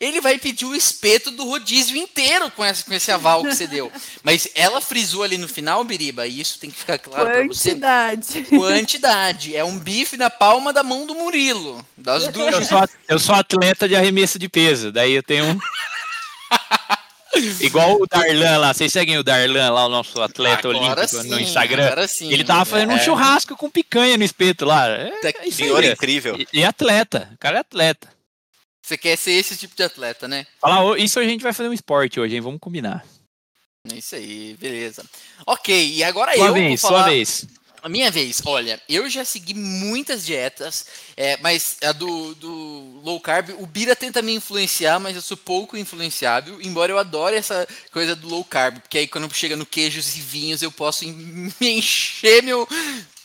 Ele 0.00 0.20
vai 0.20 0.38
pedir 0.38 0.64
o 0.64 0.74
espeto 0.74 1.30
do 1.30 1.44
rodízio 1.44 1.96
inteiro 1.96 2.50
com, 2.50 2.64
essa, 2.64 2.84
com 2.84 2.94
esse 2.94 3.10
aval 3.10 3.42
que 3.42 3.54
você 3.54 3.66
deu. 3.66 3.90
Mas 4.22 4.48
ela 4.54 4.80
frisou 4.80 5.22
ali 5.22 5.36
no 5.36 5.48
final, 5.48 5.82
Biriba, 5.82 6.26
e 6.26 6.40
isso 6.40 6.58
tem 6.58 6.70
que 6.70 6.78
ficar 6.78 6.98
claro 6.98 7.24
para 7.30 7.46
você. 7.46 7.70
Quantidade. 7.70 8.42
Quantidade. 8.44 9.56
É 9.56 9.64
um 9.64 9.78
bife 9.78 10.16
na 10.16 10.30
palma 10.30 10.72
da 10.72 10.82
mão 10.82 11.06
do 11.06 11.14
Murilo. 11.14 11.84
Das 11.96 12.28
duas. 12.28 12.54
Eu 12.54 12.64
sou, 12.64 12.88
eu 13.08 13.18
sou 13.18 13.34
atleta 13.34 13.88
de 13.88 13.96
arremesso 13.96 14.38
de 14.38 14.48
peso, 14.48 14.92
daí 14.92 15.12
eu 15.12 15.22
tenho 15.22 15.44
um. 15.46 15.58
Igual 17.60 18.00
o 18.00 18.06
Darlan 18.06 18.58
lá, 18.58 18.74
vocês 18.74 18.92
seguem 18.92 19.18
o 19.18 19.22
Darlan 19.22 19.70
lá, 19.70 19.86
o 19.86 19.88
nosso 19.88 20.20
atleta 20.20 20.68
agora 20.68 20.78
olímpico 20.78 21.22
sim, 21.22 21.28
no 21.28 21.38
Instagram? 21.38 22.08
Sim, 22.08 22.32
ele 22.32 22.42
tava 22.42 22.64
fazendo 22.64 22.92
é. 22.92 22.94
um 22.94 22.98
churrasco 22.98 23.56
com 23.56 23.70
picanha 23.70 24.16
no 24.16 24.24
espeto 24.24 24.64
lá. 24.64 24.88
É, 24.88 25.12
é 25.22 25.50
Senhor 25.50 25.84
incrível. 25.84 26.36
E, 26.38 26.46
e, 26.52 26.64
atleta, 26.64 27.28
o 27.34 27.38
cara 27.38 27.58
é 27.58 27.60
atleta. 27.60 28.08
Você 28.88 28.96
quer 28.96 29.18
ser 29.18 29.32
esse 29.32 29.54
tipo 29.54 29.76
de 29.76 29.82
atleta, 29.82 30.26
né? 30.26 30.46
Fala, 30.58 30.98
isso 30.98 31.20
a 31.20 31.22
gente 31.22 31.42
vai 31.42 31.52
fazer 31.52 31.68
um 31.68 31.74
esporte 31.74 32.18
hoje, 32.18 32.34
hein? 32.34 32.40
Vamos 32.40 32.58
combinar. 32.58 33.04
É 33.92 33.96
isso 33.96 34.14
aí, 34.14 34.56
beleza. 34.58 35.04
Ok, 35.46 35.92
e 35.92 36.02
agora 36.02 36.34
sua 36.34 36.46
eu 36.46 36.54
vez, 36.54 36.80
vou 36.80 36.90
falar... 36.90 37.02
Sua 37.02 37.10
vez. 37.10 37.46
A 37.82 37.88
minha 37.88 38.10
vez, 38.10 38.42
olha, 38.44 38.80
eu 38.88 39.08
já 39.08 39.24
segui 39.24 39.54
muitas 39.54 40.24
dietas, 40.26 40.86
é, 41.16 41.36
mas 41.36 41.76
a 41.82 41.92
do, 41.92 42.34
do, 42.34 43.00
low 43.04 43.20
carb, 43.20 43.50
o 43.58 43.66
Bira 43.66 43.94
tenta 43.94 44.20
me 44.20 44.34
influenciar, 44.34 44.98
mas 44.98 45.14
eu 45.14 45.22
sou 45.22 45.36
pouco 45.36 45.76
influenciável, 45.76 46.60
embora 46.60 46.90
eu 46.90 46.98
adore 46.98 47.36
essa 47.36 47.68
coisa 47.92 48.16
do 48.16 48.28
low 48.28 48.44
carb, 48.44 48.80
porque 48.80 48.98
aí 48.98 49.06
quando 49.06 49.32
chega 49.32 49.54
no 49.54 49.64
queijos 49.64 50.16
e 50.16 50.20
vinhos 50.20 50.60
eu 50.60 50.72
posso 50.72 51.06
me 51.06 51.52
encher 51.60 52.42
meu, 52.42 52.66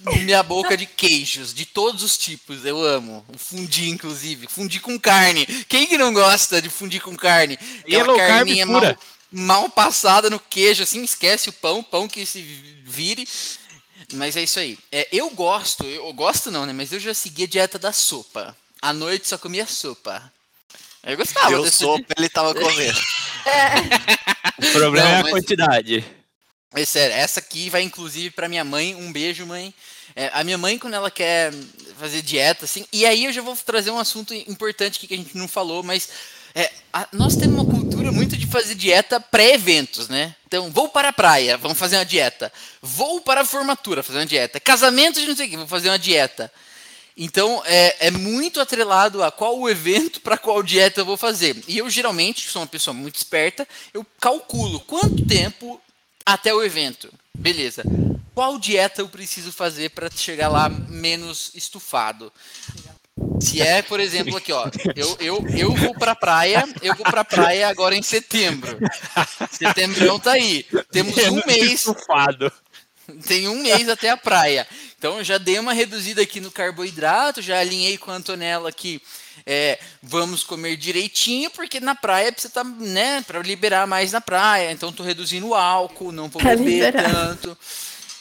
minha 0.23 0.43
boca 0.43 0.75
de 0.75 0.85
queijos, 0.85 1.53
de 1.53 1.65
todos 1.65 2.03
os 2.03 2.17
tipos, 2.17 2.65
eu 2.65 2.83
amo. 2.83 3.25
fundir, 3.37 3.89
inclusive, 3.89 4.47
fundir 4.49 4.81
com 4.81 4.99
carne. 4.99 5.45
Quem 5.67 5.87
que 5.87 5.97
não 5.97 6.13
gosta 6.13 6.61
de 6.61 6.69
fundir 6.69 7.01
com 7.01 7.15
carne? 7.15 7.57
E 7.87 7.95
é 7.95 8.03
carb 8.03 8.47
pura. 8.65 8.65
Mal, 8.67 8.97
mal 9.31 9.69
passada 9.69 10.29
no 10.29 10.39
queijo, 10.39 10.83
assim, 10.83 11.03
esquece 11.03 11.49
o 11.49 11.53
pão, 11.53 11.81
pão 11.81 12.07
que 12.07 12.25
se 12.25 12.41
vire. 12.83 13.27
Mas 14.13 14.35
é 14.35 14.43
isso 14.43 14.59
aí. 14.59 14.77
É, 14.91 15.07
eu 15.11 15.29
gosto, 15.29 15.85
eu 15.85 16.11
gosto 16.13 16.51
não, 16.51 16.65
né? 16.65 16.73
Mas 16.73 16.91
eu 16.91 16.99
já 16.99 17.13
segui 17.13 17.43
a 17.43 17.47
dieta 17.47 17.79
da 17.79 17.93
sopa. 17.93 18.55
À 18.81 18.91
noite 18.91 19.27
só 19.27 19.37
comia 19.37 19.65
sopa. 19.65 20.31
Eu 21.03 21.17
gostava. 21.17 21.51
Eu 21.51 21.69
sopa, 21.69 22.13
ele 22.17 22.29
tava 22.29 22.53
comendo. 22.53 22.99
é. 23.45 24.67
O 24.67 24.71
problema 24.71 25.07
não, 25.07 25.15
é 25.15 25.19
a 25.19 25.23
mas... 25.23 25.31
quantidade. 25.31 26.05
É 26.75 26.85
sério, 26.85 27.15
essa 27.15 27.39
aqui 27.39 27.69
vai 27.69 27.83
inclusive 27.83 28.31
para 28.31 28.49
minha 28.49 28.63
mãe. 28.63 28.95
Um 28.95 29.11
beijo, 29.11 29.45
mãe. 29.45 29.73
É, 30.15 30.29
a 30.33 30.43
minha 30.43 30.57
mãe, 30.57 30.77
quando 30.77 30.93
ela 30.93 31.09
quer 31.09 31.53
fazer 31.97 32.21
dieta, 32.21 32.65
assim. 32.65 32.85
E 32.91 33.05
aí 33.05 33.25
eu 33.25 33.33
já 33.33 33.41
vou 33.41 33.55
trazer 33.55 33.91
um 33.91 33.99
assunto 33.99 34.33
importante 34.33 34.99
que 34.99 35.13
a 35.13 35.17
gente 35.17 35.37
não 35.37 35.47
falou, 35.47 35.83
mas 35.83 36.09
é, 36.55 36.71
a, 36.91 37.07
nós 37.11 37.35
temos 37.35 37.55
uma 37.55 37.65
cultura 37.65 38.11
muito 38.11 38.37
de 38.37 38.45
fazer 38.45 38.75
dieta 38.75 39.19
pré-eventos, 39.19 40.07
né? 40.07 40.35
Então, 40.47 40.69
vou 40.69 40.89
para 40.89 41.09
a 41.09 41.13
praia, 41.13 41.57
vamos 41.57 41.77
fazer 41.77 41.97
uma 41.97 42.05
dieta. 42.05 42.51
Vou 42.81 43.21
para 43.21 43.41
a 43.41 43.45
formatura, 43.45 44.03
fazer 44.03 44.19
uma 44.19 44.25
dieta. 44.25 44.59
Casamento 44.59 45.19
de 45.19 45.27
não 45.27 45.35
sei 45.35 45.47
o 45.47 45.49
que, 45.49 45.57
vou 45.57 45.67
fazer 45.67 45.89
uma 45.89 45.99
dieta. 45.99 46.51
Então 47.15 47.61
é, 47.65 48.07
é 48.07 48.11
muito 48.11 48.59
atrelado 48.59 49.23
a 49.23 49.31
qual 49.31 49.59
o 49.59 49.69
evento 49.69 50.19
para 50.19 50.37
qual 50.37 50.63
dieta 50.63 51.01
eu 51.01 51.05
vou 51.05 51.17
fazer. 51.17 51.63
E 51.67 51.77
eu 51.77 51.89
geralmente 51.89 52.49
sou 52.49 52.61
uma 52.61 52.67
pessoa 52.67 52.93
muito 52.93 53.15
esperta, 53.15 53.67
eu 53.93 54.05
calculo 54.19 54.79
quanto 54.79 55.25
tempo 55.25 55.79
até 56.25 56.53
o 56.53 56.63
evento. 56.63 57.13
Beleza. 57.33 57.83
Qual 58.33 58.57
dieta 58.57 59.01
eu 59.01 59.09
preciso 59.09 59.51
fazer 59.51 59.89
para 59.89 60.09
chegar 60.09 60.49
lá 60.49 60.67
menos 60.69 61.51
estufado? 61.53 62.31
Se 63.39 63.61
é, 63.61 63.81
por 63.81 63.99
exemplo, 63.99 64.35
aqui, 64.35 64.51
ó, 64.51 64.69
eu, 64.95 65.17
eu, 65.19 65.47
eu 65.49 65.75
vou 65.75 65.93
pra 65.93 66.15
praia, 66.15 66.67
eu 66.81 66.95
vou 66.95 67.05
pra 67.05 67.23
praia 67.23 67.67
agora 67.67 67.95
em 67.95 68.01
setembro. 68.01 68.79
Setembro 69.51 70.17
tá 70.19 70.31
aí. 70.31 70.65
Temos 70.91 71.15
um 71.17 71.41
mês. 71.45 71.73
Estufado. 71.73 72.51
Tem 73.27 73.47
um 73.47 73.61
mês 73.61 73.87
até 73.89 74.09
a 74.09 74.17
praia. 74.17 74.67
Então 74.97 75.17
eu 75.17 75.23
já 75.23 75.37
dei 75.37 75.59
uma 75.59 75.73
reduzida 75.73 76.21
aqui 76.21 76.39
no 76.39 76.49
carboidrato, 76.49 77.41
já 77.41 77.59
alinhei 77.59 77.97
com 77.97 78.09
a 78.09 78.15
Antonella 78.15 78.69
aqui. 78.69 79.01
É, 79.45 79.77
vamos 80.01 80.43
comer 80.43 80.77
direitinho, 80.77 81.51
porque 81.51 81.79
na 81.79 81.93
praia 81.93 82.31
precisa 82.31 82.53
tá, 82.53 82.63
né, 82.63 83.21
para 83.27 83.39
liberar 83.41 83.85
mais 83.85 84.13
na 84.13 84.21
praia. 84.21 84.71
Então 84.71 84.91
tô 84.91 85.03
reduzindo 85.03 85.49
o 85.49 85.55
álcool, 85.55 86.11
não 86.11 86.29
vou 86.29 86.41
beber 86.41 86.93
tanto. 86.93 87.57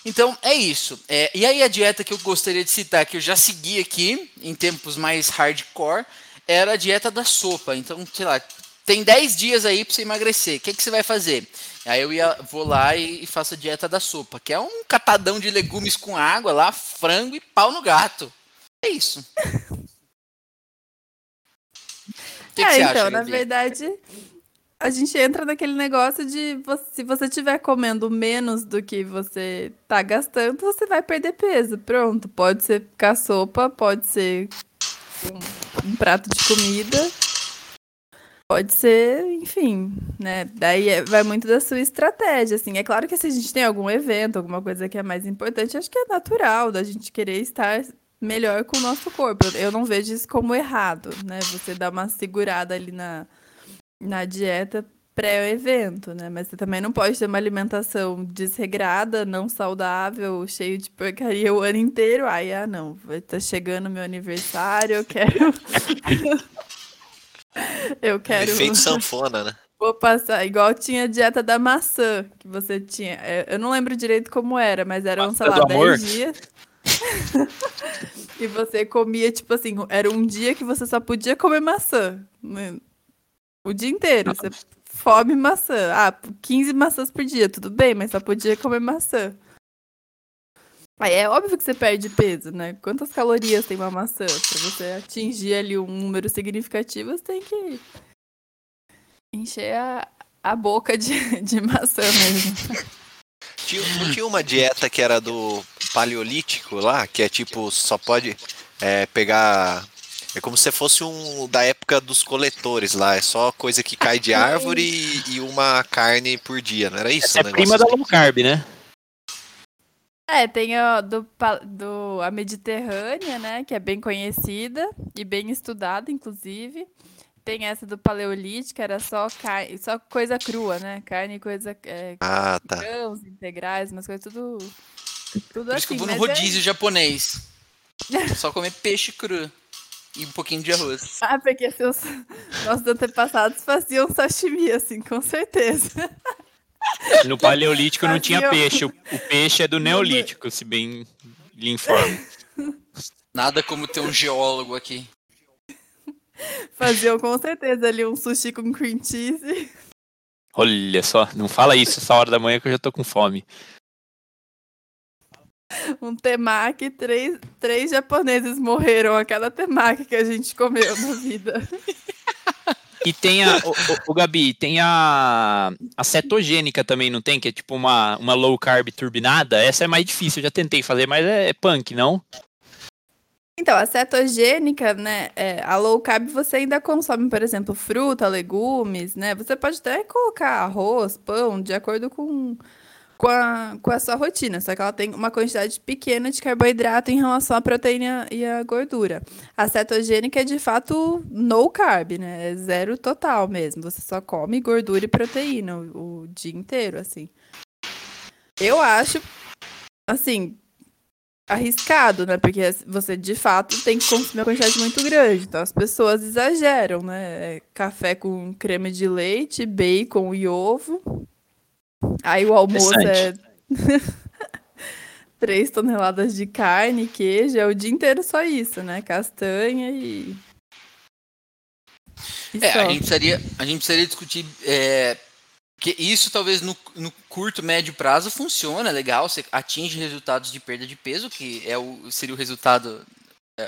Então 0.04 0.36
é 0.42 0.54
isso. 0.54 1.00
É, 1.08 1.30
e 1.34 1.46
aí 1.46 1.62
a 1.62 1.68
dieta 1.68 2.02
que 2.02 2.12
eu 2.12 2.18
gostaria 2.18 2.64
de 2.64 2.70
citar, 2.70 3.06
que 3.06 3.16
eu 3.16 3.20
já 3.20 3.36
segui 3.36 3.78
aqui, 3.78 4.30
em 4.40 4.54
tempos 4.54 4.96
mais 4.96 5.28
hardcore, 5.28 6.04
era 6.46 6.72
a 6.72 6.76
dieta 6.76 7.10
da 7.10 7.24
sopa. 7.24 7.76
Então, 7.76 8.04
sei 8.12 8.26
lá, 8.26 8.40
tem 8.84 9.04
10 9.04 9.36
dias 9.36 9.64
aí 9.64 9.84
para 9.84 9.94
você 9.94 10.02
emagrecer. 10.02 10.58
O 10.58 10.60
que, 10.60 10.74
que 10.74 10.82
você 10.82 10.90
vai 10.90 11.02
fazer? 11.02 11.48
Aí 11.86 12.00
eu 12.00 12.12
ia, 12.12 12.36
vou 12.50 12.66
lá 12.66 12.96
e, 12.96 13.22
e, 13.22 13.26
faço 13.26 13.54
a 13.54 13.56
dieta 13.56 13.88
da 13.88 14.00
sopa, 14.00 14.40
que 14.40 14.52
é 14.52 14.58
um 14.58 14.84
catadão 14.88 15.38
de 15.38 15.50
legumes 15.50 15.96
com 15.96 16.16
água 16.16 16.52
lá, 16.52 16.72
frango 16.72 17.36
e 17.36 17.40
pau 17.40 17.72
no 17.72 17.82
gato. 17.82 18.32
É 18.84 18.88
isso. 18.88 19.24
Que, 22.54 22.62
é, 22.62 22.74
que 22.74 22.82
então, 22.82 23.08
na 23.08 23.22
verdade, 23.22 23.90
a 24.82 24.90
gente 24.90 25.16
entra 25.16 25.44
naquele 25.44 25.74
negócio 25.74 26.26
de 26.26 26.60
se 26.90 27.04
você 27.04 27.26
estiver 27.26 27.58
comendo 27.58 28.10
menos 28.10 28.64
do 28.64 28.82
que 28.82 29.04
você 29.04 29.72
tá 29.86 30.02
gastando, 30.02 30.60
você 30.60 30.86
vai 30.86 31.00
perder 31.00 31.34
peso. 31.34 31.78
Pronto, 31.78 32.28
pode 32.28 32.64
ser 32.64 32.88
a 33.00 33.14
sopa, 33.14 33.70
pode 33.70 34.06
ser 34.06 34.48
um, 35.32 35.88
um 35.88 35.96
prato 35.96 36.28
de 36.28 36.44
comida, 36.44 37.10
pode 38.48 38.74
ser, 38.74 39.24
enfim, 39.24 39.94
né? 40.18 40.46
Daí 40.46 40.88
é, 40.88 41.02
vai 41.02 41.22
muito 41.22 41.46
da 41.46 41.60
sua 41.60 41.78
estratégia, 41.78 42.56
assim. 42.56 42.76
É 42.76 42.82
claro 42.82 43.06
que 43.06 43.16
se 43.16 43.28
a 43.28 43.30
gente 43.30 43.52
tem 43.52 43.64
algum 43.64 43.88
evento, 43.88 44.36
alguma 44.36 44.60
coisa 44.60 44.88
que 44.88 44.98
é 44.98 45.02
mais 45.02 45.24
importante, 45.26 45.76
acho 45.76 45.90
que 45.90 45.98
é 45.98 46.06
natural 46.08 46.72
da 46.72 46.82
gente 46.82 47.12
querer 47.12 47.40
estar 47.40 47.84
melhor 48.20 48.64
com 48.64 48.78
o 48.78 48.80
nosso 48.80 49.12
corpo. 49.12 49.46
Eu 49.54 49.70
não 49.70 49.84
vejo 49.84 50.12
isso 50.12 50.26
como 50.26 50.56
errado, 50.56 51.10
né? 51.24 51.38
Você 51.40 51.72
dá 51.72 51.88
uma 51.88 52.08
segurada 52.08 52.74
ali 52.74 52.90
na 52.90 53.28
na 54.02 54.24
dieta 54.24 54.84
pré-evento, 55.14 56.14
né? 56.14 56.28
Mas 56.28 56.48
você 56.48 56.56
também 56.56 56.80
não 56.80 56.90
pode 56.90 57.18
ter 57.18 57.26
uma 57.26 57.38
alimentação 57.38 58.24
desregrada, 58.24 59.24
não 59.24 59.48
saudável, 59.48 60.46
cheio 60.46 60.78
de 60.78 60.90
porcaria 60.90 61.52
o 61.52 61.60
ano 61.60 61.78
inteiro. 61.78 62.26
Ai, 62.26 62.52
ah, 62.52 62.66
não, 62.66 62.96
tá 63.26 63.38
chegando 63.38 63.90
meu 63.90 64.02
aniversário, 64.02 64.96
eu 64.96 65.04
quero. 65.04 65.32
eu 68.00 68.20
quero. 68.20 68.50
Efeito 68.50 68.76
sanfona, 68.76 69.44
né? 69.44 69.54
Vou 69.78 69.94
passar, 69.94 70.46
igual 70.46 70.72
tinha 70.74 71.04
a 71.04 71.08
dieta 71.08 71.42
da 71.42 71.58
maçã, 71.58 72.24
que 72.38 72.46
você 72.46 72.78
tinha. 72.78 73.14
É, 73.14 73.46
eu 73.48 73.58
não 73.58 73.70
lembro 73.70 73.96
direito 73.96 74.30
como 74.30 74.56
era, 74.56 74.84
mas 74.84 75.04
eram, 75.04 75.34
sei 75.34 75.48
lá, 75.48 75.64
10 75.64 76.04
dias. 76.04 76.40
e 78.38 78.46
você 78.46 78.86
comia, 78.86 79.32
tipo 79.32 79.52
assim, 79.52 79.74
era 79.88 80.08
um 80.08 80.24
dia 80.24 80.54
que 80.54 80.62
você 80.62 80.86
só 80.86 81.00
podia 81.00 81.34
comer 81.34 81.60
maçã. 81.60 82.24
O 83.64 83.72
dia 83.72 83.88
inteiro. 83.88 84.34
Você 84.34 84.50
fome 84.84 85.34
maçã. 85.34 85.92
Ah, 85.94 86.12
15 86.42 86.72
maçãs 86.72 87.10
por 87.10 87.24
dia, 87.24 87.48
tudo 87.48 87.70
bem, 87.70 87.94
mas 87.94 88.10
só 88.10 88.20
podia 88.20 88.56
comer 88.56 88.80
maçã. 88.80 89.36
Aí 91.00 91.14
é 91.14 91.28
óbvio 91.28 91.58
que 91.58 91.64
você 91.64 91.74
perde 91.74 92.08
peso, 92.08 92.52
né? 92.52 92.74
Quantas 92.74 93.12
calorias 93.12 93.66
tem 93.66 93.76
uma 93.76 93.90
maçã? 93.90 94.26
Pra 94.26 94.58
você 94.60 94.84
atingir 94.98 95.54
ali 95.54 95.76
um 95.76 95.86
número 95.86 96.28
significativo, 96.28 97.10
você 97.10 97.24
tem 97.24 97.42
que 97.42 97.80
encher 99.34 99.74
a, 99.74 100.06
a 100.42 100.54
boca 100.54 100.96
de, 100.96 101.40
de 101.42 101.60
maçã 101.60 102.02
mesmo. 102.02 102.86
Tinha, 103.56 103.82
não 103.98 104.12
tinha 104.12 104.26
uma 104.26 104.44
dieta 104.44 104.88
que 104.88 105.02
era 105.02 105.20
do 105.20 105.64
paleolítico 105.92 106.76
lá, 106.76 107.06
que 107.06 107.22
é 107.22 107.28
tipo, 107.28 107.70
só 107.70 107.98
pode 107.98 108.36
é, 108.80 109.06
pegar 109.06 109.84
é 110.34 110.40
como 110.40 110.56
se 110.56 110.72
fosse 110.72 111.04
um 111.04 111.46
da 111.46 111.62
época 111.62 112.00
dos 112.00 112.22
coletores 112.22 112.94
lá. 112.94 113.16
É 113.16 113.20
só 113.20 113.52
coisa 113.52 113.82
que 113.82 113.96
cai 113.96 114.18
de 114.18 114.32
árvore 114.32 114.82
e, 114.82 115.34
e 115.34 115.40
uma 115.40 115.84
carne 115.84 116.38
por 116.38 116.60
dia, 116.62 116.88
não 116.88 116.98
era 116.98 117.12
isso? 117.12 117.26
Essa 117.38 117.40
é 117.40 117.52
prima 117.52 117.76
da 117.76 117.84
low 117.84 118.04
carb, 118.06 118.38
né? 118.38 118.64
É, 120.26 120.48
tem 120.48 120.74
a, 120.76 121.02
do, 121.02 121.26
do, 121.64 122.20
a 122.22 122.30
Mediterrânea, 122.30 123.38
né? 123.38 123.64
Que 123.64 123.74
é 123.74 123.78
bem 123.78 124.00
conhecida 124.00 124.88
e 125.14 125.24
bem 125.24 125.50
estudada, 125.50 126.10
inclusive. 126.10 126.86
Tem 127.44 127.66
essa 127.66 127.84
do 127.84 127.98
Paleolítico, 127.98 128.80
era 128.80 128.98
só, 128.98 129.28
carne, 129.42 129.76
só 129.76 129.98
coisa 129.98 130.38
crua, 130.38 130.78
né? 130.78 131.02
Carne, 131.04 131.38
coisa. 131.38 131.76
É, 131.84 132.16
ah, 132.20 132.58
tá. 132.66 132.76
Grãos 132.76 133.22
integrais, 133.22 133.92
umas 133.92 134.06
coisas 134.06 134.22
tudo. 134.22 134.56
Tudo 135.52 135.66
Por 135.66 135.70
assim. 135.70 135.78
isso 135.78 135.86
que 135.88 135.94
eu 135.94 135.98
vou 135.98 136.06
no 136.06 136.12
é 136.14 136.16
rodízio 136.16 136.60
é... 136.60 136.62
japonês. 136.62 137.42
só 138.36 138.50
comer 138.50 138.72
peixe 138.72 139.12
cru 139.12 139.50
e 140.16 140.26
um 140.26 140.32
pouquinho 140.32 140.62
de 140.62 140.72
arroz. 140.72 141.18
Ah, 141.22 141.38
porque 141.38 141.70
seus 141.70 141.98
nossos 142.64 142.86
antepassados 142.86 143.62
faziam 143.64 144.08
sashimi, 144.08 144.70
assim, 144.70 145.00
com 145.00 145.20
certeza. 145.20 145.90
No 147.26 147.38
paleolítico 147.38 148.08
não 148.08 148.18
tinha 148.18 148.50
peixe. 148.50 148.84
O, 148.84 148.88
o, 148.88 149.18
peixe 149.28 149.62
é 149.62 149.68
do 149.68 149.78
neolítico, 149.78 150.50
se 150.50 150.64
bem 150.64 151.06
lhe 151.54 151.70
informo. 151.70 152.18
Nada 153.32 153.62
como 153.62 153.86
ter 153.86 154.00
um 154.00 154.12
geólogo 154.12 154.74
aqui. 154.74 155.08
Faziam 156.74 157.20
com 157.20 157.38
certeza 157.38 157.86
ali 157.86 158.04
um 158.04 158.16
sushi 158.16 158.50
com 158.50 158.72
cream 158.72 158.98
cheese. 159.02 159.70
Olha 160.54 161.02
só, 161.04 161.28
não 161.34 161.48
fala 161.48 161.76
isso 161.76 162.00
essa 162.00 162.14
hora 162.14 162.32
da 162.32 162.38
manhã 162.38 162.58
que 162.58 162.66
eu 162.66 162.72
já 162.72 162.78
tô 162.78 162.90
com 162.90 163.04
fome. 163.04 163.44
um 166.00 166.14
temaki, 166.14 166.90
três, 166.90 167.38
três 167.58 167.90
japoneses 167.90 168.58
morreram 168.58 169.16
a 169.16 169.24
cada 169.24 169.50
temaki 169.50 170.04
que 170.04 170.16
a 170.16 170.24
gente 170.24 170.54
comeu 170.54 170.96
na 170.96 171.14
vida. 171.14 171.68
E 173.04 173.12
tem 173.12 173.42
a, 173.42 173.56
o, 173.56 174.12
o, 174.12 174.14
Gabi, 174.14 174.54
tem 174.54 174.78
a, 174.80 175.72
a 175.96 176.04
cetogênica 176.04 176.84
também, 176.84 177.10
não 177.10 177.20
tem? 177.20 177.40
Que 177.40 177.48
é 177.48 177.52
tipo 177.52 177.74
uma, 177.74 178.16
uma 178.18 178.32
low 178.32 178.56
carb 178.56 178.90
turbinada. 178.92 179.60
Essa 179.60 179.82
é 179.82 179.86
mais 179.88 180.04
difícil, 180.04 180.38
eu 180.38 180.44
já 180.44 180.50
tentei 180.52 180.84
fazer, 180.84 181.08
mas 181.08 181.24
é, 181.24 181.48
é 181.48 181.52
punk, 181.52 181.96
não? 181.96 182.22
Então, 183.58 183.76
a 183.76 183.86
cetogênica, 183.86 184.94
né, 184.94 185.30
é, 185.36 185.62
a 185.64 185.76
low 185.76 186.00
carb 186.00 186.28
você 186.28 186.56
ainda 186.56 186.80
consome, 186.80 187.28
por 187.28 187.42
exemplo, 187.42 187.74
fruta, 187.74 188.28
legumes, 188.28 189.14
né? 189.14 189.34
Você 189.34 189.56
pode 189.56 189.78
até 189.78 190.04
colocar 190.04 190.62
arroz, 190.62 191.18
pão, 191.18 191.60
de 191.60 191.74
acordo 191.74 192.08
com 192.08 192.56
com 193.22 193.28
a, 193.28 193.78
com 193.80 193.92
a 193.92 194.00
sua 194.00 194.16
rotina, 194.16 194.60
só 194.60 194.74
que 194.74 194.82
ela 194.82 194.92
tem 194.92 195.14
uma 195.14 195.30
quantidade 195.30 195.78
pequena 195.78 196.28
de 196.28 196.42
carboidrato 196.42 197.08
em 197.12 197.18
relação 197.18 197.56
à 197.56 197.60
proteína 197.60 198.26
e 198.32 198.44
à 198.44 198.64
gordura. 198.64 199.22
A 199.56 199.68
cetogênica 199.68 200.40
é 200.40 200.44
de 200.44 200.58
fato 200.58 201.24
no 201.30 201.70
carb, 201.70 202.18
né? 202.18 202.50
É 202.50 202.56
zero 202.56 202.98
total 202.98 203.46
mesmo. 203.46 203.80
Você 203.80 204.02
só 204.02 204.20
come 204.20 204.60
gordura 204.60 205.04
e 205.04 205.08
proteína 205.08 205.78
o, 205.78 206.22
o 206.22 206.26
dia 206.34 206.52
inteiro, 206.52 206.98
assim. 206.98 207.28
Eu 208.60 208.80
acho, 208.80 209.22
assim, 210.04 210.58
arriscado, 211.48 212.26
né? 212.26 212.36
Porque 212.38 212.60
você 212.84 213.16
de 213.16 213.36
fato 213.36 213.80
tem 213.84 214.00
que 214.00 214.08
consumir 214.08 214.40
uma 214.40 214.46
quantidade 214.46 214.76
muito 214.80 215.00
grande. 215.00 215.44
Então 215.44 215.60
as 215.60 215.70
pessoas 215.70 216.24
exageram, 216.24 217.02
né? 217.02 217.54
É 217.56 217.62
café 217.72 218.16
com 218.16 218.52
creme 218.54 218.90
de 218.90 219.08
leite, 219.08 219.64
bacon 219.64 220.34
e 220.34 220.48
ovo. 220.48 221.21
Aí 222.22 222.46
o 222.46 222.54
almoço 222.54 222.94
é 223.00 223.34
3 225.38 225.70
toneladas 225.72 226.34
de 226.34 226.46
carne, 226.46 227.06
queijo, 227.06 227.58
é 227.58 227.66
o 227.66 227.74
dia 227.74 227.90
inteiro 227.90 228.22
só 228.22 228.42
isso, 228.42 228.82
né? 228.82 229.02
Castanha 229.02 229.90
e. 229.90 230.36
e 232.54 232.64
é, 232.64 232.72
a 232.72 232.88
gente, 232.88 232.98
precisaria, 232.98 233.40
a 233.58 233.64
gente 233.64 233.78
precisaria 233.78 234.06
discutir. 234.06 234.46
É, 234.64 235.16
que 235.82 235.96
isso 235.98 236.30
talvez 236.30 236.62
no, 236.62 236.76
no, 236.94 237.10
curto, 237.28 237.60
médio 237.60 237.92
prazo 237.92 238.30
funciona 238.30 238.92
legal, 238.92 239.28
você 239.28 239.44
atinge 239.50 239.98
resultados 239.98 240.52
de 240.52 240.60
perda 240.60 240.86
de 240.86 240.94
peso, 240.94 241.28
que 241.28 241.60
é 241.66 241.76
o, 241.76 242.08
seria 242.08 242.36
o 242.36 242.38
resultado 242.38 243.04
é, 243.04 243.21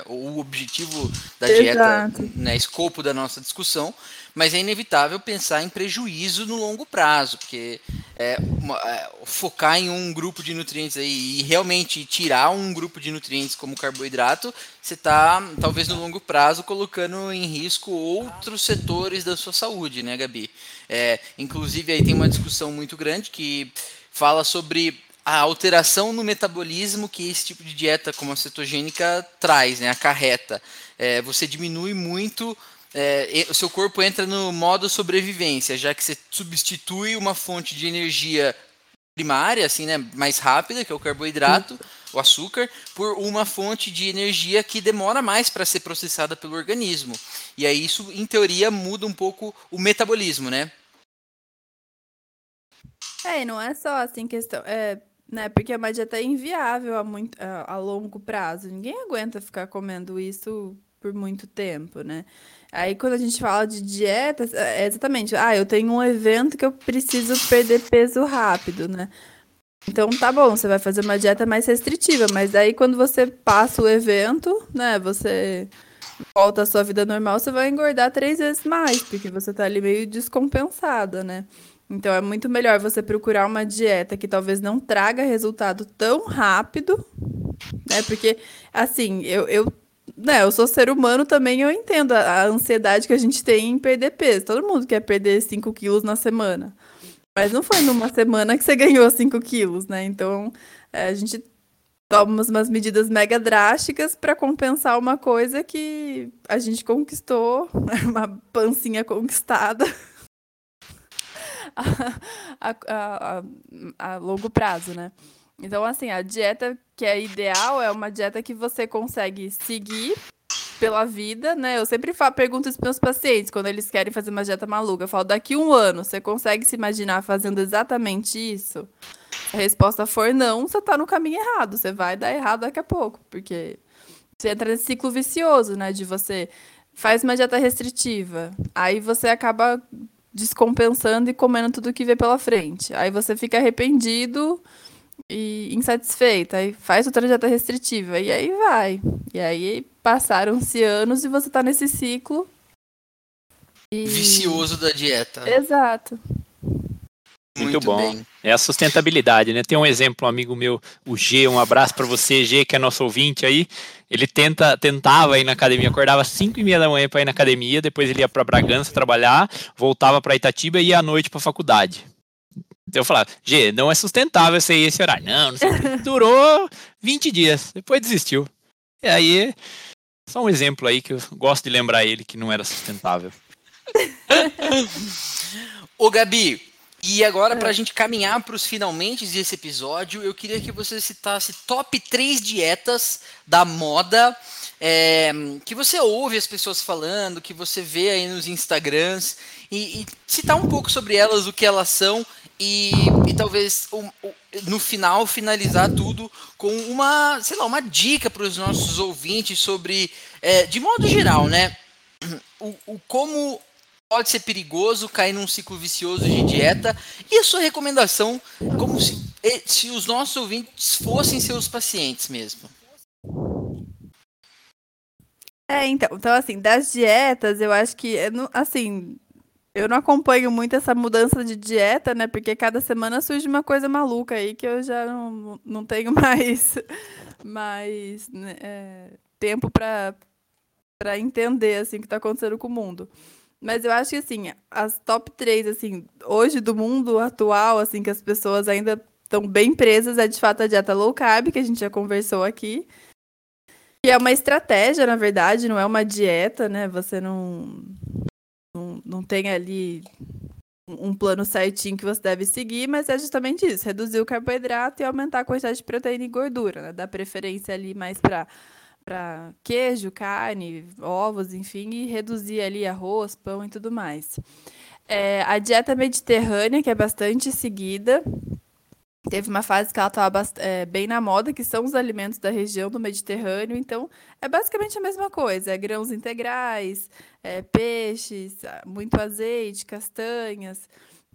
o 0.07 0.39
objetivo 0.39 1.11
da 1.39 1.45
dieta, 1.45 2.11
né, 2.35 2.55
escopo 2.55 3.03
da 3.03 3.13
nossa 3.13 3.39
discussão, 3.39 3.93
mas 4.33 4.55
é 4.55 4.59
inevitável 4.59 5.19
pensar 5.19 5.61
em 5.61 5.69
prejuízo 5.69 6.47
no 6.47 6.55
longo 6.55 6.87
prazo, 6.87 7.37
porque 7.37 7.79
é, 8.15 8.35
uma, 8.39 8.75
é, 8.77 9.11
focar 9.25 9.77
em 9.77 9.91
um 9.91 10.11
grupo 10.11 10.41
de 10.41 10.55
nutrientes 10.55 10.97
aí 10.97 11.39
e 11.39 11.43
realmente 11.43 12.03
tirar 12.03 12.49
um 12.49 12.73
grupo 12.73 12.99
de 12.99 13.11
nutrientes 13.11 13.55
como 13.55 13.75
carboidrato, 13.75 14.51
você 14.81 14.95
está, 14.95 15.39
talvez 15.61 15.87
no 15.87 15.99
longo 15.99 16.19
prazo, 16.19 16.63
colocando 16.63 17.31
em 17.31 17.45
risco 17.45 17.91
outros 17.91 18.63
setores 18.63 19.23
da 19.23 19.37
sua 19.37 19.53
saúde, 19.53 20.01
né, 20.01 20.17
Gabi? 20.17 20.49
É, 20.89 21.19
inclusive, 21.37 21.93
aí 21.93 22.03
tem 22.03 22.15
uma 22.15 22.27
discussão 22.27 22.71
muito 22.71 22.97
grande 22.97 23.29
que 23.29 23.71
fala 24.09 24.43
sobre 24.43 24.99
a 25.25 25.39
alteração 25.39 26.13
no 26.13 26.23
metabolismo 26.23 27.09
que 27.09 27.27
esse 27.29 27.45
tipo 27.45 27.63
de 27.63 27.73
dieta 27.73 28.13
como 28.13 28.31
a 28.31 28.35
cetogênica 28.35 29.27
traz, 29.39 29.79
né, 29.79 29.89
acarreta. 29.89 30.61
É, 30.97 31.21
você 31.21 31.47
diminui 31.47 31.93
muito 31.93 32.55
é, 32.97 33.45
o 33.49 33.53
seu 33.53 33.69
corpo 33.69 34.01
entra 34.01 34.25
no 34.25 34.53
modo 34.53 34.87
sobrevivência, 34.87 35.77
já 35.77 35.93
que 35.93 36.01
você 36.01 36.17
substitui 36.31 37.17
uma 37.17 37.35
fonte 37.35 37.75
de 37.75 37.87
energia 37.87 38.55
primária, 39.13 39.65
assim, 39.65 39.85
né, 39.85 39.97
mais 40.13 40.39
rápida, 40.39 40.85
que 40.85 40.93
é 40.93 40.95
o 40.95 40.99
carboidrato, 40.99 41.77
o 42.13 42.19
açúcar, 42.21 42.69
por 42.93 43.17
uma 43.17 43.43
fonte 43.43 43.91
de 43.91 44.07
energia 44.07 44.63
que 44.63 44.79
demora 44.79 45.21
mais 45.21 45.49
para 45.49 45.65
ser 45.65 45.81
processada 45.81 46.37
pelo 46.37 46.55
organismo. 46.55 47.13
E 47.57 47.65
aí 47.65 47.83
isso, 47.83 48.09
em 48.13 48.25
teoria, 48.25 48.71
muda 48.71 49.05
um 49.05 49.13
pouco 49.13 49.53
o 49.69 49.77
metabolismo, 49.77 50.49
né? 50.49 50.71
É, 53.25 53.43
não 53.43 53.59
é 53.59 53.73
só 53.73 53.97
assim 53.97 54.25
questão, 54.25 54.63
é, 54.65 55.01
né, 55.31 55.49
porque 55.49 55.73
é 55.73 55.77
uma 55.77 55.91
dieta 55.91 56.21
inviável 56.21 56.97
a, 56.97 57.03
muito, 57.03 57.37
a, 57.41 57.73
a 57.73 57.77
longo 57.77 58.19
prazo. 58.19 58.69
Ninguém 58.69 58.95
aguenta 59.05 59.41
ficar 59.41 59.67
comendo 59.67 60.19
isso 60.19 60.77
por 60.99 61.13
muito 61.13 61.45
tempo, 61.45 62.01
né? 62.01 62.25
Aí 62.71 62.95
quando 62.95 63.13
a 63.13 63.17
gente 63.17 63.39
fala 63.39 63.65
de 63.65 63.81
dietas, 63.81 64.53
é, 64.53 64.83
é 64.83 64.87
exatamente, 64.87 65.35
ah, 65.35 65.55
eu 65.55 65.65
tenho 65.65 65.91
um 65.91 66.03
evento 66.03 66.57
que 66.57 66.65
eu 66.65 66.71
preciso 66.71 67.35
perder 67.47 67.81
peso 67.81 68.23
rápido, 68.25 68.87
né? 68.87 69.09
Então 69.87 70.09
tá 70.09 70.31
bom, 70.31 70.55
você 70.55 70.67
vai 70.67 70.79
fazer 70.79 71.01
uma 71.01 71.17
dieta 71.17 71.45
mais 71.45 71.65
restritiva, 71.65 72.25
mas 72.33 72.55
aí 72.55 72.73
quando 72.73 72.97
você 72.97 73.27
passa 73.27 73.81
o 73.81 73.87
evento, 73.87 74.67
né, 74.73 74.97
você 74.97 75.69
volta 76.35 76.63
à 76.63 76.65
sua 76.65 76.83
vida 76.83 77.05
normal, 77.05 77.39
você 77.39 77.51
vai 77.51 77.69
engordar 77.69 78.11
três 78.11 78.39
vezes 78.39 78.63
mais, 78.63 79.03
porque 79.03 79.29
você 79.29 79.53
tá 79.53 79.65
ali 79.65 79.81
meio 79.81 80.07
descompensada, 80.07 81.23
né? 81.23 81.45
Então 81.89 82.13
é 82.13 82.21
muito 82.21 82.49
melhor 82.49 82.79
você 82.79 83.01
procurar 83.01 83.45
uma 83.45 83.65
dieta 83.65 84.17
que 84.17 84.27
talvez 84.27 84.59
não 84.59 84.79
traga 84.79 85.23
resultado 85.23 85.85
tão 85.85 86.25
rápido, 86.25 87.05
né? 87.89 88.01
Porque, 88.03 88.37
assim, 88.73 89.23
eu, 89.23 89.47
eu 89.47 89.71
né, 90.17 90.43
eu 90.43 90.51
sou 90.51 90.67
ser 90.67 90.89
humano 90.89 91.25
também, 91.25 91.61
eu 91.61 91.71
entendo 91.71 92.13
a, 92.13 92.19
a, 92.19 92.45
ansiedade 92.45 93.07
que 93.07 93.13
a 93.13 93.17
gente 93.17 93.43
tem 93.43 93.69
em 93.71 93.77
perder 93.79 94.11
peso. 94.11 94.45
Todo 94.45 94.65
mundo 94.65 94.87
quer 94.87 95.01
perder 95.01 95.41
5 95.41 95.71
quilos 95.73 96.03
na 96.03 96.15
semana. 96.15 96.75
Mas 97.35 97.51
não 97.51 97.61
foi 97.61 97.81
numa 97.81 98.09
semana 98.09 98.57
que 98.57 98.63
você 98.63 98.75
ganhou 98.75 99.09
5 99.09 99.39
quilos, 99.41 99.87
né? 99.87 100.03
Então, 100.05 100.51
é, 100.93 101.07
a 101.07 101.13
gente 101.13 101.43
toma 102.07 102.43
umas 102.43 102.69
medidas 102.69 103.09
mega 103.09 103.39
drásticas 103.39 104.15
para 104.15 104.35
compensar 104.35 104.97
uma 104.97 105.17
coisa 105.17 105.63
que 105.63 106.31
a 106.47 106.57
gente 106.59 106.83
conquistou, 106.85 107.69
uma 108.07 108.27
pancinha 108.53 109.03
conquistada 109.03 109.85
a, 111.75 112.69
a, 112.69 112.75
a, 112.87 113.43
a 113.99 114.17
longo 114.17 114.49
prazo, 114.49 114.93
né? 114.93 115.11
Então, 115.61 115.83
assim, 115.83 116.09
a 116.11 116.21
dieta 116.21 116.77
que 116.95 117.05
é 117.05 117.21
ideal 117.21 117.81
é 117.81 117.89
uma 117.91 118.09
dieta 118.09 118.41
que 118.43 118.53
você 118.53 118.85
consegue 118.85 119.49
seguir 119.51 120.15
pela 120.79 121.05
vida, 121.05 121.55
né? 121.55 121.79
Eu 121.79 121.85
sempre 121.85 122.13
falo, 122.13 122.33
pergunto 122.33 122.67
isso 122.67 122.77
para 122.77 122.87
meus 122.87 122.99
pacientes 122.99 123.49
quando 123.49 123.67
eles 123.67 123.89
querem 123.89 124.11
fazer 124.11 124.29
uma 124.29 124.43
dieta 124.43 124.67
maluca. 124.67 125.05
Eu 125.05 125.07
falo, 125.07 125.23
daqui 125.23 125.55
um 125.55 125.71
ano, 125.71 126.03
você 126.03 126.19
consegue 126.19 126.65
se 126.65 126.75
imaginar 126.75 127.21
fazendo 127.21 127.59
exatamente 127.59 128.37
isso? 128.37 128.87
Se 129.49 129.55
a 129.55 129.59
resposta 129.59 130.05
for 130.05 130.33
não, 130.33 130.67
você 130.67 130.79
está 130.79 130.97
no 130.97 131.05
caminho 131.05 131.39
errado. 131.39 131.77
Você 131.77 131.91
vai 131.91 132.17
dar 132.17 132.33
errado 132.33 132.61
daqui 132.61 132.79
a 132.79 132.83
pouco, 132.83 133.19
porque 133.29 133.79
você 134.37 134.49
entra 134.49 134.69
nesse 134.69 134.85
ciclo 134.85 135.09
vicioso, 135.09 135.75
né? 135.77 135.93
De 135.93 136.03
você 136.03 136.49
faz 136.93 137.23
uma 137.23 137.35
dieta 137.35 137.57
restritiva, 137.57 138.51
aí 138.73 138.99
você 138.99 139.27
acaba 139.27 139.81
descompensando 140.35 141.29
e 141.29 141.33
comendo 141.33 141.71
tudo 141.71 141.93
que 141.93 142.03
vê 142.03 142.13
pela 142.13 142.37
frente. 142.37 142.93
Aí 142.93 143.09
você 143.09 143.37
fica 143.37 143.57
arrependido 143.57 144.61
e 145.29 145.73
insatisfeita, 145.73 146.57
aí 146.57 146.73
faz 146.73 147.07
outra 147.07 147.25
dieta 147.25 147.47
restritiva, 147.47 148.19
e 148.19 148.29
aí 148.29 148.51
vai. 148.51 149.01
E 149.33 149.39
aí 149.39 149.87
passaram-se 150.03 150.83
anos 150.83 151.23
e 151.23 151.29
você 151.29 151.49
tá 151.49 151.63
nesse 151.63 151.87
ciclo. 151.87 152.47
E... 153.89 154.05
Vicioso 154.05 154.77
da 154.77 154.91
dieta. 154.91 155.49
Exato. 155.49 156.19
Muito, 157.57 157.71
Muito 157.71 157.85
bom. 157.85 157.97
Bem. 157.97 158.27
É 158.43 158.51
a 158.51 158.57
sustentabilidade, 158.57 159.53
né? 159.53 159.63
Tem 159.63 159.77
um 159.77 159.85
exemplo, 159.85 160.25
um 160.25 160.29
amigo 160.29 160.55
meu, 160.55 160.81
o 161.05 161.15
G, 161.15 161.47
um 161.47 161.57
abraço 161.57 161.95
para 161.95 162.05
você, 162.05 162.43
G, 162.43 162.65
que 162.65 162.75
é 162.75 162.79
nosso 162.79 163.03
ouvinte 163.03 163.45
aí. 163.45 163.65
Ele 164.11 164.27
tenta, 164.27 164.77
tentava 164.77 165.39
ir 165.39 165.45
na 165.45 165.53
academia, 165.53 165.87
acordava 165.87 166.21
às 166.21 166.27
5 166.27 166.59
e 166.59 166.63
meia 166.63 166.77
da 166.77 166.89
manhã 166.89 167.07
para 167.07 167.21
ir 167.21 167.25
na 167.25 167.31
academia, 167.31 167.81
depois 167.81 168.09
ele 168.09 168.19
ia 168.19 168.29
para 168.29 168.43
Bragança 168.43 168.91
trabalhar, 168.91 169.49
voltava 169.75 170.21
para 170.21 170.35
Itatiba 170.35 170.81
e 170.81 170.87
ia 170.87 170.99
à 170.99 171.01
noite 171.01 171.29
para 171.29 171.39
faculdade. 171.39 172.05
Então 172.87 172.99
eu 172.99 173.05
falava, 173.05 173.29
G, 173.43 173.71
não 173.71 173.91
é 173.91 173.95
sustentável 173.95 174.57
esse, 174.57 174.73
esse 174.73 175.01
horário. 175.01 175.25
Não, 175.25 175.51
não 175.51 175.57
sei. 175.57 175.69
Durou 176.03 176.69
20 177.01 177.31
dias, 177.31 177.71
depois 177.73 178.01
desistiu. 178.01 178.47
E 179.01 179.07
aí, 179.07 179.53
só 180.29 180.43
um 180.43 180.49
exemplo 180.49 180.87
aí 180.87 181.01
que 181.01 181.13
eu 181.13 181.19
gosto 181.33 181.63
de 181.63 181.69
lembrar 181.69 182.05
ele 182.05 182.23
que 182.23 182.37
não 182.37 182.51
era 182.51 182.63
sustentável. 182.63 183.31
Ô 185.97 186.11
Gabi, 186.11 186.61
e 187.07 187.23
agora 187.23 187.55
para 187.55 187.69
a 187.69 187.73
gente 187.73 187.93
caminhar 187.93 188.41
para 188.43 188.55
os 188.55 188.65
finalmente 188.65 189.25
desse 189.27 189.55
episódio, 189.55 190.23
eu 190.23 190.33
queria 190.33 190.59
que 190.59 190.71
você 190.71 190.99
citasse 190.99 191.53
top 191.67 191.99
3 191.99 192.41
dietas 192.41 193.19
da 193.45 193.63
moda 193.63 194.35
é, 194.79 195.31
que 195.63 195.75
você 195.75 195.99
ouve 195.99 196.37
as 196.37 196.47
pessoas 196.47 196.81
falando, 196.81 197.41
que 197.41 197.53
você 197.53 197.81
vê 197.81 198.09
aí 198.09 198.27
nos 198.27 198.47
Instagrams, 198.47 199.37
e, 199.71 200.01
e 200.01 200.05
citar 200.27 200.57
um 200.57 200.67
pouco 200.67 200.91
sobre 200.91 201.15
elas, 201.15 201.47
o 201.47 201.53
que 201.53 201.65
elas 201.65 201.89
são 201.89 202.25
e, 202.59 202.91
e 203.27 203.33
talvez 203.33 203.87
um, 203.91 204.09
um, 204.23 204.31
no 204.63 204.79
final 204.79 205.25
finalizar 205.27 205.91
tudo 205.91 206.31
com 206.57 206.71
uma, 206.87 207.39
sei 207.41 207.57
lá, 207.57 207.65
uma 207.65 207.81
dica 207.81 208.29
para 208.29 208.43
os 208.43 208.57
nossos 208.57 208.99
ouvintes 208.99 209.59
sobre, 209.59 210.11
é, 210.41 210.65
de 210.65 210.79
modo 210.79 211.07
geral, 211.07 211.47
né? 211.47 211.75
O, 212.59 212.73
o, 212.85 213.01
como 213.07 213.61
pode 214.09 214.29
ser 214.29 214.41
perigoso 214.41 215.09
cair 215.09 215.33
num 215.33 215.47
ciclo 215.47 215.77
vicioso 215.77 216.23
de 216.23 216.43
dieta 216.43 216.95
e 217.31 217.39
a 217.39 217.43
sua 217.43 217.59
recomendação 217.59 218.39
como 218.77 218.99
se, 219.01 219.15
se 219.65 219.89
os 219.89 220.05
nossos 220.05 220.35
ouvintes 220.35 220.95
fossem 220.95 221.39
seus 221.39 221.67
pacientes 221.67 222.29
mesmo. 222.29 222.69
É, 225.67 225.87
então, 225.87 226.09
então 226.13 226.33
assim, 226.33 226.59
das 226.59 226.91
dietas, 226.91 227.59
eu 227.59 227.71
acho 227.71 227.95
que, 227.97 228.17
assim, 228.53 229.17
eu 229.73 229.89
não 229.89 229.97
acompanho 229.97 230.51
muito 230.51 230.75
essa 230.75 230.95
mudança 230.95 231.43
de 231.43 231.55
dieta, 231.55 232.15
né? 232.15 232.27
Porque 232.27 232.55
cada 232.55 232.79
semana 232.79 233.19
surge 233.21 233.47
uma 233.47 233.63
coisa 233.63 233.89
maluca 233.89 234.35
aí 234.35 234.55
que 234.55 234.65
eu 234.65 234.81
já 234.81 235.05
não, 235.05 235.59
não 235.65 235.85
tenho 235.85 236.13
mais, 236.15 236.77
mais 237.43 238.29
né, 238.29 238.55
é, 238.61 239.09
tempo 239.39 239.69
para 239.69 240.15
para 240.97 241.19
entender 241.19 241.75
assim 241.75 241.97
o 241.97 241.99
que 241.99 242.05
está 242.05 242.15
acontecendo 242.15 242.57
com 242.57 242.67
o 242.67 242.71
mundo. 242.71 243.09
Mas 243.65 243.83
eu 243.83 243.91
acho 243.91 244.11
que 244.11 244.17
assim, 244.17 244.53
as 244.69 244.99
top 244.99 245.31
3 245.31 245.65
assim, 245.65 246.05
hoje 246.23 246.61
do 246.61 246.75
mundo 246.75 247.17
atual, 247.17 247.79
assim 247.79 248.03
que 248.03 248.11
as 248.11 248.21
pessoas 248.21 248.67
ainda 248.67 249.03
estão 249.23 249.41
bem 249.47 249.75
presas 249.75 250.19
é 250.19 250.27
de 250.27 250.39
fato 250.39 250.61
a 250.61 250.67
dieta 250.67 250.93
low 250.93 251.11
carb, 251.11 251.51
que 251.51 251.57
a 251.57 251.63
gente 251.63 251.79
já 251.79 251.89
conversou 251.89 252.43
aqui. 252.43 252.87
Que 254.03 254.11
é 254.11 254.17
uma 254.17 254.31
estratégia, 254.31 255.07
na 255.07 255.15
verdade, 255.15 255.67
não 255.67 255.79
é 255.79 255.85
uma 255.85 256.05
dieta, 256.05 256.69
né? 256.69 256.87
Você 256.87 257.19
não 257.19 257.83
não, 258.75 259.01
não 259.03 259.23
tem 259.23 259.49
ali 259.49 260.03
um 260.87 261.15
plano 261.15 261.43
certinho 261.43 261.97
que 261.97 262.05
você 262.05 262.21
deve 262.21 262.45
seguir, 262.45 262.87
mas 262.87 263.09
é 263.09 263.17
justamente 263.17 263.65
isso: 263.65 263.83
reduzir 263.83 264.19
o 264.19 264.27
carboidrato 264.27 265.01
e 265.01 265.05
aumentar 265.05 265.39
a 265.39 265.45
quantidade 265.45 265.77
de 265.77 265.83
proteína 265.83 266.25
e 266.25 266.27
gordura, 266.27 266.83
né? 266.83 266.93
Dar 266.93 267.07
preferência 267.07 267.73
ali 267.73 267.95
mais 267.95 268.21
para 268.21 268.47
para 269.05 269.53
queijo, 269.63 270.11
carne, 270.11 270.89
ovos, 270.99 271.53
enfim, 271.53 271.91
e 271.91 272.07
reduzir 272.07 272.59
ali 272.59 272.87
arroz, 272.87 273.35
pão 273.35 273.63
e 273.63 273.69
tudo 273.69 273.91
mais. 273.91 274.39
É, 275.07 275.43
a 275.43 275.59
dieta 275.59 275.95
mediterrânea, 275.95 276.81
que 276.81 276.89
é 276.89 276.95
bastante 276.95 277.51
seguida, 277.51 278.23
Teve 279.29 279.49
uma 279.49 279.63
fase 279.63 279.91
que 279.91 279.99
ela 279.99 280.07
estava 280.07 280.43
é, 280.57 280.85
bem 280.85 281.07
na 281.07 281.19
moda, 281.19 281.51
que 281.51 281.63
são 281.63 281.83
os 281.83 281.95
alimentos 281.95 282.37
da 282.37 282.51
região 282.51 282.91
do 282.91 282.99
Mediterrâneo. 282.99 283.75
Então, 283.75 284.09
é 284.39 284.47
basicamente 284.47 284.97
a 284.97 285.01
mesma 285.01 285.31
coisa: 285.31 285.71
é 285.71 285.77
grãos 285.77 286.11
integrais, 286.11 287.09
é, 287.43 287.63
peixes, 287.63 288.57
muito 288.85 289.19
azeite, 289.19 289.85
castanhas, 289.85 290.87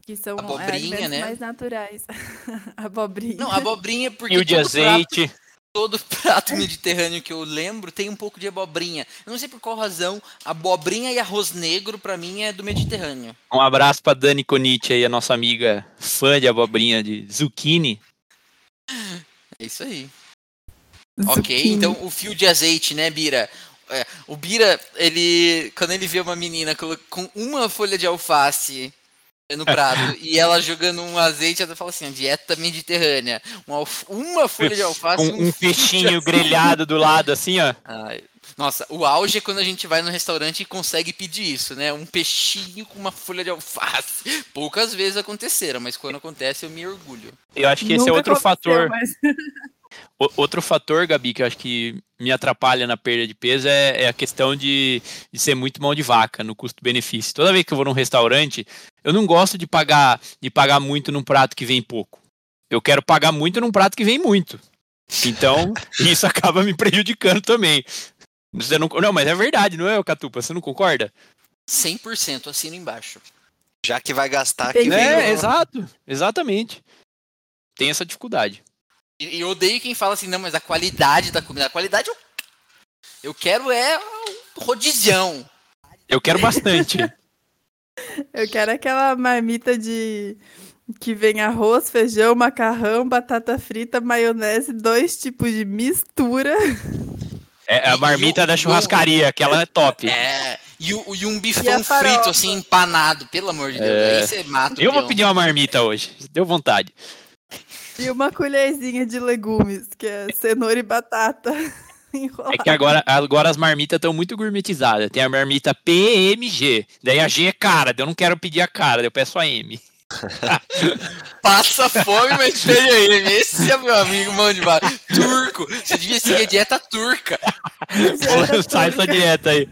que 0.03 0.15
são 0.15 0.37
é, 0.37 0.41
abobrinha, 0.41 0.99
é, 0.99 1.09
né? 1.09 1.21
mais 1.21 1.39
naturais. 1.41 2.07
abobrinha. 2.77 3.39
Não, 3.39 3.51
abobrinha 3.51 4.11
porque. 4.11 4.35
E 4.37 4.39
o 4.39 4.45
de 4.45 4.55
azeite. 4.55 5.31
Todo 5.73 5.99
prato 6.23 6.57
mediterrâneo 6.57 7.23
que 7.23 7.33
eu 7.33 7.43
lembro 7.43 7.93
tem 7.93 8.09
um 8.09 8.17
pouco 8.17 8.39
de 8.39 8.49
abobrinha. 8.49 9.07
Eu 9.25 9.31
não 9.31 9.39
sei 9.39 9.49
por 9.49 9.61
qual 9.61 9.77
razão, 9.77 10.23
abobrinha 10.45 11.13
e 11.13 11.19
arroz 11.19 11.53
negro 11.53 11.99
para 11.99 12.17
mim 12.17 12.43
é 12.43 12.53
do 12.53 12.65
Mediterrâneo. 12.65 13.37
Um 13.53 13.61
abraço 13.61 14.03
para 14.03 14.15
Dani 14.15 14.45
Conite 14.45 14.93
aí, 14.93 15.05
a 15.05 15.09
nossa 15.09 15.35
amiga 15.35 15.87
fã 15.99 16.41
de 16.41 16.49
abobrinha 16.49 17.03
de 17.03 17.27
zucchini. 17.31 18.01
É 19.59 19.65
isso 19.65 19.83
aí. 19.83 20.09
Zucchini. 21.19 21.39
Ok, 21.39 21.63
então 21.67 21.97
o 22.01 22.11
fio 22.11 22.35
de 22.35 22.47
azeite, 22.47 22.95
né, 22.95 23.11
Bira? 23.11 23.49
É, 23.89 24.07
o 24.27 24.37
Bira, 24.37 24.81
ele. 24.95 25.73
Quando 25.77 25.91
ele 25.91 26.07
vê 26.07 26.21
uma 26.21 26.37
menina 26.37 26.77
com 26.77 27.29
uma 27.35 27.69
folha 27.69 27.99
de 27.99 28.07
alface 28.07 28.93
no 29.57 29.65
prato 29.65 30.17
e 30.21 30.39
ela 30.39 30.61
jogando 30.61 31.03
um 31.03 31.19
azeite, 31.19 31.63
ela 31.63 31.77
fala 31.77 31.91
assim: 31.91 32.11
dieta 32.11 32.57
mediterrânea. 32.57 33.41
Uma, 33.67 33.85
uma 34.09 34.49
folha 34.49 34.75
de 34.75 34.83
alface. 34.83 35.23
Um, 35.23 35.49
um 35.49 35.53
peixinho 35.53 36.21
grelhado 36.23 36.87
do 36.87 36.97
lado, 36.97 37.33
assim, 37.33 37.61
ó. 37.61 37.75
Ai, 37.85 38.23
nossa, 38.57 38.87
o 38.89 39.05
auge 39.05 39.39
é 39.39 39.41
quando 39.41 39.59
a 39.59 39.65
gente 39.65 39.87
vai 39.87 40.03
no 40.03 40.11
restaurante 40.11 40.61
e 40.61 40.67
consegue 40.67 41.13
pedir 41.13 41.45
isso, 41.45 41.75
né? 41.75 41.93
Um 41.93 42.05
peixinho 42.05 42.85
com 42.85 42.99
uma 42.99 43.13
folha 43.13 43.45
de 43.45 43.51
alface. 43.51 44.45
Poucas 44.53 44.95
vezes 44.95 45.17
aconteceram, 45.17 45.81
mas 45.81 45.97
quando 45.97 46.17
acontece 46.17 46.67
eu 46.67 46.71
me 46.71 46.87
orgulho. 46.87 47.33
Eu 47.55 47.69
acho 47.69 47.87
que 47.87 47.93
esse 47.93 48.05
é 48.05 48.07
Nunca 48.07 48.11
é 48.11 48.17
outro 48.17 48.37
fator. 48.37 48.89
Mas... 48.89 49.11
Outro 50.37 50.61
fator, 50.61 51.07
Gabi, 51.07 51.33
que 51.33 51.43
eu 51.43 51.47
acho 51.47 51.57
que 51.57 52.03
me 52.19 52.31
atrapalha 52.31 52.87
na 52.87 52.97
perda 52.97 53.27
de 53.27 53.35
peso 53.35 53.67
é, 53.67 54.03
é 54.03 54.09
a 54.09 54.13
questão 54.13 54.55
de, 54.55 55.03
de, 55.33 55.39
ser 55.39 55.55
muito 55.55 55.81
mão 55.81 55.95
de 55.95 56.03
vaca 56.03 56.45
no 56.45 56.55
custo-benefício. 56.55 57.35
Toda 57.35 57.53
vez 57.53 57.65
que 57.65 57.73
eu 57.73 57.77
vou 57.77 57.85
num 57.85 57.93
restaurante, 57.93 58.67
eu 59.03 59.13
não 59.13 59.27
gosto 59.27 59.57
de 59.57 59.67
pagar, 59.67 60.21
de 60.41 60.51
pagar 60.51 60.81
muito 60.81 61.11
num 61.11 61.23
prato 61.23 61.57
que 61.57 61.65
vem 61.65 61.83
pouco. 61.83 62.21
Eu 62.69 62.81
quero 62.81 63.03
pagar 63.03 63.33
muito 63.33 63.61
num 63.61 63.73
prato 63.73 63.97
que 63.97 64.05
vem 64.05 64.19
muito. 64.19 64.61
Então, 65.25 65.73
isso 66.01 66.27
acaba 66.27 66.63
me 66.63 66.75
prejudicando 66.75 67.41
também. 67.41 67.85
Você 68.53 68.79
não, 68.79 68.89
não, 68.89 69.13
mas 69.13 69.27
é 69.27 69.35
verdade, 69.35 69.77
não 69.77 69.89
é, 69.89 70.03
Catupa? 70.05 70.43
Você 70.43 70.53
não 70.53 70.61
concorda? 70.61 71.13
100% 71.69 72.49
assino 72.49 72.77
embaixo. 72.77 73.21
Já 73.85 74.01
que 74.01 74.13
vai 74.13 74.29
gastar 74.29 74.71
aqui. 74.71 74.93
É, 74.93 75.31
exato, 75.31 75.89
exatamente. 76.07 76.83
Tem 77.77 77.91
essa 77.91 78.05
dificuldade. 78.05 78.63
E 79.21 79.39
eu 79.39 79.51
odeio 79.51 79.79
quem 79.79 79.95
fala 79.95 80.15
assim, 80.15 80.27
não, 80.27 80.39
mas 80.39 80.55
a 80.55 80.61
qualidade 80.61 81.31
da 81.31 81.43
comida. 81.43 81.67
A 81.67 81.71
qualidade 81.71 82.09
eu, 82.09 82.17
eu 83.23 83.35
quero 83.35 83.71
é 83.71 83.99
um 83.99 84.65
rodizão. 84.65 85.45
Eu 86.09 86.23
quero 86.23 86.39
bastante. 86.39 86.99
eu 88.33 88.49
quero 88.49 88.73
aquela 88.73 89.15
marmita 89.15 89.77
de 89.77 90.39
que 90.99 91.15
vem 91.15 91.41
arroz, 91.43 91.91
feijão, 91.91 92.35
macarrão, 92.35 93.07
batata 93.07 93.59
frita, 93.59 94.01
maionese, 94.01 94.73
dois 94.73 95.19
tipos 95.19 95.53
de 95.53 95.67
mistura. 95.67 96.57
É 97.67 97.91
a 97.91 97.99
marmita 97.99 98.43
e 98.43 98.47
da 98.47 98.57
churrascaria, 98.57 99.29
aquela 99.29 99.61
é 99.61 99.67
top. 99.67 100.09
É. 100.09 100.59
E, 100.81 100.95
o, 100.95 101.15
e 101.15 101.27
um 101.27 101.39
bifão 101.39 101.85
frito, 101.85 102.31
assim, 102.31 102.55
empanado, 102.55 103.27
pelo 103.27 103.51
amor 103.51 103.71
de 103.71 103.79
Deus. 103.79 103.91
É. 103.91 104.17
Aí 104.17 104.27
você 104.27 104.43
mata 104.45 104.83
Eu 104.83 104.91
vou 104.91 105.07
pedir 105.07 105.25
uma 105.25 105.35
marmita 105.35 105.83
hoje. 105.83 106.11
Deu 106.33 106.47
vontade. 106.47 106.93
E 108.01 108.11
uma 108.11 108.33
colherzinha 108.33 109.05
de 109.05 109.21
legumes, 109.21 109.89
que 109.97 110.07
é 110.07 110.27
cenoura 110.33 110.79
e 110.79 110.83
batata. 110.83 111.53
É 112.13 112.59
que 112.59 112.69
agora, 112.69 113.05
agora 113.07 113.49
as 113.49 113.57
marmitas 113.57 113.97
estão 113.97 114.13
muito 114.13 114.37
gourmetizadas. 114.37 115.09
Tem 115.11 115.23
a 115.23 115.29
marmita 115.29 115.73
PMG. 115.73 116.85
Daí 117.05 117.21
a 117.21 117.29
G 117.29 117.47
é 117.47 117.53
cara, 117.53 117.95
eu 117.97 118.05
não 118.05 118.15
quero 118.15 118.37
pedir 118.37 118.61
a 118.61 118.67
cara, 118.67 119.05
eu 119.05 119.13
peço 119.13 119.39
a 119.39 119.47
M. 119.47 119.81
Passa 121.41 121.89
fome, 121.89 122.31
mas 122.31 122.65
tem 122.65 122.77
a 122.77 123.01
M. 123.01 123.33
Esse 123.33 123.71
é 123.71 123.77
meu 123.77 123.95
amigo, 123.95 124.33
mão 124.33 124.53
de 124.53 124.61
barro. 124.61 124.81
Turco. 125.15 125.67
Você 125.67 125.97
devia 125.99 126.19
seguir 126.19 126.43
a 126.43 126.47
dieta 126.47 126.81
turca. 126.81 127.39
Sai 128.69 128.89
essa 128.89 129.07
dieta 129.07 129.51
aí. 129.51 129.69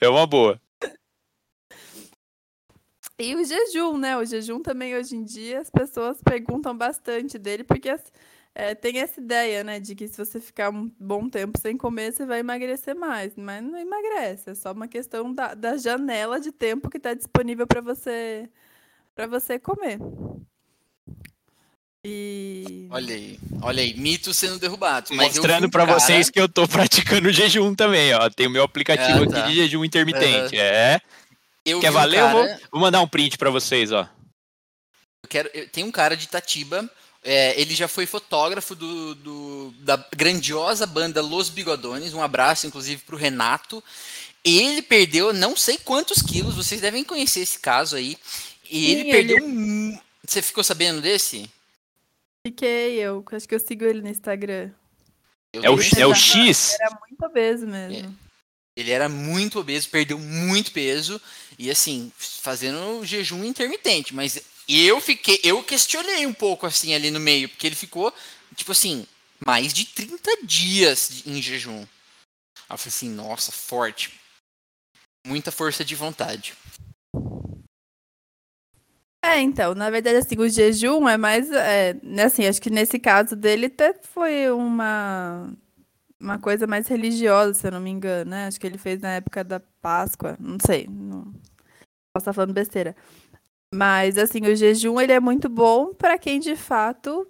É 0.00 0.08
uma 0.10 0.26
boa. 0.26 0.60
E 3.18 3.34
o 3.34 3.44
jejum, 3.44 3.98
né? 3.98 4.16
O 4.16 4.24
jejum 4.24 4.62
também 4.62 4.94
hoje 4.94 5.16
em 5.16 5.24
dia 5.24 5.60
as 5.60 5.68
pessoas 5.68 6.22
perguntam 6.22 6.76
bastante 6.76 7.36
dele, 7.36 7.64
porque 7.64 7.88
é, 8.54 8.74
tem 8.74 8.98
essa 8.98 9.20
ideia, 9.20 9.64
né, 9.64 9.80
de 9.80 9.94
que 9.94 10.06
se 10.06 10.16
você 10.16 10.40
ficar 10.40 10.70
um 10.70 10.90
bom 10.98 11.28
tempo 11.28 11.58
sem 11.60 11.76
comer, 11.76 12.12
você 12.12 12.24
vai 12.24 12.40
emagrecer 12.40 12.94
mais. 12.94 13.32
Mas 13.36 13.62
não 13.62 13.76
emagrece, 13.76 14.50
é 14.50 14.54
só 14.54 14.72
uma 14.72 14.86
questão 14.86 15.34
da, 15.34 15.54
da 15.54 15.76
janela 15.76 16.40
de 16.40 16.52
tempo 16.52 16.88
que 16.88 16.96
está 16.96 17.12
disponível 17.12 17.66
para 17.66 17.80
você 17.80 18.48
para 19.16 19.26
você 19.26 19.58
comer. 19.58 19.98
E... 22.04 22.86
Olha 22.90 23.14
aí, 23.14 23.38
olha 23.60 23.82
aí, 23.82 23.94
mitos 23.94 24.36
sendo 24.36 24.60
derrubados. 24.60 25.10
Mostrando 25.10 25.68
para 25.68 25.84
cara... 25.84 25.98
vocês 25.98 26.30
que 26.30 26.40
eu 26.40 26.48
tô 26.48 26.68
praticando 26.68 27.30
jejum 27.32 27.74
também, 27.74 28.14
ó. 28.14 28.30
Tem 28.30 28.46
o 28.46 28.50
meu 28.50 28.62
aplicativo 28.62 29.24
ah, 29.24 29.26
tá. 29.26 29.40
aqui 29.40 29.50
de 29.50 29.56
jejum 29.56 29.84
intermitente. 29.84 30.56
É. 30.56 31.00
Eu 31.68 31.80
Quer 31.80 31.90
valer? 31.90 32.22
Um 32.22 32.26
cara... 32.26 32.38
eu 32.38 32.46
vou, 32.46 32.68
vou, 32.72 32.80
mandar 32.80 33.00
um 33.00 33.08
print 33.08 33.36
para 33.36 33.50
vocês, 33.50 33.92
ó. 33.92 34.08
Eu 35.22 35.28
quero, 35.28 35.50
eu, 35.52 35.68
tem 35.68 35.84
um 35.84 35.90
cara 35.90 36.16
de 36.16 36.24
Itatiba, 36.24 36.88
é, 37.22 37.60
ele 37.60 37.74
já 37.74 37.88
foi 37.88 38.06
fotógrafo 38.06 38.74
do, 38.74 39.14
do, 39.16 39.74
da 39.80 39.96
grandiosa 40.16 40.86
banda 40.86 41.20
Los 41.20 41.50
Bigodones. 41.50 42.14
Um 42.14 42.22
abraço, 42.22 42.66
inclusive, 42.66 43.02
para 43.02 43.14
o 43.14 43.18
Renato. 43.18 43.82
Ele 44.44 44.80
perdeu 44.80 45.32
não 45.32 45.56
sei 45.56 45.76
quantos 45.78 46.22
quilos, 46.22 46.54
vocês 46.54 46.80
devem 46.80 47.04
conhecer 47.04 47.40
esse 47.40 47.58
caso 47.58 47.96
aí. 47.96 48.16
E 48.70 48.86
Sim, 48.86 48.92
ele 48.92 49.10
perdeu. 49.10 49.36
Ele... 49.38 50.00
Você 50.26 50.40
ficou 50.40 50.62
sabendo 50.62 51.00
desse? 51.00 51.50
Fiquei, 52.46 52.94
eu 52.98 53.24
acho 53.32 53.48
que 53.48 53.54
eu 53.54 53.60
sigo 53.60 53.84
ele 53.84 54.00
no 54.00 54.08
Instagram. 54.08 54.70
é 55.52 55.68
o, 55.70 55.78
é 55.98 56.06
o 56.06 56.14
X? 56.14 56.76
Era 56.80 56.98
muito 57.00 57.22
obeso 57.26 57.66
mesmo. 57.66 58.08
É. 58.24 58.27
Ele 58.78 58.92
era 58.92 59.08
muito 59.08 59.58
obeso, 59.58 59.88
perdeu 59.88 60.20
muito 60.20 60.70
peso 60.70 61.20
e 61.58 61.68
assim, 61.68 62.12
fazendo 62.16 63.04
jejum 63.04 63.42
intermitente, 63.42 64.14
mas 64.14 64.40
eu 64.68 65.00
fiquei, 65.00 65.40
eu 65.42 65.64
questionei 65.64 66.24
um 66.24 66.32
pouco 66.32 66.64
assim 66.64 66.94
ali 66.94 67.10
no 67.10 67.18
meio, 67.18 67.48
porque 67.48 67.66
ele 67.66 67.74
ficou 67.74 68.14
tipo 68.54 68.70
assim, 68.70 69.04
mais 69.44 69.72
de 69.72 69.84
30 69.84 70.30
dias 70.44 71.24
em 71.26 71.42
jejum. 71.42 71.80
Eu 72.70 72.78
falei 72.78 72.86
assim, 72.86 73.10
nossa, 73.10 73.50
forte. 73.50 74.12
Muita 75.26 75.50
força 75.50 75.84
de 75.84 75.96
vontade. 75.96 76.54
É, 79.24 79.40
então, 79.40 79.74
na 79.74 79.90
verdade, 79.90 80.18
assim, 80.18 80.38
o 80.38 80.48
jejum 80.48 81.08
é 81.08 81.16
mais, 81.16 81.50
é, 81.50 81.94
né, 82.00 82.24
assim, 82.24 82.46
acho 82.46 82.62
que 82.62 82.70
nesse 82.70 83.00
caso 83.00 83.34
dele 83.34 83.66
até 83.66 83.92
foi 84.14 84.48
uma 84.52 85.52
uma 86.20 86.38
coisa 86.38 86.66
mais 86.66 86.88
religiosa, 86.88 87.54
se 87.54 87.66
eu 87.66 87.72
não 87.72 87.80
me 87.80 87.90
engano, 87.90 88.30
né? 88.30 88.46
Acho 88.46 88.60
que 88.60 88.66
ele 88.66 88.78
fez 88.78 89.00
na 89.00 89.10
época 89.14 89.44
da 89.44 89.60
Páscoa, 89.80 90.36
não 90.40 90.58
sei, 90.64 90.86
não 90.88 91.24
posso 92.12 92.22
estar 92.22 92.32
falando 92.32 92.52
besteira. 92.52 92.96
Mas 93.72 94.18
assim, 94.18 94.40
o 94.42 94.56
jejum 94.56 95.00
ele 95.00 95.12
é 95.12 95.20
muito 95.20 95.48
bom 95.48 95.94
para 95.94 96.18
quem 96.18 96.40
de 96.40 96.56
fato 96.56 97.26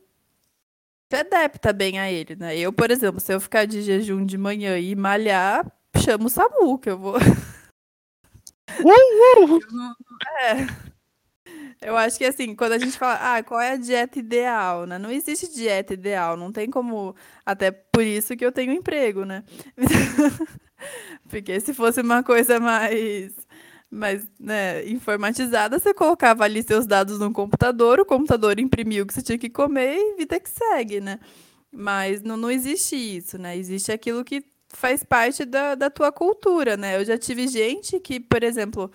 se 1.11 1.19
adapta 1.19 1.73
bem 1.73 1.99
a 1.99 2.11
ele, 2.11 2.37
né? 2.37 2.57
Eu, 2.57 2.73
por 2.73 2.91
exemplo, 2.91 3.21
se 3.21 3.33
eu 3.33 3.41
ficar 3.41 3.67
de 3.67 3.83
jejum 3.83 4.25
de 4.25 4.39
manhã 4.39 4.79
e 4.79 4.95
malhar, 4.95 5.71
chamo 5.97 6.27
o 6.27 6.31
Samu, 6.31 6.79
que 6.79 6.91
eu 6.91 6.99
vou. 6.99 7.17
é. 10.43 10.89
Eu 11.81 11.97
acho 11.97 12.19
que 12.19 12.25
assim, 12.25 12.55
quando 12.55 12.73
a 12.73 12.79
gente 12.79 12.99
fala, 12.99 13.37
ah, 13.37 13.43
qual 13.43 13.61
é 13.61 13.73
a 13.73 13.77
dieta 13.77 14.19
ideal, 14.19 14.87
né? 14.87 14.99
Não 14.99 15.11
existe 15.11 15.53
dieta 15.53 15.95
ideal, 15.95 16.37
não 16.37 16.51
tem 16.51 16.69
como. 16.69 17.15
Até 17.47 17.71
por 17.71 18.03
isso 18.03 18.37
que 18.37 18.45
eu 18.45 18.53
tenho 18.53 18.73
emprego, 18.73 19.25
né? 19.25 19.45
Porque 21.29 21.61
se 21.61 21.73
fosse 21.73 22.01
uma 22.01 22.23
coisa 22.23 22.59
mais, 22.59 23.33
mais 23.91 24.29
né, 24.41 24.87
informatizada, 24.89 25.79
você 25.79 25.95
colocava 25.95 26.45
ali 26.45 26.63
seus 26.63 26.87
dados 26.87 27.19
no 27.19 27.33
computador, 27.33 28.01
o 28.01 28.05
computador 28.05 28.59
imprimiu 28.59 29.05
o 29.05 29.07
que 29.07 29.15
você 29.15 29.23
tinha 29.23 29.39
que 29.39 29.51
comer 29.51 29.97
e 29.97 30.17
vida 30.17 30.41
que 30.41 30.51
segue, 30.51 31.01
né? 31.01 31.21
Mas 31.71 32.23
não, 32.23 32.37
não 32.37 32.51
existe 32.51 32.97
isso, 32.97 33.39
né? 33.39 33.57
Existe 33.57 33.93
aquilo 33.93 34.25
que 34.25 34.43
faz 34.71 35.03
parte 35.03 35.45
da, 35.45 35.75
da 35.75 35.91
tua 35.91 36.13
cultura, 36.13 36.77
né? 36.77 36.97
Eu 36.97 37.05
já 37.05 37.17
tive 37.17 37.47
gente 37.47 37.99
que, 38.01 38.21
por 38.21 38.43
exemplo, 38.43 38.91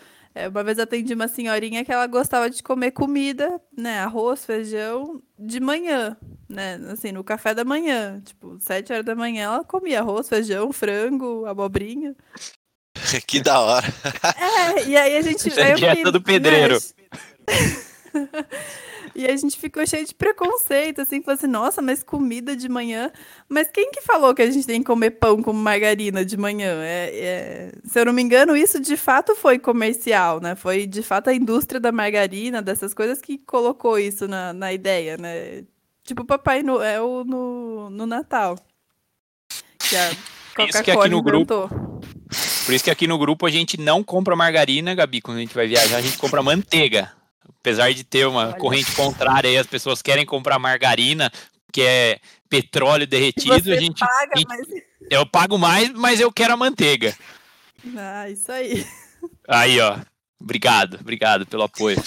uma 0.47 0.63
vez 0.63 0.79
atendi 0.79 1.13
uma 1.13 1.27
senhorinha 1.27 1.86
que 1.86 1.91
ela 1.91 2.07
gostava 2.07 2.49
de 2.49 2.63
comer 2.63 2.91
comida, 2.91 3.61
né? 3.75 3.99
Arroz, 3.99 4.45
feijão, 4.45 5.21
de 5.38 5.59
manhã, 5.59 6.17
né? 6.49 6.79
Assim, 6.91 7.11
no 7.11 7.23
café 7.23 7.53
da 7.53 7.63
manhã. 7.63 8.21
Tipo, 8.25 8.57
sete 8.59 8.91
horas 8.91 9.05
da 9.05 9.15
manhã 9.15 9.43
ela 9.43 9.63
comia 9.63 9.99
arroz, 9.99 10.27
feijão, 10.27 10.73
frango, 10.73 11.45
abobrinha. 11.45 12.15
que 13.27 13.41
da 13.41 13.59
hora. 13.59 13.88
É, 14.38 14.88
e 14.88 14.97
aí 14.97 15.17
a 15.17 15.21
gente. 15.21 15.47
Isso 15.47 15.59
é 15.59 15.73
dieta 15.73 16.11
do 16.11 16.21
pedreiro. 16.21 16.75
Né? 16.75 17.67
E 19.16 19.28
a 19.28 19.36
gente 19.38 19.57
ficou 19.57 19.86
cheio 19.86 20.05
de 20.05 20.14
preconceito, 20.14 21.01
assim, 21.01 21.22
falou 21.22 21.38
assim, 21.38 21.47
nossa, 21.47 21.82
mas 21.82 22.01
comida 22.01 22.55
de 22.55 22.68
manhã. 22.68 23.11
Mas 23.47 23.70
quem 23.72 23.91
que 23.91 24.01
falou 24.01 24.34
que 24.34 24.41
a 24.41 24.49
gente 24.49 24.66
tem 24.66 24.80
que 24.80 24.88
comer 24.88 25.11
pão 25.11 25.41
com 25.41 25.53
margarina 25.53 26.26
de 26.26 26.36
manhã? 26.36 26.84
É, 26.84 27.11
é... 27.14 27.72
Se 27.86 27.99
eu 27.99 28.05
não 28.05 28.14
me 28.14 28.22
engano, 28.22 28.57
isso 28.57 28.80
de 28.80 28.97
fato 28.97 29.36
foi 29.36 29.59
comercial, 29.59 30.39
né? 30.41 30.55
Foi 30.55 30.88
de 30.88 31.03
fato 31.03 31.30
a 31.30 31.34
indústria 31.34 31.80
da 31.80 31.91
margarina, 31.91 32.61
dessas 32.61 32.93
coisas, 32.93 33.22
que 33.22 33.38
colocou 33.38 33.99
isso 33.99 34.28
na, 34.28 34.51
na 34.51 34.74
ideia, 34.74 35.18
né? 35.18 35.64
tipo 36.03 36.26
Papai 36.26 36.61
Noel 36.61 37.24
no, 37.26 37.89
no 37.89 38.05
Natal. 38.05 38.57
Que 39.80 39.95
a 39.95 40.11
Coca-Cola 40.55 41.07
inventou. 41.07 41.68
grupo. 41.68 42.01
Por 42.66 42.74
isso 42.74 42.84
que 42.84 42.91
aqui 42.91 43.07
no 43.07 43.18
grupo 43.18 43.45
a 43.45 43.49
gente 43.49 43.80
não 43.80 44.03
compra 44.03 44.36
margarina, 44.36 44.93
Gabi, 44.93 45.22
quando 45.22 45.38
a 45.38 45.41
gente 45.41 45.55
vai 45.55 45.68
viajar, 45.68 45.97
a 45.97 46.01
gente 46.01 46.18
compra 46.18 46.41
manteiga. 46.43 47.11
Apesar 47.59 47.93
de 47.93 48.03
ter 48.03 48.27
uma 48.27 48.47
Olha. 48.47 48.57
corrente 48.57 48.91
contrária 48.93 49.49
aí, 49.49 49.57
as 49.57 49.67
pessoas 49.67 50.01
querem 50.01 50.25
comprar 50.25 50.59
margarina, 50.59 51.31
que 51.71 51.81
é 51.81 52.19
petróleo 52.49 53.07
derretido, 53.07 53.71
a 53.71 53.77
gente, 53.77 53.99
paga, 53.99 54.31
a 54.33 54.37
gente 54.37 54.47
mas... 54.47 54.67
eu 55.09 55.25
pago 55.25 55.57
mais, 55.57 55.89
mas 55.91 56.19
eu 56.19 56.31
quero 56.31 56.53
a 56.53 56.57
manteiga. 56.57 57.15
Ah, 57.97 58.29
isso 58.29 58.51
aí. 58.51 58.85
Aí, 59.47 59.79
ó. 59.79 59.99
Obrigado, 60.39 60.97
obrigado 60.99 61.45
pelo 61.45 61.63
apoio. 61.63 61.97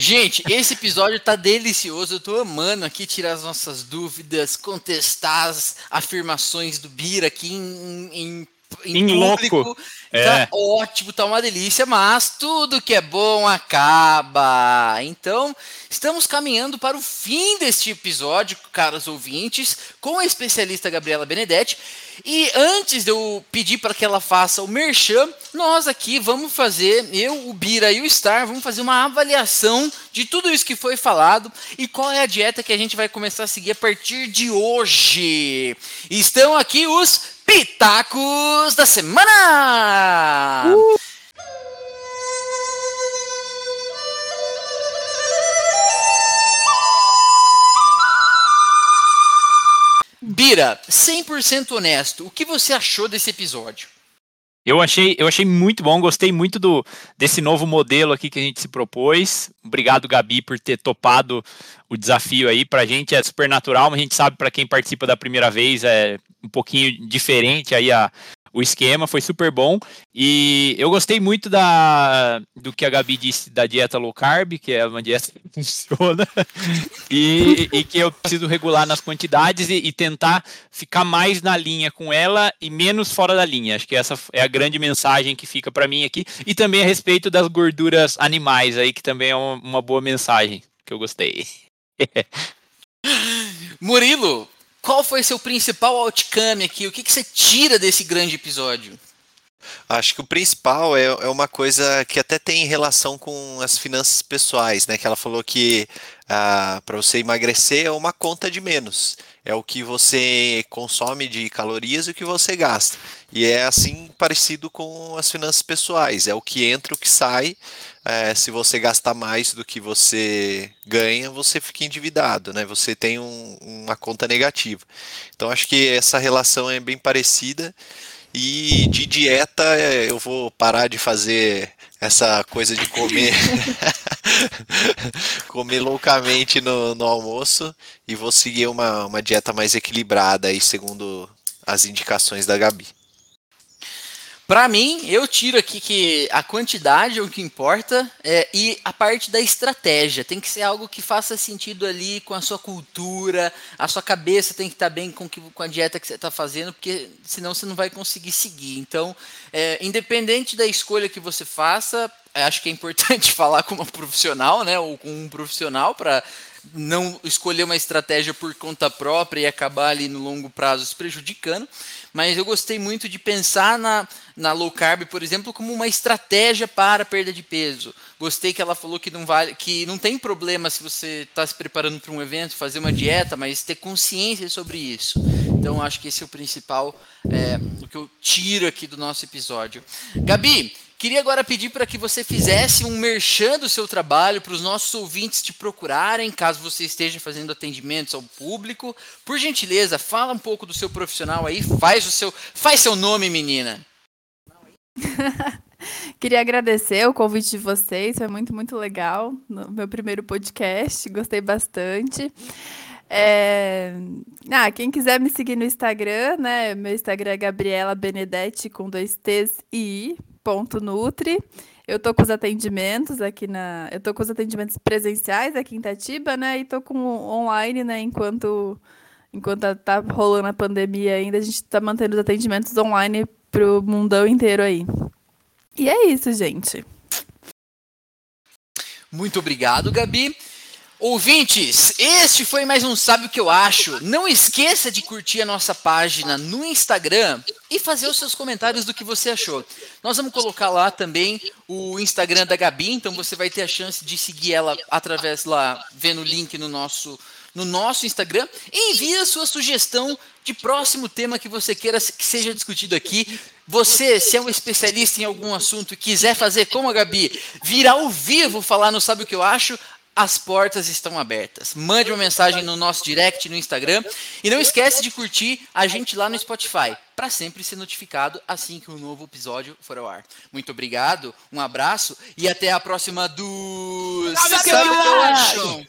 Gente, 0.00 0.42
esse 0.50 0.74
episódio 0.74 1.20
tá 1.20 1.36
delicioso. 1.36 2.14
Eu 2.14 2.20
tô 2.20 2.40
amando 2.40 2.84
aqui 2.84 3.06
tirar 3.06 3.34
as 3.34 3.44
nossas 3.44 3.84
dúvidas, 3.84 4.56
contestar 4.56 5.48
as 5.48 5.76
afirmações 5.88 6.78
do 6.80 6.88
Bira 6.88 7.28
aqui 7.28 7.52
em, 7.52 8.10
em 8.12 8.48
em, 8.84 8.98
em 8.98 9.20
público. 9.20 9.56
Louco. 9.56 9.80
Tá 10.12 10.40
é. 10.40 10.48
ótimo, 10.52 11.10
tá 11.10 11.24
uma 11.24 11.40
delícia, 11.40 11.86
mas 11.86 12.34
tudo 12.38 12.82
que 12.82 12.92
é 12.92 13.00
bom 13.00 13.48
acaba. 13.48 14.98
Então, 15.02 15.56
estamos 15.88 16.26
caminhando 16.26 16.76
para 16.78 16.94
o 16.94 17.00
fim 17.00 17.58
deste 17.58 17.90
episódio, 17.90 18.58
caros 18.70 19.08
ouvintes, 19.08 19.74
com 20.02 20.18
a 20.18 20.26
especialista 20.26 20.90
Gabriela 20.90 21.24
Benedetti. 21.24 21.78
E 22.26 22.50
antes 22.54 23.04
de 23.04 23.10
eu 23.10 23.42
pedir 23.50 23.78
para 23.78 23.94
que 23.94 24.04
ela 24.04 24.20
faça 24.20 24.62
o 24.62 24.68
merchan, 24.68 25.30
nós 25.54 25.88
aqui 25.88 26.18
vamos 26.18 26.52
fazer, 26.52 27.08
eu, 27.14 27.48
o 27.48 27.54
Bira 27.54 27.90
e 27.90 28.02
o 28.02 28.10
Star, 28.10 28.46
vamos 28.46 28.62
fazer 28.62 28.82
uma 28.82 29.06
avaliação 29.06 29.90
de 30.12 30.26
tudo 30.26 30.50
isso 30.50 30.66
que 30.66 30.76
foi 30.76 30.94
falado 30.94 31.50
e 31.78 31.88
qual 31.88 32.10
é 32.10 32.20
a 32.20 32.26
dieta 32.26 32.62
que 32.62 32.72
a 32.72 32.76
gente 32.76 32.96
vai 32.96 33.08
começar 33.08 33.44
a 33.44 33.46
seguir 33.46 33.70
a 33.70 33.74
partir 33.74 34.26
de 34.26 34.50
hoje. 34.50 35.74
Estão 36.10 36.54
aqui 36.54 36.86
os 36.86 37.31
Pitacos 37.46 38.74
da 38.74 38.86
Semana! 38.86 40.74
Uh! 40.74 41.02
Bira, 50.20 50.80
100% 50.88 51.72
honesto, 51.72 52.26
o 52.26 52.30
que 52.30 52.44
você 52.44 52.72
achou 52.72 53.08
desse 53.08 53.30
episódio? 53.30 53.88
Eu 54.64 54.80
achei, 54.80 55.16
eu 55.18 55.26
achei 55.26 55.44
muito 55.44 55.82
bom, 55.82 56.00
gostei 56.00 56.30
muito 56.30 56.58
do, 56.58 56.84
desse 57.18 57.40
novo 57.40 57.66
modelo 57.66 58.12
aqui 58.12 58.30
que 58.30 58.38
a 58.38 58.42
gente 58.42 58.60
se 58.60 58.68
propôs. 58.68 59.50
Obrigado, 59.64 60.06
Gabi, 60.06 60.40
por 60.40 60.58
ter 60.58 60.78
topado 60.78 61.44
o 61.88 61.96
desafio 61.96 62.48
aí. 62.48 62.64
Pra 62.64 62.86
gente 62.86 63.14
é 63.14 63.22
super 63.22 63.48
natural, 63.48 63.90
mas 63.90 63.98
a 63.98 64.02
gente 64.02 64.14
sabe 64.14 64.36
para 64.36 64.52
quem 64.52 64.66
participa 64.66 65.04
da 65.04 65.16
primeira 65.16 65.50
vez 65.50 65.82
é 65.82 66.16
um 66.44 66.48
pouquinho 66.48 67.08
diferente 67.08 67.74
aí 67.74 67.90
a, 67.90 68.10
o 68.52 68.60
esquema, 68.60 69.06
foi 69.06 69.20
super 69.20 69.50
bom. 69.50 69.78
E 70.14 70.74
eu 70.78 70.90
gostei 70.90 71.18
muito 71.18 71.48
da, 71.48 72.40
do 72.54 72.72
que 72.72 72.84
a 72.84 72.90
Gabi 72.90 73.16
disse 73.16 73.50
da 73.50 73.66
dieta 73.66 73.98
low 73.98 74.12
carb, 74.12 74.58
que 74.58 74.72
é 74.72 74.86
uma 74.86 75.02
dieta 75.02 75.32
que 75.32 75.40
funciona, 75.54 76.28
e, 77.10 77.68
e 77.72 77.84
que 77.84 77.98
eu 77.98 78.12
preciso 78.12 78.46
regular 78.46 78.86
nas 78.86 79.00
quantidades 79.00 79.70
e, 79.70 79.74
e, 79.74 79.92
tentar 79.92 80.44
ficar 80.70 81.04
mais 81.04 81.40
na 81.40 81.56
linha 81.56 81.90
com 81.90 82.12
ela 82.12 82.52
e 82.60 82.68
menos 82.68 83.12
fora 83.12 83.34
da 83.34 83.44
linha. 83.44 83.76
Acho 83.76 83.88
que 83.88 83.96
essa 83.96 84.18
é 84.32 84.42
a 84.42 84.48
grande 84.48 84.78
mensagem 84.78 85.34
que 85.34 85.46
fica 85.46 85.72
para 85.72 85.88
mim 85.88 86.04
aqui. 86.04 86.24
E 86.46 86.54
também 86.54 86.82
a 86.82 86.86
respeito 86.86 87.30
das 87.30 87.48
gorduras 87.48 88.16
animais 88.18 88.76
aí, 88.76 88.92
que 88.92 89.02
também 89.02 89.30
é 89.30 89.36
uma, 89.36 89.54
uma 89.54 89.82
boa 89.82 90.00
mensagem 90.00 90.62
que 90.84 90.92
eu 90.92 90.98
gostei. 90.98 91.46
Murilo, 93.80 94.48
qual 94.82 95.04
foi 95.04 95.22
seu 95.22 95.38
principal 95.38 95.96
outcome 95.96 96.64
aqui? 96.64 96.86
O 96.86 96.92
que, 96.92 97.02
que 97.02 97.12
você 97.12 97.24
tira 97.24 97.78
desse 97.78 98.02
grande 98.02 98.34
episódio? 98.34 98.98
Acho 99.88 100.14
que 100.14 100.20
o 100.20 100.26
principal 100.26 100.96
é, 100.96 101.04
é 101.04 101.28
uma 101.28 101.46
coisa 101.46 102.04
que 102.04 102.18
até 102.18 102.38
tem 102.38 102.66
relação 102.66 103.16
com 103.16 103.60
as 103.60 103.78
finanças 103.78 104.20
pessoais, 104.20 104.86
né? 104.86 104.98
Que 104.98 105.06
ela 105.06 105.14
falou 105.14 105.44
que 105.44 105.86
ah, 106.28 106.82
para 106.84 106.96
você 106.96 107.18
emagrecer 107.18 107.86
é 107.86 107.90
uma 107.90 108.12
conta 108.12 108.50
de 108.50 108.60
menos. 108.60 109.16
É 109.44 109.54
o 109.54 109.62
que 109.62 109.82
você 109.82 110.64
consome 110.70 111.28
de 111.28 111.48
calorias 111.50 112.06
e 112.06 112.10
o 112.10 112.14
que 112.14 112.24
você 112.24 112.56
gasta. 112.56 112.96
E 113.32 113.44
é 113.44 113.64
assim 113.64 114.10
parecido 114.18 114.70
com 114.70 115.16
as 115.16 115.30
finanças 115.30 115.62
pessoais. 115.62 116.26
É 116.26 116.34
o 116.34 116.42
que 116.42 116.64
entra, 116.64 116.94
o 116.94 116.98
que 116.98 117.08
sai. 117.08 117.56
É, 118.04 118.34
se 118.34 118.50
você 118.50 118.80
gastar 118.80 119.14
mais 119.14 119.54
do 119.54 119.64
que 119.64 119.80
você 119.80 120.70
ganha, 120.86 121.30
você 121.30 121.60
fica 121.60 121.84
endividado, 121.84 122.52
né? 122.52 122.64
Você 122.64 122.96
tem 122.96 123.18
um, 123.18 123.56
uma 123.60 123.96
conta 123.96 124.26
negativa. 124.26 124.82
Então 125.34 125.50
acho 125.50 125.68
que 125.68 125.88
essa 125.88 126.18
relação 126.18 126.70
é 126.70 126.80
bem 126.80 126.98
parecida. 126.98 127.74
E 128.34 128.88
de 128.88 129.06
dieta, 129.06 129.62
é, 129.76 130.10
eu 130.10 130.18
vou 130.18 130.50
parar 130.50 130.88
de 130.88 130.98
fazer 130.98 131.72
essa 132.00 132.42
coisa 132.44 132.74
de 132.74 132.88
comer 132.88 133.32
comer 135.48 135.80
loucamente 135.80 136.60
no, 136.60 136.94
no 136.94 137.04
almoço 137.04 137.74
e 138.08 138.14
vou 138.16 138.32
seguir 138.32 138.66
uma, 138.68 139.06
uma 139.06 139.22
dieta 139.22 139.52
mais 139.52 139.74
equilibrada 139.74 140.48
aí, 140.48 140.60
segundo 140.60 141.28
as 141.66 141.84
indicações 141.84 142.46
da 142.46 142.58
Gabi. 142.58 142.86
Para 144.52 144.68
mim, 144.68 145.00
eu 145.08 145.26
tiro 145.26 145.56
aqui 145.56 145.80
que 145.80 146.28
a 146.30 146.42
quantidade 146.42 147.18
é 147.18 147.22
o 147.22 147.28
que 147.30 147.40
importa 147.40 148.06
é, 148.22 148.46
e 148.52 148.78
a 148.84 148.92
parte 148.92 149.30
da 149.30 149.40
estratégia. 149.40 150.26
Tem 150.26 150.38
que 150.38 150.50
ser 150.50 150.60
algo 150.60 150.86
que 150.86 151.00
faça 151.00 151.38
sentido 151.38 151.86
ali 151.86 152.20
com 152.20 152.34
a 152.34 152.42
sua 152.42 152.58
cultura, 152.58 153.50
a 153.78 153.88
sua 153.88 154.02
cabeça 154.02 154.52
tem 154.52 154.68
que 154.68 154.74
estar 154.74 154.90
tá 154.90 154.94
bem 154.94 155.10
com, 155.10 155.26
que, 155.26 155.40
com 155.40 155.62
a 155.62 155.66
dieta 155.66 155.98
que 155.98 156.06
você 156.06 156.16
está 156.16 156.30
fazendo, 156.30 156.70
porque 156.70 157.08
senão 157.24 157.54
você 157.54 157.64
não 157.64 157.74
vai 157.74 157.88
conseguir 157.88 158.30
seguir. 158.30 158.78
Então, 158.78 159.16
é, 159.54 159.78
independente 159.80 160.54
da 160.54 160.66
escolha 160.66 161.08
que 161.08 161.18
você 161.18 161.46
faça, 161.46 162.12
acho 162.34 162.60
que 162.60 162.68
é 162.68 162.72
importante 162.72 163.32
falar 163.32 163.62
com 163.62 163.74
uma 163.74 163.86
profissional, 163.86 164.64
né, 164.64 164.78
ou 164.78 164.98
com 164.98 165.08
um 165.08 165.30
profissional 165.30 165.94
para 165.94 166.22
não 166.74 167.18
escolher 167.24 167.64
uma 167.64 167.74
estratégia 167.74 168.32
por 168.32 168.54
conta 168.54 168.90
própria 168.90 169.40
e 169.40 169.46
acabar 169.46 169.88
ali 169.88 170.08
no 170.08 170.18
longo 170.18 170.48
prazo 170.48 170.86
se 170.86 170.94
prejudicando 170.94 171.66
mas 172.12 172.36
eu 172.36 172.44
gostei 172.44 172.78
muito 172.78 173.08
de 173.08 173.18
pensar 173.18 173.78
na, 173.78 174.06
na 174.36 174.52
low 174.52 174.70
carb, 174.70 175.06
por 175.06 175.22
exemplo, 175.22 175.52
como 175.52 175.72
uma 175.72 175.86
estratégia 175.86 176.68
para 176.68 177.04
perda 177.04 177.32
de 177.32 177.42
peso. 177.42 177.94
Gostei 178.18 178.52
que 178.52 178.60
ela 178.60 178.74
falou 178.74 179.00
que 179.00 179.10
não 179.10 179.24
vale, 179.24 179.54
que 179.54 179.86
não 179.86 179.96
tem 179.96 180.18
problema 180.18 180.68
se 180.68 180.82
você 180.82 181.26
está 181.28 181.46
se 181.46 181.54
preparando 181.54 181.98
para 182.00 182.12
um 182.12 182.20
evento, 182.20 182.54
fazer 182.54 182.78
uma 182.78 182.92
dieta, 182.92 183.36
mas 183.36 183.62
ter 183.62 183.76
consciência 183.76 184.48
sobre 184.48 184.78
isso. 184.78 185.20
Então 185.58 185.80
acho 185.80 186.00
que 186.00 186.08
esse 186.08 186.22
é 186.22 186.26
o 186.26 186.28
principal, 186.28 186.94
é, 187.30 187.58
o 187.82 187.88
que 187.88 187.96
eu 187.96 188.10
tiro 188.20 188.66
aqui 188.66 188.86
do 188.86 188.96
nosso 188.96 189.24
episódio. 189.24 189.82
Gabi, 190.16 190.74
Queria 191.02 191.18
agora 191.18 191.42
pedir 191.42 191.68
para 191.70 191.84
que 191.84 191.98
você 191.98 192.22
fizesse 192.22 192.84
um 192.84 192.96
merchan 192.96 193.58
do 193.58 193.68
seu 193.68 193.88
trabalho 193.88 194.40
para 194.40 194.52
os 194.52 194.62
nossos 194.62 194.94
ouvintes 194.94 195.42
te 195.42 195.52
procurarem, 195.52 196.30
caso 196.30 196.60
você 196.60 196.84
esteja 196.84 197.18
fazendo 197.18 197.50
atendimentos 197.50 198.14
ao 198.14 198.22
público. 198.22 198.94
Por 199.24 199.36
gentileza, 199.36 199.98
fala 199.98 200.32
um 200.32 200.38
pouco 200.38 200.64
do 200.64 200.72
seu 200.72 200.88
profissional 200.88 201.44
aí, 201.44 201.60
faz 201.60 202.06
o 202.06 202.10
seu, 202.12 202.30
faz 202.30 202.78
seu 202.78 202.94
nome, 202.94 203.28
menina. 203.28 203.84
Queria 206.20 206.40
agradecer 206.40 207.04
o 207.08 207.12
convite 207.12 207.50
de 207.50 207.58
vocês, 207.58 208.16
foi 208.16 208.28
muito, 208.28 208.54
muito 208.54 208.76
legal. 208.76 209.34
No 209.48 209.72
meu 209.72 209.88
primeiro 209.88 210.22
podcast, 210.22 211.08
gostei 211.08 211.40
bastante. 211.40 212.32
É... 213.10 213.92
Ah, 214.48 214.70
quem 214.70 214.88
quiser 214.88 215.18
me 215.18 215.30
seguir 215.30 215.56
no 215.56 215.64
Instagram, 215.64 216.36
né? 216.36 216.76
Meu 216.76 216.94
Instagram 216.94 217.32
é 217.32 217.36
Gabriela 217.36 217.96
Benedetti 217.96 218.70
com 218.70 218.88
dois 218.88 219.16
T's 219.16 219.58
e 219.72 220.14
I 220.16 220.31
ponto 220.42 220.80
Nutri. 220.80 221.38
Eu 221.86 221.98
tô 221.98 222.14
com 222.14 222.22
os 222.22 222.30
atendimentos 222.30 223.20
aqui 223.20 223.46
na. 223.46 223.88
Eu 223.90 224.00
tô 224.00 224.14
com 224.14 224.22
os 224.22 224.30
atendimentos 224.30 224.78
presenciais 224.78 225.56
aqui 225.56 225.74
em 225.74 225.78
Itatiba, 225.78 226.36
né? 226.36 226.58
E 226.58 226.64
tô 226.64 226.80
com 226.80 226.96
online, 226.96 227.82
né? 227.82 228.00
Enquanto, 228.00 228.80
enquanto 229.32 229.74
tá 229.76 229.98
rolando 229.98 230.48
a 230.48 230.52
pandemia 230.52 231.14
ainda, 231.14 231.38
a 231.38 231.40
gente 231.40 231.64
tá 231.64 231.80
mantendo 231.80 232.14
os 232.14 232.20
atendimentos 232.20 232.76
online 232.76 233.26
pro 233.50 233.82
mundão 233.82 234.26
inteiro 234.26 234.62
aí. 234.62 234.86
E 235.76 235.88
é 235.88 236.06
isso, 236.06 236.32
gente. 236.32 236.84
Muito 239.10 239.40
obrigado, 239.40 239.90
Gabi. 239.92 240.34
Ouvintes, 241.04 241.94
este 241.98 242.44
foi 242.44 242.64
mais 242.64 242.84
um 242.84 242.94
Sabe 242.94 243.26
o 243.26 243.28
que 243.28 243.40
eu 243.40 243.50
acho. 243.50 243.98
Não 244.04 244.28
esqueça 244.28 244.88
de 244.88 245.02
curtir 245.02 245.42
a 245.42 245.44
nossa 245.44 245.74
página 245.74 246.38
no 246.38 246.64
Instagram 246.64 247.42
e 247.68 247.80
fazer 247.80 248.06
os 248.06 248.16
seus 248.16 248.36
comentários 248.36 248.84
do 248.84 248.94
que 248.94 249.02
você 249.02 249.30
achou. 249.30 249.66
Nós 250.00 250.16
vamos 250.16 250.32
colocar 250.32 250.70
lá 250.70 250.92
também 250.92 251.40
o 251.66 251.98
Instagram 251.98 252.46
da 252.46 252.54
Gabi, 252.54 252.92
então 252.92 253.12
você 253.14 253.34
vai 253.34 253.50
ter 253.50 253.62
a 253.62 253.66
chance 253.66 254.04
de 254.04 254.16
seguir 254.16 254.54
ela 254.54 254.78
através 254.88 255.44
lá, 255.44 255.84
vendo 255.92 256.20
o 256.20 256.24
link 256.24 256.56
no 256.56 256.68
nosso 256.68 257.18
no 257.52 257.64
nosso 257.64 258.06
Instagram 258.06 258.48
e 258.72 258.92
envie 258.92 259.16
a 259.16 259.26
sua 259.26 259.44
sugestão 259.44 260.16
de 260.44 260.54
próximo 260.54 261.06
tema 261.08 261.38
que 261.38 261.48
você 261.48 261.74
queira 261.74 261.98
que 262.00 262.24
seja 262.24 262.54
discutido 262.54 262.94
aqui. 262.94 263.40
Você, 263.66 264.18
se 264.20 264.36
é 264.36 264.40
um 264.40 264.48
especialista 264.48 265.20
em 265.20 265.24
algum 265.24 265.52
assunto 265.52 265.94
e 265.94 265.96
quiser 265.96 266.34
fazer 266.34 266.66
como 266.66 266.88
a 266.88 266.92
Gabi, 266.92 267.40
vir 267.64 267.88
ao 267.88 268.08
vivo 268.08 268.62
falar 268.62 268.90
no 268.90 269.00
Sabe 269.00 269.24
o 269.24 269.26
que 269.26 269.34
eu 269.34 269.42
acho, 269.42 269.78
as 270.14 270.38
portas 270.38 270.88
estão 270.88 271.18
abertas. 271.18 271.74
Mande 271.74 272.10
uma 272.10 272.18
mensagem 272.18 272.62
no 272.62 272.76
nosso 272.76 273.04
direct 273.04 273.48
no 273.48 273.56
Instagram 273.56 274.02
e 274.42 274.50
não 274.50 274.60
esquece 274.60 275.02
de 275.02 275.10
curtir 275.10 275.66
a 275.74 275.86
gente 275.86 276.16
lá 276.16 276.28
no 276.28 276.38
Spotify 276.38 276.96
para 277.16 277.30
sempre 277.30 277.64
ser 277.64 277.76
notificado 277.76 278.40
assim 278.46 278.78
que 278.80 278.90
um 278.90 278.98
novo 278.98 279.24
episódio 279.24 279.76
for 279.80 279.98
ao 279.98 280.08
ar. 280.08 280.24
Muito 280.52 280.72
obrigado, 280.72 281.34
um 281.52 281.60
abraço 281.60 282.16
e 282.36 282.48
até 282.48 282.70
a 282.70 282.80
próxima 282.80 283.28
do 283.28 284.32
Sabe 284.36 284.54
o 284.54 284.62
que 284.62 284.70
eu 284.70 285.22
acho? 285.22 285.86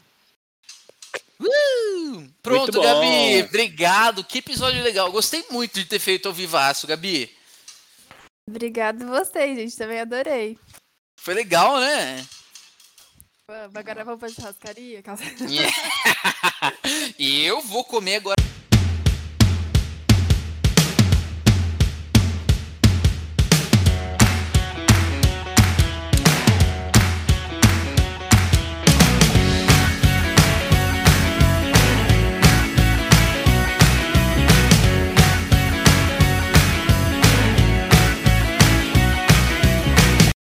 Uh! 1.40 2.28
Pronto, 2.42 2.80
Gabi. 2.80 3.42
Obrigado. 3.42 4.24
Que 4.24 4.38
episódio 4.38 4.82
legal. 4.82 5.10
Gostei 5.10 5.44
muito 5.50 5.74
de 5.74 5.84
ter 5.84 5.98
feito 5.98 6.28
ao 6.28 6.34
vivaço, 6.34 6.86
Gabi. 6.86 7.34
Obrigado 8.48 9.06
vocês, 9.06 9.56
gente. 9.56 9.76
Também 9.76 10.00
adorei. 10.00 10.58
Foi 11.16 11.34
legal, 11.34 11.80
né? 11.80 12.24
Vamos, 13.46 13.76
agora 13.76 14.04
vamos 14.04 14.20
pra 14.20 14.28
churrascaria? 14.30 15.02
E 17.18 17.44
eu 17.44 17.60
vou 17.60 17.84
comer 17.84 18.16
agora. 18.16 18.36